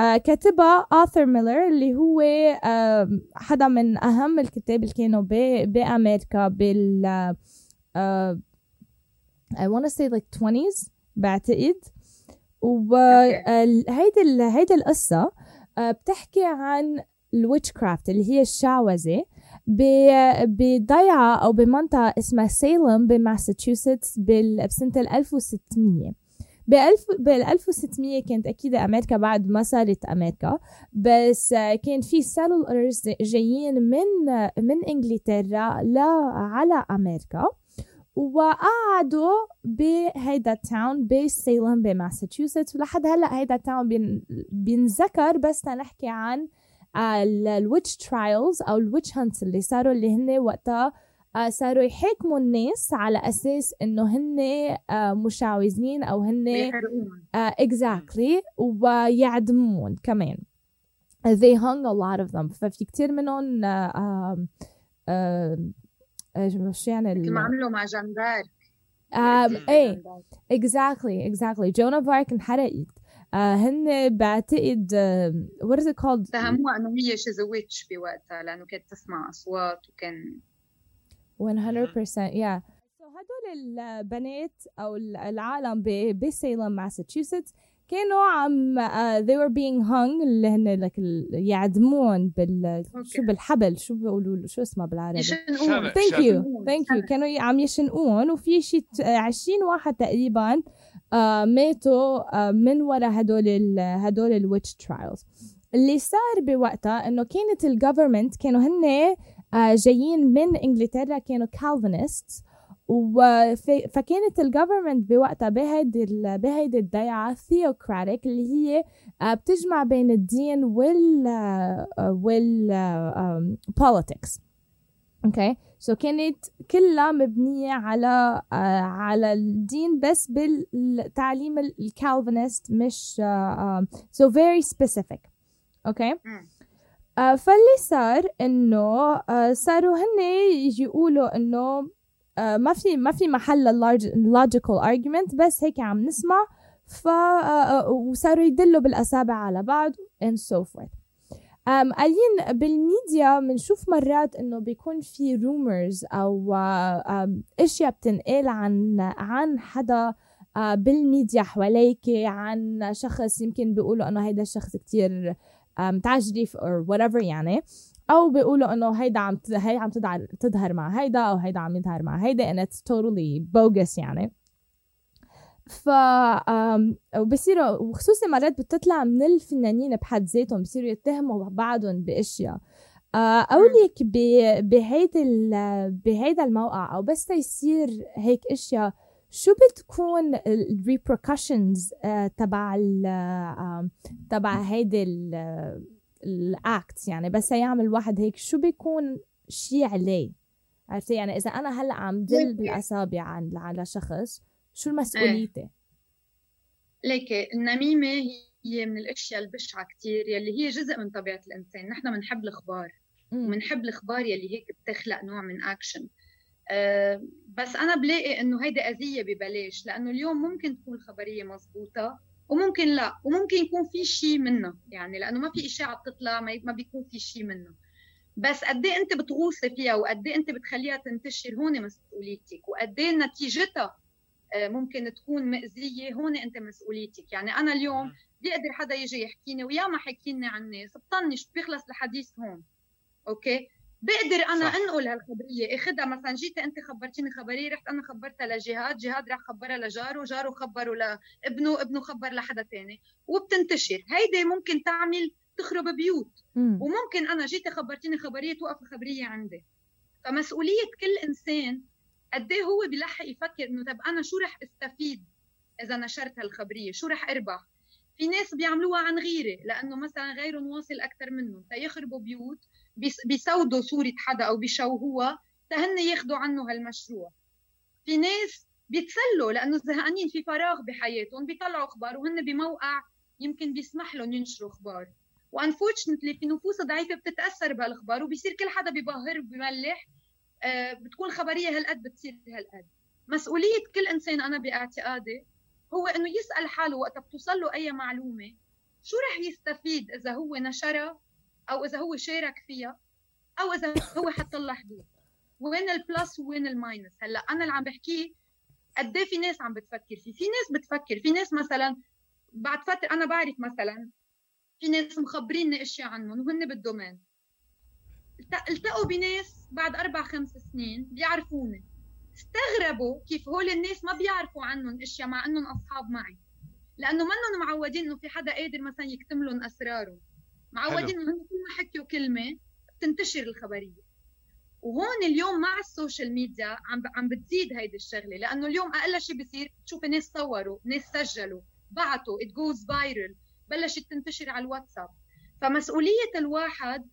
uh, 0.00 0.16
كاتبها 0.16 0.86
آثر 0.92 1.26
ميلر 1.26 1.68
اللي 1.68 1.94
هو 1.94 2.20
uh, 2.20 3.08
حدا 3.36 3.68
من 3.68 4.04
أهم 4.04 4.38
الكتاب 4.38 4.82
اللي 4.82 4.94
كانوا 4.94 5.22
بأمريكا 5.66 6.48
بال 6.48 7.34
uh, 7.96 8.36
I 9.54 9.68
want 9.68 9.84
to 9.84 9.90
say 9.90 10.08
like 10.08 10.26
20s 10.38 10.90
بعتقد. 11.16 11.74
وهيدا 12.60 14.48
هيدا 14.56 14.74
القصة 14.74 15.30
uh, 15.78 15.82
بتحكي 15.82 16.44
عن 16.44 17.00
ال 17.34 17.72
witchcraft 17.72 18.08
اللي 18.08 18.30
هي 18.30 18.40
الشعوذة. 18.40 19.24
بضيعة 19.66 21.36
أو 21.36 21.52
بمنطقة 21.52 22.14
اسمها 22.18 22.46
سيلم 22.46 23.06
بماساتشوستس 23.06 24.18
بسنة 24.18 24.92
1600 24.96 26.12
بال 27.18 27.42
1600 27.42 28.22
كانت 28.22 28.46
أكيد 28.46 28.74
أمريكا 28.74 29.16
بعد 29.16 29.48
ما 29.48 29.62
صارت 29.62 30.04
أمريكا. 30.04 30.58
بس 30.92 31.54
كان 31.84 32.00
في 32.00 32.22
settlers 32.22 33.02
جايين 33.20 33.74
من 33.74 34.26
من 34.58 34.84
إنجلترا 34.88 35.82
لا 35.82 36.32
على 36.34 36.84
أمريكا. 36.90 37.46
وقعدوا 38.16 39.32
بهيدا 39.64 40.52
ال 40.52 40.63
town 40.63 41.06
بسيلم 41.06 41.82
بماساتشوستس. 41.82 42.76
ولحد 42.76 43.06
هلأ 43.06 43.38
هيدا 43.38 43.54
ال 43.54 43.61
town 43.61 43.88
بينذكر. 44.50 45.38
بس 45.38 45.68
نحكي 45.68 46.08
عن 46.08 46.48
ال 46.96 47.13
witch 47.13 47.96
trials 47.96 48.62
أو 48.62 48.76
ال 48.76 48.83
witch 48.83 49.18
hunts 49.18 49.42
اللي 49.42 49.60
صاروا 49.60 49.92
اللي 49.92 50.14
هن 50.14 50.38
وقتها 50.38 50.92
آه، 51.36 51.48
صاروا 51.48 51.82
يحاكموا 51.82 52.38
الناس 52.38 52.92
على 52.92 53.18
أساس 53.18 53.74
إنه 53.82 54.16
هن 54.16 54.38
آه، 54.90 55.12
مشعوذين 55.14 56.02
أو 56.02 56.22
هن 56.22 56.72
exactly 57.34 58.42
ويعدمون 58.56 59.96
كمان. 60.02 60.36
They 61.26 61.54
hung 61.56 61.84
a 61.84 61.92
lot 61.92 62.26
of 62.26 62.32
them. 62.32 62.54
ففي 62.54 62.84
كتير 62.84 63.12
منهم 63.12 63.60
شو 66.72 66.90
يعني 66.90 67.30
ما 67.30 67.40
عملوا 67.40 67.70
مع 67.70 67.84
جان 67.84 68.14
دارك 68.14 68.50
إيه. 69.68 70.02
exactly 70.50 71.26
exactly 71.26 71.70
جان 71.70 71.98
دارك 71.98 72.32
انحرقت. 72.32 72.72
آه 72.72 72.86
هن 73.36 74.16
بعتقد 74.16 74.92
what 75.64 75.78
is 75.78 75.86
it 75.86 75.96
called 76.02 76.28
اتهموها 76.28 76.76
انه 76.76 76.90
هي 76.90 77.16
she's 77.16 77.40
witch 77.40 77.86
بوقتها 77.90 78.42
لأنه 78.42 78.66
كانت 78.66 78.90
تسمع 78.90 79.28
أصوات 79.28 79.88
وكان 79.88 80.40
100% 81.40 81.44
yeah. 82.32 82.62
هدول 83.16 83.78
البنات 83.78 84.62
أو 84.78 84.96
العالم 84.96 85.82
بسيلم 86.18 86.72
ماساتشوستس 86.72 87.54
كانوا 87.88 88.22
عم 88.32 88.78
uh, 88.78 89.26
they 89.26 89.36
were 89.36 89.52
being 89.52 89.84
hung 89.88 90.22
اللي 90.22 90.48
هن 90.48 90.88
like 90.88 90.98
يعدمون 91.32 92.28
بال 92.28 92.84
okay. 92.86 93.02
شو 93.04 93.22
بالحبل 93.22 93.78
شو 93.78 93.94
بيقولوا 93.94 94.46
شو 94.46 94.62
اسمه 94.62 94.86
بالعربي؟ 94.86 95.18
يشنقون. 95.18 95.90
thank 95.90 96.18
you 96.18 96.64
thank 96.66 96.90
you 96.90 97.02
كانوا 97.02 97.40
عم 97.40 97.58
يشنقون 97.58 98.30
وفي 98.30 98.60
شي 98.60 98.86
20 99.00 99.62
واحد 99.62 99.94
تقريبا 99.94 100.62
آه 101.12 101.44
ماتوا 101.44 102.36
آه 102.48 102.50
من 102.50 102.82
وراء 102.82 103.20
هدول 103.20 103.48
ال 103.48 103.78
هدول 103.78 104.32
ال 104.32 104.39
witch 104.39 104.74
trials 104.74 105.24
اللي 105.74 105.98
صار 105.98 106.40
بوقتها 106.42 107.08
إنه 107.08 107.22
كانت 107.22 107.64
ال 107.64 107.70
government 107.70 108.36
كانوا 108.36 108.60
هن 108.60 108.84
آه 109.54 109.74
جايين 109.74 110.26
من 110.32 110.56
إنجلترا 110.56 111.18
كانوا 111.18 111.46
Calvinist 111.46 112.44
فكانت 113.94 114.40
ال 114.40 114.46
government 114.46 115.08
بوقتها 115.08 115.48
بهيدي 115.48 116.06
بهيدي 116.22 116.78
الضيعة 116.78 117.34
theocratic 117.34 118.26
اللي 118.26 118.54
هي 118.54 118.84
آه 119.22 119.34
بتجمع 119.34 119.82
بين 119.82 120.10
الدين 120.10 120.64
وال 120.64 121.26
آه 121.26 122.20
وال 122.22 123.56
politics. 123.80 124.40
okay 125.24 125.54
okay. 125.54 125.56
so 125.78 125.92
so 125.92 125.96
كانت 125.96 126.36
كلها 126.70 127.12
مبنية 127.12 127.72
على 127.72 128.42
uh, 128.42 128.54
على 128.82 129.32
الدين 129.32 130.00
بس 130.00 130.30
بالتعليم 130.30 131.58
ال 131.58 131.69
Calvinist 131.69 132.70
مش 132.70 133.22
so 134.12 134.30
very 134.30 134.62
specific 134.62 135.20
okay 135.86 136.14
فاللي 137.16 137.76
صار 137.78 138.22
إنه 138.40 139.20
صاروا 139.52 139.96
هن 139.96 140.22
يقولوا 140.78 141.36
إنه 141.36 141.90
ما 142.38 142.72
في 142.72 142.96
ما 142.96 143.12
في 143.12 143.28
محل 143.28 143.68
ال 143.68 143.82
logical 143.82 144.78
argument 144.78 145.34
بس 145.34 145.64
هيك 145.64 145.80
عم 145.80 146.04
نسمع. 146.04 146.46
ف 146.86 147.08
uh, 147.08 147.88
وصاروا 147.88 148.44
يدلوا 148.44 148.80
بالأصابع 148.80 149.34
على 149.34 149.62
بعض 149.62 149.92
and 150.24 150.36
so 150.38 150.64
forth. 150.64 150.96
um 151.68 151.92
ألين 151.92 152.58
بالميديا 152.58 153.40
بنشوف 153.40 153.88
مرات 153.88 154.36
إنه 154.36 154.58
بيكون 154.58 155.00
في 155.00 155.34
rumors 155.34 156.04
أو 156.12 156.54
أشياء 157.60 157.90
بتنقال 157.90 158.48
عن 158.48 159.00
عن 159.00 159.58
حدا 159.58 160.14
بالميديا 160.56 161.42
حواليك 161.42 162.00
عن 162.08 162.90
شخص 162.92 163.40
يمكن 163.40 163.74
بيقولوا 163.74 164.08
إنه 164.08 164.26
هيدا 164.26 164.42
الشخص 164.42 164.76
كتير 164.76 165.34
متعجرف 165.80 166.56
or 166.56 166.84
whatever 166.92 167.22
يعني. 167.22 167.62
أو 168.10 168.30
بيقولوا 168.30 168.72
إنه 168.72 169.02
هيدا 169.02 169.20
عم 169.20 169.40
هي 169.52 169.76
عم 169.76 169.90
تظهر 170.40 170.72
مع 170.72 171.00
هيدا 171.00 171.18
أو 171.20 171.36
هيدا 171.36 171.60
عم 171.60 171.76
يظهر 171.76 172.02
مع 172.02 172.16
هيدا 172.16 172.52
and 172.52 172.66
it's 172.66 172.78
totally 172.78 173.42
bogus 173.56 173.98
يعني. 173.98 174.32
ف 175.66 175.88
وبصيروا 177.16 177.70
وخصوصي 177.70 178.26
مرات 178.26 178.58
بتطلع 178.58 179.04
من 179.04 179.22
الفنانين 179.22 179.96
بحد 179.96 180.24
ذاتهم 180.24 180.62
بصيروا 180.62 180.88
يتهموا 180.88 181.48
بعضهم 181.48 182.00
بأشياء. 182.02 182.58
أقول 183.14 183.70
لك 183.84 184.02
بهيدا 184.62 185.20
بهيدا 185.88 186.44
الموقع 186.44 186.96
أو 186.96 187.02
بس 187.02 187.30
يصير 187.30 187.88
هيك 188.14 188.40
أشياء 188.50 188.92
شو 189.30 189.52
بتكون 189.54 190.34
الريبركشنز 190.46 191.94
تبع 192.36 192.76
تبع 194.30 194.60
هيدي 194.60 195.04
الاكت 196.26 197.08
يعني 197.08 197.30
بس 197.30 197.52
يعمل 197.52 197.88
واحد 197.88 198.20
هيك 198.20 198.36
شو 198.36 198.60
بيكون 198.60 199.18
شيء 199.48 199.84
عليه؟ 199.84 200.30
عرفتي؟ 200.88 201.14
يعني 201.14 201.36
إذا 201.36 201.50
أنا 201.50 201.82
هلأ 201.82 201.94
عم 201.94 202.24
دل 202.24 202.54
بالأصابع 202.54 203.22
على 203.54 203.86
شخص 203.86 204.42
شو 204.74 204.90
مسؤوليتي؟ 204.90 205.60
إيه. 205.60 205.70
ليكي 207.04 207.48
النميمة 207.54 208.08
هي 208.64 208.86
من 208.86 208.98
الأشياء 208.98 209.40
البشعة 209.40 209.86
كتير 209.86 210.28
يلي 210.28 210.60
هي 210.60 210.68
جزء 210.68 210.98
من 210.98 211.10
طبيعة 211.10 211.40
الإنسان. 211.46 211.88
نحن 211.88 212.16
بنحب 212.16 212.44
الأخبار. 212.44 212.92
وبنحب 213.32 213.84
الأخبار 213.84 214.20
يلي 214.20 214.54
هيك 214.54 214.76
بتخلق 214.80 215.24
نوع 215.24 215.42
من 215.42 215.62
أكشن 215.62 216.08
أه 216.70 217.22
بس 217.48 217.76
أنا 217.76 217.96
بلاقي 217.96 218.40
إنه 218.40 218.64
هيدي 218.64 218.80
أذية 218.80 219.22
ببلاش 219.22 219.86
لأنه 219.86 220.10
اليوم 220.10 220.36
ممكن 220.36 220.76
تكون 220.76 220.94
الخبرية 220.94 221.44
مزبوطة 221.44 222.18
وممكن 222.48 222.88
لا 222.88 223.16
وممكن 223.24 223.56
يكون 223.56 223.88
في 223.92 224.04
شيء 224.04 224.38
منها 224.38 224.76
يعني 224.88 225.18
لأنه 225.18 225.40
ما 225.40 225.50
في 225.50 225.66
إشاعة 225.66 225.96
بتطلع 225.96 226.40
ما 226.40 226.72
بيكون 226.72 227.04
في 227.04 227.18
شيء 227.18 227.44
منها 227.44 227.74
بس 228.36 228.64
قد 228.64 228.86
إيه 228.86 228.96
أنت 228.96 229.14
بتغوصي 229.14 229.70
فيها 229.70 229.94
وقد 229.94 230.26
إيه 230.26 230.36
أنت 230.36 230.50
بتخليها 230.50 230.96
تنتشر؟ 230.96 231.54
هون 231.54 231.82
مسؤوليتك. 231.82 232.68
وقد 232.68 233.00
إيه 233.00 233.10
نتيجتها 233.10 233.96
آه، 234.54 234.68
ممكن 234.68 235.14
تكون 235.14 235.42
مأذية؟ 235.42 236.14
هون 236.14 236.36
أنت 236.36 236.58
مسؤوليتك. 236.58 237.32
يعني 237.32 237.50
أنا 237.50 237.72
اليوم 237.72 238.12
بيقدر 238.40 238.72
حدا 238.72 238.94
يجي 238.94 239.22
يحكيني 239.22 239.64
ويا 239.64 239.86
ما 239.86 239.98
حكيني 239.98 240.46
عن 240.46 240.62
الناس 240.62 240.96
بطنش 240.96 241.48
بيخلص 241.54 241.82
الحديث 241.88 242.30
هون. 242.38 242.62
أوكي؟ 243.28 243.68
بقدر 244.02 244.44
أنا 244.48 244.70
صح. 244.70 244.76
أنقل 244.76 245.08
هالخبرية. 245.08 245.74
اخذها 245.74 246.04
مثلا 246.04 246.34
جيت 246.34 246.58
أنت 246.58 246.80
خبرتيني 246.80 247.30
خبرية 247.30 247.70
رحت 247.70 247.88
أنا 247.88 248.02
خبرتها 248.02 248.46
لجهاد 248.46 248.96
جهاد 248.96 249.28
راح 249.28 249.38
خبرها 249.48 249.78
لجاره 249.78 250.24
جاره 250.24 250.50
خبره 250.50 250.94
لابنه 250.94 251.80
ابنه 251.80 252.00
خبر 252.00 252.32
لحدا 252.32 252.62
تاني. 252.62 253.02
وبتنتشر. 253.26 254.04
هيدي 254.10 254.44
ممكن 254.44 254.82
تعمل 254.82 255.30
تخرب 255.56 255.96
بيوت. 255.96 256.44
وممكن 256.56 257.28
أنا 257.28 257.46
جيتي 257.46 257.70
خبرتيني 257.70 258.18
خبرية 258.18 258.58
توقف 258.58 258.82
الخبرية 258.82 259.24
عندي. 259.24 259.64
فمسؤولية 260.24 260.90
كل 261.00 261.28
إنسان 261.28 261.82
قد 262.34 262.52
إيه 262.52 262.62
هو 262.62 262.88
بيلحق 262.90 263.26
يفكر 263.26 263.64
إنه 263.64 263.84
طب 263.84 263.98
أنا 264.06 264.22
شو 264.22 264.38
رح 264.38 264.58
استفيد 264.62 265.24
إذا 265.82 265.96
نشرت 265.96 266.38
هالخبرية؟ 266.38 266.92
شو 266.92 267.06
رح 267.06 267.30
أربح؟ 267.30 267.60
في 268.18 268.28
ناس 268.28 268.54
بيعملوها 268.54 269.00
عن 269.00 269.18
غيرة 269.18 269.62
لأنه 269.64 269.96
مثلا 269.96 270.32
غيرهم 270.32 270.66
واصل 270.66 271.00
أكثر 271.00 271.30
منهم 271.30 271.64
تيخربوا 271.70 272.20
بيوت 272.20 272.58
بيسودوا 273.26 273.80
صورة 273.80 274.12
حدا 274.18 274.44
أو 274.44 274.56
بيشوهوها 274.56 275.38
تهن 275.70 275.98
ياخذوا 275.98 276.36
عنه 276.36 276.70
هالمشروع. 276.70 277.32
في 278.04 278.16
ناس 278.16 278.66
بيتسلوا 278.88 279.52
لأنه 279.52 279.76
زهقانين 279.76 280.28
في 280.28 280.42
فراغ 280.42 280.80
بحياتهم 280.82 281.46
بيطلعوا 281.46 281.84
أخبار 281.84 282.16
وهن 282.16 282.44
بموقع 282.44 283.02
يمكن 283.40 283.72
بيسمح 283.72 284.14
لهم 284.14 284.32
ينشروا 284.32 284.70
أخبار. 284.70 285.06
وانفورشنتلي 285.52 286.34
في 286.34 286.46
نفوس 286.46 286.82
ضعيفة 286.82 287.14
بتتأثر 287.14 287.72
بهالأخبار 287.72 288.22
وبيصير 288.22 288.52
كل 288.52 288.68
حدا 288.68 288.90
بيبهر 288.90 289.38
وبيملح 289.38 290.08
آه 290.62 290.92
بتكون 290.92 291.30
خبرية 291.30 291.68
هالقد 291.68 292.02
بتصير 292.02 292.38
هالقد. 292.48 292.86
مسؤولية 293.28 293.84
كل 293.94 294.06
إنسان 294.06 294.40
أنا 294.40 294.58
باعتقادي 294.58 295.44
هو 295.94 296.06
انه 296.06 296.28
يسأل 296.28 296.68
حاله 296.68 296.96
وقت 296.96 297.18
بتوصل 297.18 297.60
له 297.60 297.74
أي 297.74 297.92
معلومة 297.92 298.54
شو 299.02 299.16
رح 299.16 299.46
يستفيد 299.46 300.10
إذا 300.10 300.32
هو 300.32 300.56
نشرها؟ 300.56 301.18
أو 301.70 301.84
إذا 301.84 301.98
هو 301.98 302.16
شارك 302.16 302.54
فيها 302.66 302.98
أو 303.60 303.72
إذا 303.72 303.94
هو 304.18 304.30
حط 304.30 304.56
لها 304.56 304.74
حدود 304.74 305.04
وين 305.60 305.90
ال 305.90 306.00
plus 306.00 306.40
وين 306.40 306.66
ال 306.66 306.73
minus؟ 306.73 307.12
هلأ 307.22 307.38
أنا 307.38 307.64
اللي 307.64 307.74
عم 307.74 307.84
بحكيه 307.84 308.32
قد 308.98 309.16
إيه 309.16 309.24
في 309.24 309.38
ناس 309.38 309.60
عم 309.60 309.74
بتفكر 309.74 310.16
فيه؟ 310.16 310.32
في 310.32 310.44
ناس 310.44 310.80
بتفكر 310.80 311.20
في 311.20 311.30
ناس 311.30 311.52
مثلا 311.52 311.96
بعد 312.52 312.78
فترة 312.80 313.08
أنا 313.10 313.24
بعرف 313.24 313.54
مثلا 313.58 314.10
في 314.80 314.88
ناس 314.88 315.18
مخبريني 315.18 315.82
إشياء 315.82 316.08
عنهم 316.08 316.40
وهن 316.40 316.68
بال 316.68 316.80
domain. 316.80 317.20
التقوا 318.70 319.04
بناس 319.04 319.68
بعد 319.72 319.96
أربع 319.96 320.22
خمس 320.22 320.50
سنين 320.72 321.04
بيعرفوني. 321.04 321.84
استغربوا 322.36 323.20
كيف 323.28 323.48
هول 323.48 323.68
الناس 323.68 324.04
ما 324.04 324.12
بيعرفوا 324.12 324.64
عنهم 324.64 325.02
إشياء 325.02 325.28
مع 325.28 325.46
إنهم 325.46 325.66
أصحاب 325.66 326.10
معي. 326.10 326.38
لأنه 326.98 327.24
منهم 327.24 327.68
معودين 327.68 328.04
إنه 328.04 328.16
في 328.16 328.28
حدا 328.28 328.54
قادر 328.54 328.82
مثلا 328.82 329.06
يكتم 329.06 329.44
لهم 329.44 329.64
أسرارهم. 329.64 330.20
معودين 330.76 331.20
إنه 331.20 331.32
كل 331.32 331.56
ما 331.68 331.74
حكيوا 331.78 332.04
كلمة 332.04 332.58
بتنتشر 332.98 333.42
الخبرية. 333.42 334.06
وهون 334.82 335.22
اليوم 335.24 335.60
مع 335.60 335.78
ال 335.78 335.86
social 335.86 336.32
media 336.34 336.66
عم 336.66 337.02
عم 337.16 337.28
بتزيد 337.28 337.72
هيدي 337.72 337.96
الشغلة 337.96 338.36
لأنه 338.36 338.66
اليوم 338.66 338.94
أقل 338.94 339.20
شيء 339.20 339.42
بصير 339.42 339.72
تشوف 339.86 340.04
ناس 340.04 340.30
صوروا 340.36 340.78
ناس 340.84 341.02
سجلوا 341.14 341.60
بعتوا 341.90 342.38
it 342.42 342.52
goes 342.52 342.86
viral 342.86 343.34
بلشت 343.70 344.10
تنتشر 344.10 344.50
على 344.50 344.64
الواتساب. 344.64 345.08
فمسؤولية 345.60 346.32
الواحد 346.36 347.08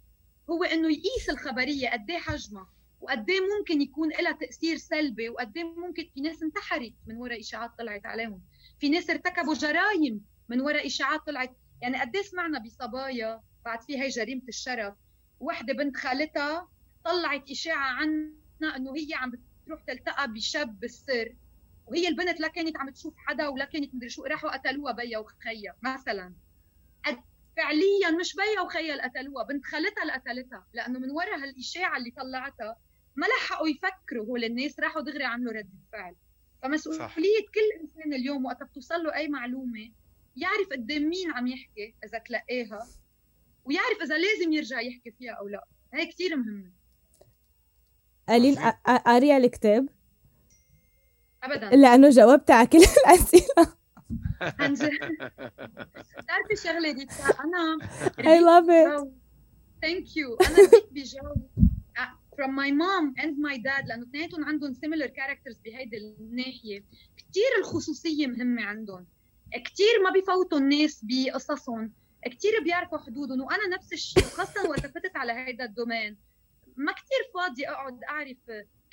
هو 0.50 0.64
إنه 0.64 0.92
يقيس 0.92 1.30
الخبرية 1.30 1.90
قد 1.90 2.10
إيه 2.12 2.18
حجمها 2.18 2.70
وقد 3.02 3.30
إيه 3.30 3.40
ممكن 3.58 3.82
يكون 3.82 4.10
لها 4.10 4.32
تأثير 4.32 4.78
سلبي 4.78 5.30
وقد 5.30 5.58
إيه 5.58 5.64
ممكن 5.64 6.10
في 6.14 6.22
ناس 6.22 6.44
انتحرت 6.44 6.94
من 7.08 7.18
وراء 7.18 7.40
إشاعات 7.40 7.72
طلعت 7.78 8.06
عليهم. 8.06 8.42
في 8.80 8.90
ناس 8.90 9.10
ارتكبوا 9.10 9.54
جرائم 9.54 10.22
من 10.50 10.62
وراء 10.62 10.88
إشاعات 10.88 11.20
طلعت 11.28 11.56
يعني 11.82 12.02
قد 12.02 12.16
إيه 12.16 12.24
سمعنا 12.24 12.60
بصبايا 12.60 13.42
بعد 13.66 13.82
في 13.82 14.02
هي 14.02 14.08
جريمة 14.08 14.44
الشرف. 14.48 14.94
وحدة 15.40 15.74
بنت 15.74 15.98
خالتها 15.98 16.70
طلعت 17.04 17.52
إشاعة 17.52 17.94
عنها 17.94 18.76
إنه 18.76 18.96
هي 18.96 19.14
عم 19.14 19.32
بتروح 19.32 19.82
تلتقى 19.82 20.34
بشاب 20.34 20.80
بالسر. 20.80 21.36
وهي 21.86 22.08
البنت 22.08 22.40
لا 22.40 22.48
كانت 22.48 22.78
عم 22.78 22.90
تشوف 22.90 23.14
حدا 23.18 23.48
ولا 23.48 23.66
كانت 23.66 23.96
مدري 23.96 24.10
شو 24.10 24.24
راحوا 24.24 24.58
قتلوها 24.58 24.94
بيا 24.94 25.18
وخيا 25.18 25.76
مثلا. 25.82 26.34
فعليا 27.58 28.12
مش 28.20 28.36
بيا 28.36 28.62
وخيا 28.62 28.94
اللي 28.94 29.04
قتلوها 29.04 29.44
بنت 29.44 29.66
خالتها 29.66 30.02
اللي 30.02 30.14
قتلتها. 30.14 30.68
لأنه 30.74 31.00
من 31.00 31.12
وراء 31.12 31.36
هالإشاعة 31.36 31.98
اللي 31.98 32.12
طلعتها 32.12 32.78
ما 33.16 33.26
لحقوا 33.26 33.68
يفكروا 33.68 34.26
هول 34.26 34.44
الناس 34.44 34.80
راحوا 34.80 35.02
دغري 35.02 35.24
عملوا 35.24 35.54
ردة 35.54 35.70
فعل. 35.92 36.16
فمسؤولية 36.64 37.46
كل 37.54 37.82
إنسان 37.82 38.14
اليوم 38.14 38.46
وقت 38.46 38.64
بتوصل 38.64 39.04
له 39.04 39.16
أي 39.16 39.28
معلومة 39.28 39.92
يعرف 40.36 40.70
قدام 40.72 41.02
مين 41.04 41.32
عم 41.32 41.48
يحكي 41.48 41.96
إذا 42.04 42.18
تلقاها. 42.18 42.88
ويعرف 43.66 44.02
إذا 44.02 44.18
لازم 44.18 44.54
يرجع 44.54 44.82
يحكي 44.82 45.12
فيها 45.12 45.34
أو 45.34 45.48
لا. 45.48 45.68
هي 45.94 46.06
كثير 46.06 46.36
مهمة. 46.36 46.72
ألين 48.30 48.56
قارية 49.06 49.38
الكتاب؟ 49.38 49.90
أبدا. 51.44 51.70
لأنه 51.70 52.10
جاوبت 52.10 52.52
على 52.52 52.68
كل 52.68 52.78
الأسئلة. 53.06 53.74
بتعرفي 56.18 56.56
شغلة 56.64 56.92
دي؟ 56.92 57.08
أنا 57.44 57.78
I 58.20 58.40
love 58.42 58.70
it. 58.70 59.08
Thank 59.86 60.08
you. 60.16 60.48
أنا 60.50 60.68
بديت 60.68 60.88
بجاوب؟ 60.92 61.50
from 62.36 62.52
my 62.56 62.72
mom 62.72 63.14
and 63.24 63.38
my 63.38 63.58
dad 63.58 63.88
لأنه 63.88 64.04
اثنيناتهم 64.04 64.46
عندهم 64.46 64.74
similar 64.74 65.08
characters 65.08 65.58
بهيدي 65.66 65.98
الناحية. 65.98 66.84
كثير 67.18 67.44
الخصوصية 67.60 68.28
مهمة 68.28 68.64
عندهم. 68.64 69.06
كثير 69.66 70.02
ما 70.04 70.10
بفوتوا 70.20 70.58
الناس 70.58 71.06
بقصصهم. 71.06 71.92
كثير 72.26 72.64
بيعرفوا 72.64 72.98
حدودهم 72.98 73.42
وأنا 73.42 73.68
نفس 73.76 73.94
الشيء 73.94 74.24
خاصه 74.24 74.70
وقت 74.70 74.86
فتت 74.86 75.18
على 75.18 75.32
هيدا 75.32 75.66
الدومين. 75.66 76.18
ما 76.78 76.92
كثير 76.92 77.20
فاضي 77.34 77.68
أقعد 77.70 78.04
أعرف 78.04 78.38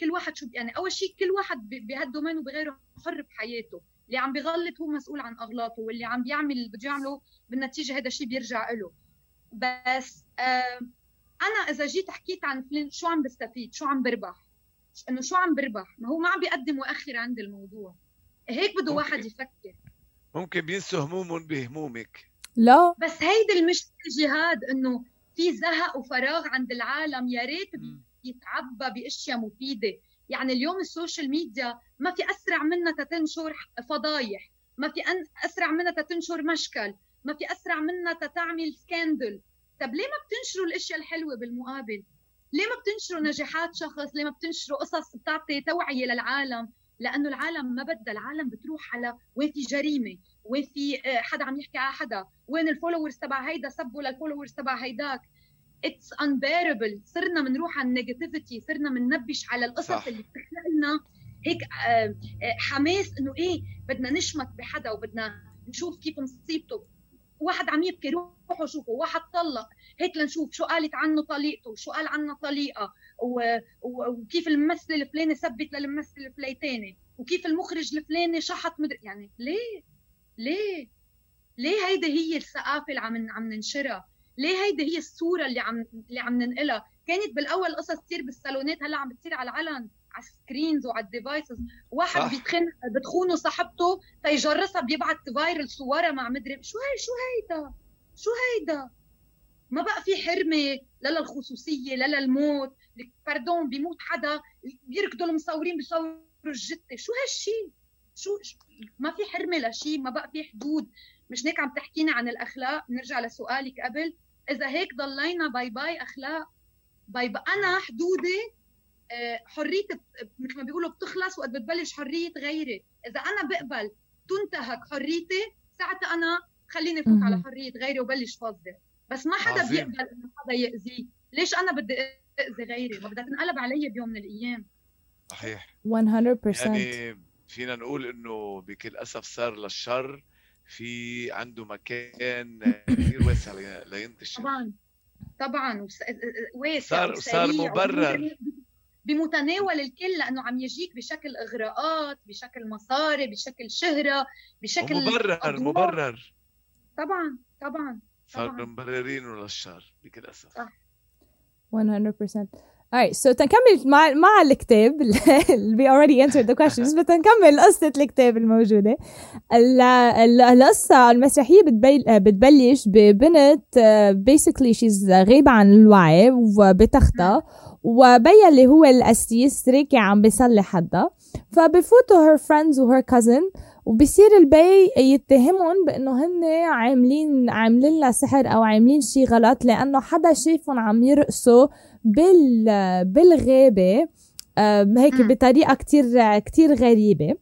كل 0.00 0.10
واحد 0.10 0.36
شو 0.36 0.46
يعني 0.52 0.76
أول 0.76 0.92
شيء 0.92 1.14
كل 1.18 1.30
واحد 1.30 1.68
بهالدومين 1.68 2.38
وبغيره 2.38 2.80
حر 3.04 3.22
بحياته. 3.22 3.80
اللي 4.06 4.18
عم 4.18 4.32
بغلط 4.32 4.80
هو 4.80 4.86
مسؤول 4.86 5.20
عن 5.20 5.38
أغلاطه 5.38 5.82
واللي 5.82 6.04
عم 6.04 6.22
بيعمل 6.22 6.52
اللي 6.52 6.68
بده 6.68 6.88
يعمله 6.88 7.20
بالنتيجة 7.48 7.96
هذا 7.96 8.06
الشيء 8.06 8.26
بيرجع 8.26 8.70
له 8.70 8.92
بس 9.52 10.24
آه 10.38 10.80
أنا 11.42 11.70
إذا 11.70 11.86
جيت 11.86 12.10
حكيت 12.10 12.44
عن 12.44 12.62
فلان 12.62 12.90
شو 12.90 13.06
عم 13.06 13.22
بستفيد 13.22 13.74
شو 13.74 13.86
عم 13.86 14.02
بربح؟ 14.02 14.46
إنه 15.08 15.20
شو 15.20 15.36
عم 15.36 15.54
بربح؟ 15.54 15.96
ما 15.98 16.08
هو 16.08 16.18
ما 16.18 16.28
عم 16.28 16.40
بيقدم 16.40 16.78
واخر 16.78 17.16
عند 17.16 17.38
الموضوع. 17.38 17.94
هيك 18.48 18.74
بده 18.82 18.92
واحد 18.92 19.24
يفكر. 19.24 19.74
ممكن 20.34 20.60
بينسوا 20.60 21.00
همومهم 21.00 21.46
بهمومك. 21.46 22.29
لا. 22.60 22.94
بس 22.98 23.22
هيدي 23.22 23.60
المشكلة 23.60 23.92
جهاد 24.18 24.64
إنه 24.64 25.04
في 25.36 25.52
زهق 25.56 25.96
وفراغ 25.96 26.48
عند 26.48 26.72
العالم. 26.72 27.28
يا 27.28 27.42
ريت 27.44 27.70
يتعبى 28.24 29.00
بأشياء 29.00 29.38
مفيدة. 29.38 29.92
يعني 30.28 30.52
اليوم 30.52 30.80
ال 30.80 30.88
social 30.88 31.30
media 31.30 31.78
ما 31.98 32.14
في 32.14 32.22
أسرع 32.30 32.62
منها 32.62 32.92
تتنشر 32.92 33.56
فضايح 33.88 34.50
ما 34.76 34.88
في 34.88 35.00
أسرع 35.44 35.70
منها 35.70 35.90
تتنشر 35.92 36.42
مشكل 36.42 36.94
ما 37.24 37.34
في 37.34 37.52
أسرع 37.52 37.80
منها 37.80 38.12
تتعمل 38.12 38.74
scandal 38.74 39.40
طب 39.80 39.94
ليه 39.94 40.04
ما 40.04 40.18
بتنشروا 40.26 40.66
الأشياء 40.66 40.98
الحلوة 40.98 41.36
بالمقابل؟ 41.36 42.02
ليه 42.52 42.64
ما 42.66 42.74
بتنشروا 42.80 43.20
نجاحات 43.20 43.74
شخص؟ 43.74 44.14
ليه 44.14 44.24
ما 44.24 44.30
بتنشروا 44.30 44.78
قصص 44.78 45.16
بتعطي 45.16 45.60
توعية 45.60 46.04
للعالم؟ 46.06 46.68
لأنه 46.98 47.28
العالم 47.28 47.66
ما 47.74 47.82
بدها 47.82 48.12
العالم 48.12 48.48
بتروح 48.48 48.94
على 48.94 49.16
وين 49.34 49.52
في 49.52 49.60
جريمة. 49.60 50.16
وين 50.50 50.62
في 50.62 50.96
آه، 50.96 51.20
حدا 51.20 51.44
عم 51.44 51.60
يحكي 51.60 51.78
على 51.78 51.92
حدا 51.92 52.24
وين 52.48 52.68
ال 52.68 52.73
followers 52.73 53.16
تبع 53.16 53.48
هيدا؟ 53.48 53.68
سبوا 53.68 54.02
لل 54.02 54.11
followers 54.11 54.52
تبع 54.52 54.84
هيداك. 54.84 55.20
it's 55.84 56.14
unbearable. 56.14 57.00
صرنا 57.04 57.42
بنروح 57.42 57.78
على 57.78 57.88
ال 57.88 57.95
negativity 57.95 58.60
صرنا 58.60 58.90
بننبش 58.90 59.46
على 59.50 59.64
القصص. 59.66 60.06
اللي 60.06 60.22
بتخلق 60.22 60.68
لنا 60.76 61.00
هيك 61.46 61.62
آه، 61.62 62.14
آه، 62.42 62.56
حماس 62.58 63.10
إنه 63.20 63.34
إيه 63.38 63.62
بدنا 63.88 64.10
نشمت 64.10 64.48
بحدا 64.58 64.90
وبدنا 64.90 65.42
نشوف 65.68 65.98
كيف 65.98 66.18
مصيبته. 66.18 66.86
واحد 67.40 67.70
عم 67.70 67.82
يبكي 67.82 68.10
روحوا 68.10 68.66
شوفوا. 68.66 69.00
واحد 69.00 69.20
طلق 69.32 69.68
هيك 70.00 70.16
لنشوف 70.16 70.52
شو 70.52 70.64
قالت 70.64 70.94
عنه 70.94 71.22
طليقته 71.22 71.74
شو 71.74 71.90
قال 71.90 72.08
عنها 72.08 72.38
طليقة 72.42 72.94
و... 73.22 73.58
و... 73.82 74.06
وكيف 74.10 74.48
الممثل 74.48 74.94
الفلاني 74.94 75.34
سب 75.34 75.72
للممثل 75.72 76.20
الفليتاني 76.26 76.98
وكيف 77.18 77.46
المخرج 77.46 77.96
الفلاني 77.96 78.40
شحط 78.40 78.80
مدري 78.80 78.98
يعني 79.02 79.30
ليه؟ 79.38 79.90
ليه؟ 80.40 80.88
ليه 81.58 81.86
هيدي 81.86 82.06
هي 82.06 82.36
الثقافة 82.36 82.84
اللي 82.88 83.00
عم 83.00 83.30
عم 83.30 83.52
ننشرها؟ 83.52 84.08
ليه 84.38 84.56
هيدي 84.64 84.92
هي 84.92 84.98
الصورة 84.98 85.46
اللي 85.46 85.60
عم 85.60 85.84
اللي 86.10 86.20
عم 86.20 86.42
ننقلها؟ 86.42 86.84
كانت 87.06 87.32
بالأول 87.36 87.76
قصص 87.76 88.00
تصير 88.00 88.22
بالصالونات 88.22 88.82
هلأ 88.82 88.96
عم 88.96 89.08
بتصير 89.08 89.34
على 89.34 89.50
العلن 89.50 89.88
على 90.12 90.24
ال 90.24 90.32
screens 90.32 90.86
وعلى 90.86 91.04
ال 91.04 91.11
devices 91.11 91.56
واحد 91.90 92.30
بيتخن 92.30 92.66
بتخونه 92.94 93.34
صاحبته 93.36 94.00
تيجرسها 94.24 94.80
بيبعت 94.80 95.18
viral 95.34 95.68
صورها 95.68 96.10
مع 96.12 96.28
مدري 96.28 96.62
شو 96.62 96.78
هي 96.78 96.98
شو 96.98 97.12
هيدا؟ 97.56 97.72
شو 98.16 98.30
هيدا؟ 98.60 98.90
ما 99.70 99.82
بقى 99.82 100.02
في 100.02 100.16
حرمة 100.16 100.78
لا 101.00 101.18
للخصوصية 101.18 101.96
لا 101.96 102.20
للموت. 102.20 102.76
pardon 103.26 103.68
بيموت 103.68 103.96
حدا 104.00 104.40
بيركضوا 104.82 105.26
المصورين 105.26 105.76
بيصوروا 105.76 106.16
الجثة. 106.46 106.96
شو 106.96 107.12
هالشيء 107.22 107.70
شو 108.22 108.38
ما 108.98 109.10
في 109.10 109.22
حرمة 109.32 109.58
لشيء 109.58 110.00
ما 110.00 110.10
بقى 110.10 110.30
في 110.32 110.44
حدود. 110.44 110.90
مش 111.30 111.46
هيك 111.46 111.60
عم 111.60 111.72
تحكينا 111.76 112.12
عن 112.12 112.28
الأخلاق؟ 112.28 112.84
نرجع 112.90 113.20
لسؤالك 113.20 113.80
قبل. 113.80 114.16
إذا 114.50 114.68
هيك 114.68 114.94
ضلينا 114.94 115.48
bye 115.48 115.70
bye 115.70 116.02
أخلاق 116.02 116.48
bye 117.08 117.28
bye. 117.28 117.42
أنا 117.56 117.78
حدودي 117.78 118.52
آه، 119.12 119.40
حريتي 119.46 120.00
مثل 120.38 120.56
ما 120.56 120.62
بيقولوا 120.62 120.90
بتخلص 120.90 121.38
وقت 121.38 121.50
بتبلش 121.50 121.92
حرية 121.92 122.32
غيري. 122.38 122.84
إذا 123.06 123.20
أنا 123.20 123.48
بقبل 123.48 123.90
تنتهك 124.28 124.80
حريتي 124.90 125.52
ساعتها 125.78 126.14
أنا 126.14 126.40
خليني 126.68 127.00
افوت 127.00 127.22
على 127.22 127.42
حرية 127.44 127.72
غيري 127.72 128.00
وبلش 128.00 128.36
فضل 128.36 128.74
بس 129.10 129.26
ما 129.26 129.36
حدا 129.36 129.60
عظيم. 129.62 129.88
بيقبل 129.88 130.00
إنه 130.00 130.30
حدا 130.36 130.52
ياذيه 130.52 131.04
ليش 131.32 131.54
أنا 131.54 131.72
بدي 131.72 131.94
اذي 132.40 132.64
غيري؟ 132.64 132.98
ما 132.98 133.08
بدها 133.08 133.24
تنقلب 133.24 133.58
علي 133.58 133.88
بيوم 133.88 134.08
من 134.08 134.16
الأيام. 134.16 134.66
صحيح. 135.30 135.66
100% 135.84 136.66
يعني 136.66 137.29
فينا 137.50 137.76
نقول 137.76 138.06
إنه 138.06 138.60
بكل 138.60 138.96
اسف 138.96 139.24
صار 139.24 139.56
للشر 139.56 140.22
في 140.66 141.32
عنده 141.32 141.64
مكان 141.64 142.74
كثير 142.86 143.26
واسع 143.26 143.82
لينتشر. 143.86 144.42
طبعا 144.42 144.72
طبعا 145.40 145.88
واسع 146.54 146.96
صار 146.96 147.14
صار 147.14 147.52
مبرر. 147.52 148.36
بمتناول 149.04 149.80
الكل 149.80 150.18
لأنه 150.18 150.42
عم 150.42 150.60
يجيك 150.60 150.96
بشكل 150.96 151.36
إغراءات 151.36 152.18
بشكل 152.26 152.68
مصاري 152.68 153.26
بشكل 153.26 153.70
شهرة 153.70 154.26
بشكل 154.62 154.94
مبرر. 154.94 155.60
مبرر. 155.60 156.34
طبعا 156.96 157.38
طبعا 157.60 158.00
صار 158.28 158.66
مبررينه 158.66 159.42
للشر 159.42 159.94
بكل 160.04 160.26
اسف 160.26 160.48
صح 160.48 160.72
100% 161.72 162.69
alright 162.94 163.14
so 163.16 163.32
تنكمل 163.32 163.90
مع 163.90 164.10
مع 164.10 164.42
الكتاب 164.42 165.02
we 165.78 165.86
already 165.86 166.20
answered 166.20 166.46
the 166.46 166.54
questions 166.54 166.94
بس 166.98 167.10
نكمل 167.10 167.60
قصة 167.60 167.92
الكتاب 167.96 168.36
الموجودة. 168.36 168.96
القصة 169.52 171.10
المسرحية 171.10 171.62
بتبلش 172.18 172.88
ببنت 172.88 173.78
basically 174.30 174.72
she's 174.74 175.10
غايبة 175.10 175.50
عن 175.50 175.72
الوعي 175.72 176.30
وبتختها 176.30 177.42
وبيا 177.82 178.48
اللي 178.48 178.66
هو 178.66 178.84
القسيس 178.84 179.68
راكي 179.68 179.96
عم 179.96 180.22
بيصلي 180.22 180.62
حدا. 180.62 181.08
فبفوتوا 181.52 182.36
her 182.36 182.38
friends 182.38 182.78
و 182.78 183.00
her 183.00 183.02
cousin 183.14 183.60
وبصير 183.86 184.26
البي 184.40 184.90
يتهمهم 184.96 185.84
بإنه 185.86 186.24
هن 186.24 186.44
عاملين 186.64 187.50
عاملين 187.50 188.00
لها 188.00 188.10
سحر 188.10 188.46
أو 188.46 188.62
عاملين 188.62 189.00
شي 189.00 189.24
غلط 189.24 189.64
لأنه 189.64 190.00
حدا 190.00 190.32
شايفهم 190.32 190.78
عم 190.78 191.02
يرقصوا 191.02 191.66
بال 192.04 192.64
بالغابة 193.04 194.08
هيك 194.98 195.20
بطريقة 195.22 195.74
كتير 195.74 196.38
كتير 196.38 196.74
غريبة. 196.74 197.34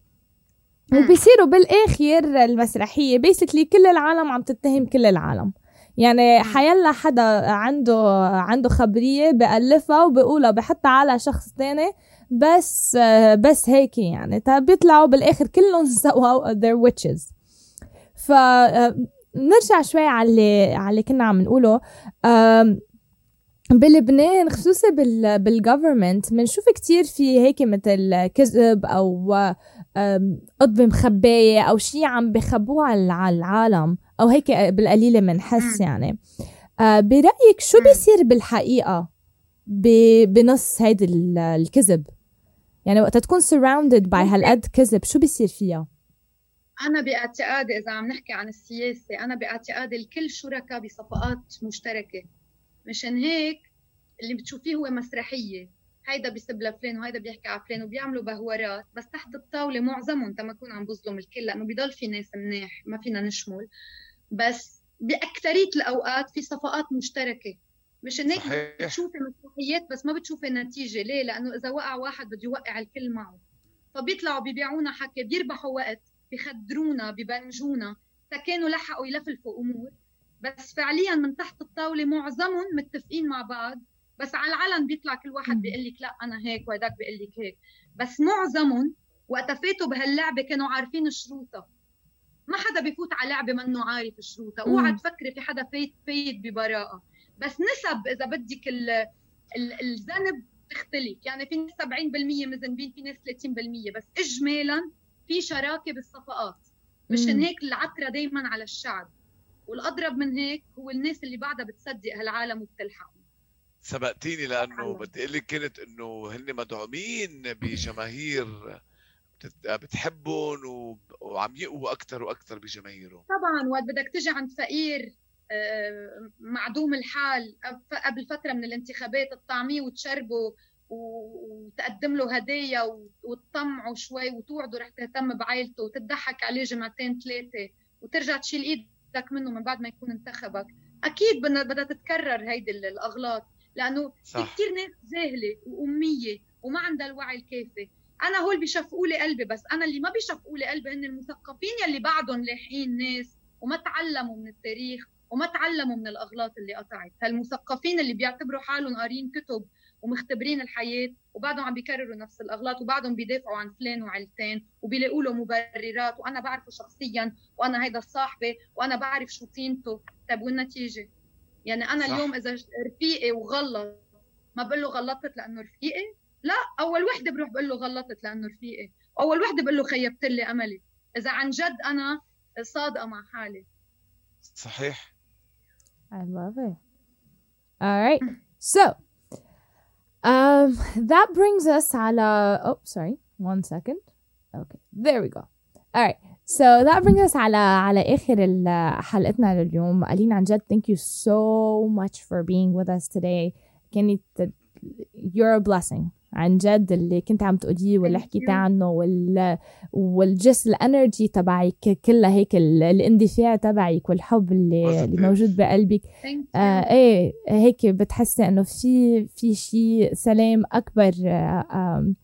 وبصيروا 0.93 1.47
بالآخر 1.47 2.45
المسرحية 2.45 3.19
بيسكلي 3.19 3.65
كل 3.65 3.87
العالم 3.87 4.33
عم 4.33 4.43
تتهم 4.43 4.87
كل 4.87 5.07
العالم. 5.07 5.53
يعني 5.97 6.43
حيلا 6.43 6.93
حدا 6.93 7.23
عنده 7.51 8.27
عنده 8.27 8.69
خبرية 8.69 9.31
بألفها 9.31 10.05
وبقولها 10.05 10.51
بحطها 10.51 10.89
على 10.91 11.19
شخص 11.19 11.53
تاني 11.59 11.91
بس 12.31 12.97
بس 13.39 13.69
هيك 13.69 13.99
يعني. 13.99 14.43
بيطلعوا 14.61 15.07
بالآخر 15.07 15.47
كلهم 15.47 15.87
سوا 16.05 16.53
their 16.55 16.91
witches. 16.91 17.33
ف 18.27 18.33
نرجع 19.37 19.83
شوي 19.83 20.07
على 20.07 20.31
اللي 20.31 20.75
على 20.75 20.91
اللي 20.91 21.03
كنا 21.03 21.25
عم 21.25 21.41
نقوله. 21.43 21.81
بلبنان 23.71 24.51
خصوصا 24.51 24.91
بال 24.91 25.39
بالجوفرمنت 25.39 26.33
بنشوف 26.33 26.65
كتير 26.75 27.05
في 27.05 27.41
هيك 27.41 27.63
مثل 27.63 28.27
كذب 28.27 28.87
أو 28.87 29.35
قطبة 30.61 30.87
مخباية 30.87 31.63
أو 31.63 31.79
شيء 31.79 32.05
عم 32.05 32.33
بخبوه 32.33 32.87
على 32.87 33.31
العالم 33.31 33.99
أو 34.21 34.29
هيك 34.29 34.51
بالقليلة 34.51 35.21
بنحس 35.21 35.81
يعني. 35.81 36.19
آه، 36.81 37.01
برأيك 37.01 37.61
شو 37.61 37.79
بيصير 37.81 38.23
بالحقيقة 38.23 39.09
بنص 40.27 40.83
هيدي 40.83 41.05
الكذب؟ 41.39 42.07
يعني 42.85 43.01
وقت 43.01 43.19
تكون 43.19 43.41
surrounded 43.41 44.03
by 44.03 44.15
هالقد 44.15 44.67
كذب 44.73 45.05
شو 45.05 45.19
بيصير 45.19 45.49
فيها؟ 45.49 45.87
أنا 46.87 47.01
باعتقادي 47.01 47.79
إذا 47.79 47.93
عم 47.93 48.07
نحكي 48.07 48.33
عن 48.33 48.49
السياسة 48.49 49.25
أنا 49.25 49.35
باعتقادي 49.35 49.97
الكل 49.97 50.31
شركاء 50.31 50.81
بصفقات 50.81 51.39
مشتركة. 51.63 52.23
مشان 52.89 53.17
هيك 53.17 53.59
اللي 54.23 54.35
بتشوفيه 54.35 54.75
هو 54.75 54.85
مسرحية. 54.91 55.71
هيدا 56.07 56.29
بيسب 56.29 56.63
لفلان 56.63 56.99
وهيدا 56.99 57.19
بيحكي 57.19 57.49
على 57.49 57.61
فلان 57.69 57.83
وبيعملوا 57.83 58.23
بهورات 58.23 58.85
بس 58.95 59.09
تحت 59.09 59.35
الطاولة 59.35 59.81
معظمهم 59.81 60.33
تما 60.35 60.53
يكون 60.53 60.73
عم 60.73 60.85
بظلم 60.85 61.19
الكل 61.19 61.41
لأنه 61.41 61.65
بضل 61.65 61.93
في 61.93 62.07
ناس 62.07 62.31
منيح 62.37 62.83
ما 62.87 62.99
فينا 62.99 63.21
نشمل. 63.21 63.69
بس 64.31 64.83
بأكثرية 65.01 65.71
الأوقات 65.77 66.31
في 66.31 66.43
صفقات 66.43 66.85
مشتركة. 66.93 67.55
مش 68.03 68.21
هيك 68.21 68.43
بتشوفي 68.83 69.19
مسرحيات 69.19 69.87
بس 69.91 70.07
ما 70.07 70.13
بتشوفي 70.13 70.51
نتيجة. 70.51 71.03
ليه؟ 71.03 71.23
لأنه 71.23 71.55
إذا 71.55 71.71
وقع 71.71 71.95
واحد 71.95 72.27
بده 72.27 72.41
يوقع 72.43 72.79
الكل 72.79 73.11
معه. 73.13 73.39
فبيطلعوا 73.95 74.41
بيبيعونا 74.41 74.93
حكي 74.93 75.23
بيربحوا 75.23 75.71
وقت 75.71 76.03
بيخدرونا 76.31 77.11
ببنجونا 77.11 77.97
كانوا 78.47 78.69
لحقوا 78.69 79.07
يلفلفوا 79.07 79.61
أمور 79.61 79.91
بس 80.41 80.75
فعليا 80.75 81.15
من 81.15 81.37
تحت 81.37 81.63
الطاولة 81.63 82.05
معظمهم 82.05 82.67
متفقين 82.75 83.29
مع 83.29 83.43
بعض. 83.43 83.81
بس 84.19 84.35
على 84.35 84.53
العلن 84.55 84.87
بيطلع 84.87 85.15
كل 85.15 85.31
واحد 85.31 85.63
بيقول 85.63 85.85
لك 85.85 85.95
لا 86.01 86.17
أنا 86.23 86.39
هيك 86.39 86.69
وهداك 86.69 86.97
بيقول 86.99 87.15
لك 87.15 87.39
هيك. 87.39 87.59
بس 87.97 88.21
معظمهم 88.21 88.95
وقت 89.29 89.51
فاتوا 89.53 89.87
بهاللعبة 89.87 90.43
كانوا 90.43 90.69
عارفين 90.69 91.11
شروطها. 91.11 91.69
ما 92.47 92.57
حدا 92.57 92.81
بيفوت 92.81 93.09
على 93.13 93.31
لعبة 93.31 93.53
منه 93.53 93.85
عارف 93.91 94.15
شروطها. 94.21 94.63
اوعى 94.63 94.93
تفكري 94.93 95.35
في 95.35 95.41
حدا 95.41 95.65
فايت 95.73 95.95
فايت 96.07 96.37
ببراءة. 96.41 97.03
بس 97.39 97.53
نسب 97.53 98.07
إذا 98.07 98.27
بدك 98.27 98.69
الذنب 99.83 100.45
تختلف. 100.71 101.19
يعني 101.23 101.47
في 101.47 101.57
ناس 101.57 101.73
70% 101.73 102.47
مذنبين 102.47 102.93
في 102.93 103.03
ناس 103.03 103.17
30% 103.17 103.93
بس 103.97 104.05
اجمالا 104.19 104.91
في 105.29 105.41
شراكة 105.41 105.93
بالصفقات. 105.93 106.57
مشان 107.11 107.41
هيك 107.41 107.63
العكره 107.63 108.09
دائما 108.09 108.49
على 108.49 108.65
الشعب. 108.65 109.11
والأضرب 109.69 110.17
من 110.17 110.39
هيك 110.39 110.65
هو 110.79 110.91
الناس 110.91 111.25
اللي 111.25 111.37
بعدها 111.37 111.67
بتصدق 111.67 112.13
هالعالم 112.19 112.63
وبتلحقهم 112.63 113.19
سبقتيني 113.81 114.47
لأنه 114.47 114.95
بدي 114.95 115.25
أقول 115.25 115.33
لك 115.33 115.55
كنت 115.55 115.79
إنه 115.79 116.31
هن 116.31 116.55
مدعومين 116.55 117.43
بجماهير 117.43 118.81
بتحبهم 119.65 120.99
وعم 121.21 121.57
يقووا 121.57 121.93
أكثر 121.93 122.23
وأكثر 122.23 122.59
بجماهيرهم. 122.59 123.23
طبعا 123.29 123.69
وقت 123.69 123.83
بدك 123.83 124.11
تجي 124.15 124.31
عند 124.31 124.51
فقير 124.51 125.15
آه، 125.51 126.31
معدوم 126.41 126.95
الحال 126.95 127.57
قبل 128.07 128.27
فترة 128.27 128.53
من 128.53 128.65
الانتخابات 128.65 129.29
تطعميه 129.33 129.81
وتشربه 129.81 130.55
وتقدم 130.89 132.17
له 132.17 132.37
هدايا 132.37 132.83
وتطمعه 133.23 133.95
شوي 133.95 134.31
وتوعده 134.31 134.79
رح 134.79 134.89
تهتم 134.89 135.39
بعائلته 135.39 135.83
وتضحك 135.83 136.43
عليه 136.43 136.65
جمعتين 136.65 137.19
ثلاثة 137.19 137.69
وترجع 138.01 138.37
تشيل 138.37 138.63
إيدك 139.17 139.33
منه 139.33 139.51
من 139.51 139.63
بعد 139.63 139.81
ما 139.81 139.89
يكون 139.89 140.11
انتخبك. 140.11 140.67
أكيد 141.05 141.43
بدها 141.43 141.85
تتكرر 141.85 142.51
هيدي 142.51 142.71
الأغلاط 142.71 143.47
لأنه 143.77 144.13
صح. 144.25 144.45
في 144.45 144.53
كثير 144.53 144.75
ناس 144.75 144.91
جاهله 145.13 145.57
وأمية 145.67 146.39
وما 146.63 146.81
عندها 146.81 147.07
الوعي 147.07 147.37
الكافي. 147.37 147.89
أنا 148.23 148.39
هول 148.39 148.61
بشفقوا 148.61 149.07
لي 149.07 149.19
قلبي 149.19 149.45
بس 149.45 149.63
أنا 149.73 149.85
اللي 149.85 150.01
ما 150.01 150.11
بشفقوا 150.11 150.59
لي 150.59 150.65
قلبي 150.67 150.91
هن 150.91 151.05
المثقفين 151.05 151.71
يلي 151.89 151.99
بعدهم 151.99 152.45
لاحقين 152.45 152.97
ناس 152.97 153.37
وما 153.61 153.77
تعلموا 153.77 154.37
من 154.37 154.49
التاريخ 154.49 155.05
وما 155.31 155.47
تعلموا 155.47 155.97
من 155.97 156.07
الأغلاط 156.07 156.53
اللي 156.59 156.75
قطعت. 156.75 157.13
هالمثقفين 157.23 158.01
اللي 158.01 158.15
بيعتبروا 158.15 158.61
حالهم 158.61 158.97
قارين 158.97 159.31
كتب 159.35 159.65
ومختبرين 160.03 160.61
الحياة 160.61 161.11
وبعدهم 161.35 161.65
عم 161.65 161.75
بيكرروا 161.75 162.17
نفس 162.17 162.41
الأغلاط 162.41 162.81
وبعدهم 162.81 163.15
بيدافعوا 163.15 163.57
عن 163.57 163.71
فلان 163.71 164.03
وعيلتين 164.03 164.67
وبيلاقوا 164.83 165.23
له 165.23 165.33
مبررات 165.33 166.15
وأنا 166.19 166.41
بعرفه 166.41 166.71
شخصيا 166.71 167.37
وأنا 167.57 167.85
هيدا 167.85 168.01
صاحبي 168.01 168.59
وأنا 168.77 168.97
بعرف 168.97 169.31
شو 169.31 169.47
طينته. 169.47 170.01
طيب 170.29 170.43
والنتيجة؟ 170.43 171.11
يعني 171.65 171.85
أنا 171.85 172.07
صح. 172.07 172.15
اليوم 172.15 172.35
إذا 172.35 172.57
رفيقي 172.87 173.33
وغلط 173.33 173.99
ما 174.57 174.63
بقول 174.63 174.83
له 174.83 174.89
غلطت 174.89 175.37
لأنه 175.37 175.61
رفيقي؟ 175.61 176.15
لا 176.43 176.55
أول 176.81 177.05
وحدة 177.05 177.31
بروح 177.31 177.51
بقول 177.51 177.69
له 177.69 177.75
غلطت 177.75 178.25
لأنه 178.25 178.49
رفيقي. 178.49 178.93
أول 179.21 179.41
وحدة 179.41 179.63
بقول 179.63 179.77
له 179.77 179.83
خيبت 179.83 180.25
لي 180.25 180.43
أملي. 180.43 180.83
إذا 181.17 181.31
عن 181.31 181.51
جد 181.51 181.77
أنا 181.85 182.21
صادقة 182.63 183.07
مع 183.07 183.23
حالي. 183.23 183.67
صحيح. 184.55 185.15
I 186.11 186.25
love 186.25 186.59
it. 186.59 186.77
All 187.81 187.99
right. 188.07 188.23
So, 188.59 188.95
um, 190.24 190.78
that 190.96 191.28
brings 191.34 191.68
us 191.68 191.94
على 191.96 192.60
oh 192.64 192.80
sorry 192.84 193.18
one 193.38 193.64
second. 193.64 193.98
Okay, 194.56 194.80
there 194.94 195.22
we 195.22 195.30
go. 195.30 195.48
All 195.94 196.04
right. 196.04 196.18
So 196.46 196.84
that 196.84 197.04
brings 197.04 197.20
us 197.20 197.36
على 197.36 197.58
على 197.58 198.16
آخر 198.16 199.02
حلقتنا 199.02 199.64
لليوم. 199.64 200.04
ألين 200.04 200.34
عن 200.34 200.44
جد 200.44 200.62
thank 200.62 200.88
you 200.88 200.96
so 200.96 201.88
much 201.90 202.24
for 202.24 202.44
being 202.44 202.74
with 202.74 202.90
us 202.90 203.08
today. 203.08 203.54
كانت 203.92 204.22
you're 205.14 205.54
a 205.54 205.62
blessing. 205.62 206.12
عن 206.33 206.57
جد 206.59 206.93
اللي 206.93 207.21
كنت 207.21 207.43
عم 207.43 207.57
تقوليه 207.57 207.99
واللي 207.99 208.19
حكيتي 208.19 208.51
عنه 208.51 208.91
وال 208.91 209.59
والجس 209.93 210.67
الانرجي 210.67 211.29
تبعك 211.29 211.99
كلها 212.05 212.31
هيك 212.31 212.57
الاندفاع 212.57 213.57
تبعك 213.57 214.09
والحب 214.09 214.53
اللي 214.53 215.05
اللي 215.05 215.23
موجود 215.23 215.57
بقلبك 215.57 216.01
آه 216.55 216.59
إيه 216.91 217.33
هيك 217.49 217.87
بتحسي 217.87 218.49
إنه 218.49 218.63
في 218.63 219.27
في 219.29 219.55
شيء 219.55 220.15
سلام 220.15 220.63
أكبر 220.73 221.13
آه 221.27 222.15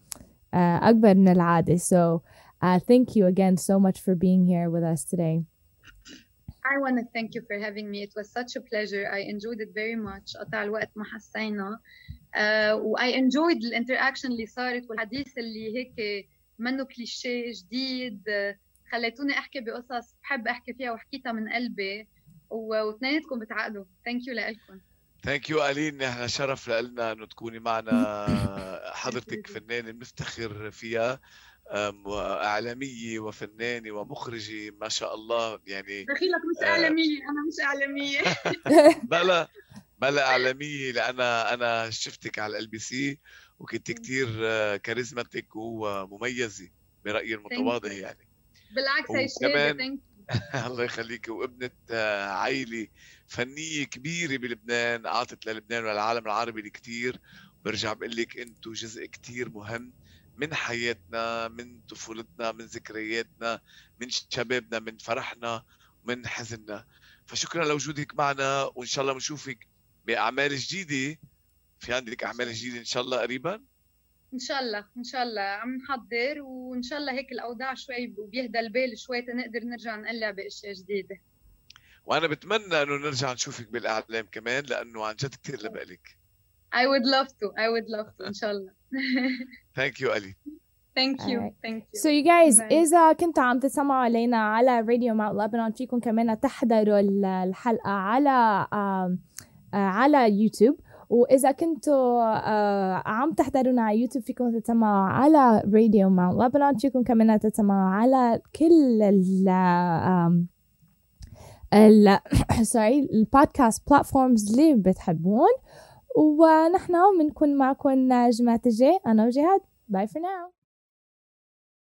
آه 0.55 0.91
أكبر 0.91 1.15
من 1.15 1.29
العادة 1.29 1.77
so 1.77 2.21
uh, 2.65 2.79
thank 2.79 3.17
you 3.17 3.27
again 3.27 3.57
so 3.57 3.79
much 3.87 4.01
for 4.01 4.15
being 4.15 4.45
here 4.47 4.71
with 4.71 4.85
us 4.95 5.05
today 5.05 5.43
I 6.75 6.79
want 6.85 6.97
to 7.01 7.05
thank 7.17 7.35
you 7.35 7.43
for 7.49 7.57
having 7.67 7.91
me. 7.91 7.99
It 8.09 8.13
was 8.17 8.27
such 8.39 8.57
a 8.57 8.63
pleasure. 8.71 9.05
I 9.13 9.21
enjoyed 9.35 9.61
it 9.61 9.73
very 9.75 9.97
much. 9.97 10.27
قطع 10.41 10.63
الوقت 10.63 10.91
ما 10.97 11.05
حسينا. 11.05 11.79
و 12.73 12.97
I 12.99 13.13
enjoyed 13.13 13.65
الانتراكشن 13.67 14.33
اللي 14.33 14.47
صارت 14.47 14.91
والحديث 14.91 15.39
اللي 15.39 15.77
هيك 15.77 16.27
منه 16.59 16.85
كليشيه 16.85 17.53
جديد 17.53 18.23
خليتوني 18.93 19.39
أحكي 19.39 19.61
بقصص 19.61 20.15
بحب 20.23 20.49
أحكي 20.49 20.75
فيها 20.75 20.93
وحكيتها 20.93 21.33
من 21.33 21.53
قلبي 21.53 22.09
واثنيناتكم 22.51 23.39
بتعقدوا. 23.39 23.85
thank 24.05 24.27
you 24.27 24.35
لكم 24.35 24.81
thank 25.25 25.51
you 25.51 25.67
ألين 25.67 25.99
نحن 25.99 26.29
شرف 26.29 26.71
لنا 26.71 27.13
إنه 27.13 27.27
تكوني 27.27 27.59
معنا 27.59 27.95
حضرتك 29.03 29.47
فنانة 29.47 29.91
بنفتخر 29.91 30.71
فيها 30.71 31.21
اعلاميه 32.45 33.19
وفنانة 33.19 33.93
ومخرجة 33.93 34.71
ما 34.81 34.89
شاء 34.89 35.15
الله 35.15 35.59
يعني 35.67 36.05
دخيلك 36.05 36.41
مش 36.51 36.65
آه، 36.65 36.69
إعلامية 36.69 37.19
أنا 37.19 37.45
مش 37.49 37.65
إعلامية. 37.65 38.19
بلا 39.11 39.49
بلا 39.99 40.27
اعلاميه 40.27 40.93
لأن 40.93 41.21
أنا 41.21 41.91
شفتك 41.91 42.39
على 42.39 42.59
LBC 42.59 43.21
وكنت 43.59 43.91
كثير 43.91 44.27
charismatic 44.77 45.57
ومميزة 45.57 46.69
برأيي 47.05 47.35
المتواضع 47.35 47.93
يعني. 47.93 48.29
بالعكس 48.71 49.11
هي 49.11 49.29
شيء 49.29 50.01
الله 50.67 50.85
يخليك 50.85 51.29
وابنة 51.29 51.71
آه، 51.91 52.25
عائلة 52.29 52.89
فنية 53.27 53.85
كبيرة 53.85 54.37
بلبنان 54.37 55.07
أعطت 55.07 55.47
للبنان 55.47 55.85
وللعالم 55.85 56.27
العربي 56.27 56.61
الكثير 56.61 57.21
برجع 57.65 57.93
بقول 57.93 58.17
لك 58.17 58.39
أنتم 58.39 58.73
جزء 58.73 59.07
كثير 59.07 59.51
مهم 59.51 59.95
من 60.37 60.55
حياتنا 60.55 61.49
من 61.49 61.81
طفولتنا 61.83 62.53
من 62.53 62.65
ذكرياتنا 62.65 63.61
من 63.99 64.09
شبابنا 64.11 64.79
من 64.79 64.97
فرحنا 64.99 65.63
ومن 66.05 66.27
حزننا. 66.27 66.85
فشكرا 67.27 67.65
لوجودك 67.65 68.15
معنا 68.15 68.71
وإن 68.77 68.87
شاء 68.87 69.03
الله 69.03 69.13
بنشوفك 69.13 69.69
بأعمال 70.07 70.57
جديدة. 70.57 71.19
في 71.79 71.93
عندك 71.93 72.25
أعمال 72.25 72.53
جديدة 72.53 72.79
إن 72.79 72.85
شاء 72.85 73.03
الله 73.03 73.19
قريبا؟ 73.19 73.61
إن 74.35 74.39
شاء 74.39 74.61
الله 74.61 74.85
إن 74.97 75.05
شاء 75.05 75.23
الله. 75.23 75.41
عم 75.41 75.77
نحضر 75.77 76.41
وإن 76.43 76.83
شاء 76.83 76.99
الله 76.99 77.13
هيك 77.13 77.33
الأوضاع 77.33 77.75
شوي 77.75 78.15
وبيهدى 78.19 78.61
البال 78.61 78.99
شوي 78.99 79.23
تنقدر 79.23 79.61
نرجع 79.65 79.97
نقلع 79.97 80.31
بأشياء 80.31 80.73
جديدة. 80.73 81.17
وأنا 82.07 82.27
بتمنى 82.27 82.83
إنه 82.83 82.97
نرجع 82.97 83.33
نشوفك 83.33 83.69
بالإعلام 83.71 84.27
كمان 84.33 84.65
لأنه 84.65 85.05
عن 85.07 85.15
جد 85.15 85.35
كثير 85.35 85.63
لبقلك. 85.63 86.19
I 86.75 86.87
would 86.87 87.07
love 87.07 87.29
to 87.41 87.47
I 87.57 87.69
would 87.69 87.89
love 87.89 88.11
to 88.19 88.27
إن 88.27 88.35
شاء 88.35 88.51
الله. 88.51 88.73
Thank 89.79 90.01
you 90.01 90.11
Ali. 90.11 90.35
Thank 90.97 91.27
you 91.27 91.39
right. 91.41 91.55
thank 91.63 91.83
you. 91.93 92.01
So 92.03 92.09
you 92.09 92.23
guys 92.23 92.59
Bye. 92.59 92.73
إذا 92.73 93.13
كنتوا 93.13 93.43
عم 93.43 93.59
تسمعوا 93.61 94.05
علينا 94.05 94.37
على 94.37 94.81
راديو 94.81 95.15
ماونت 95.15 95.43
لبنان 95.43 95.73
فيكم 95.73 96.01
كمان 96.01 96.41
تحضروا 96.41 97.01
الحلقة 97.45 97.91
على 97.91 98.67
على 99.75 100.43
يوتيوب. 100.43 100.77
وإذا 101.09 101.51
كنتوا 101.51 102.23
آه 102.23 103.03
عم 103.07 103.33
تحضرونا 103.33 103.83
على 103.83 104.01
يوتيوب 104.01 104.25
فيكم 104.25 104.59
تسمعوا 104.59 105.09
على 105.09 105.63
راديو 105.75 106.11
ماونت 106.11 106.43
لبنان 106.43 106.77
فيكم 106.77 107.03
كمان 107.03 107.41
تسمعوا 107.41 107.91
على 107.95 108.41
كل 108.59 109.03
ال 109.03 109.49
ال 111.75 112.19
sorry 112.63 113.09
ال 113.13 113.23
podcast 113.23 113.91
platforms 113.91 114.51
اللي 114.51 114.75
بتحبون. 114.75 115.51
ونحن 116.17 116.93
بنكون 117.19 117.57
معكم 117.57 118.13
الجمعة 118.13 118.61
الجاي 118.67 118.99
أنا 119.07 119.27
وجهاد. 119.27 119.61
bye 119.89 120.07
for 120.07 120.23
now 120.23 120.54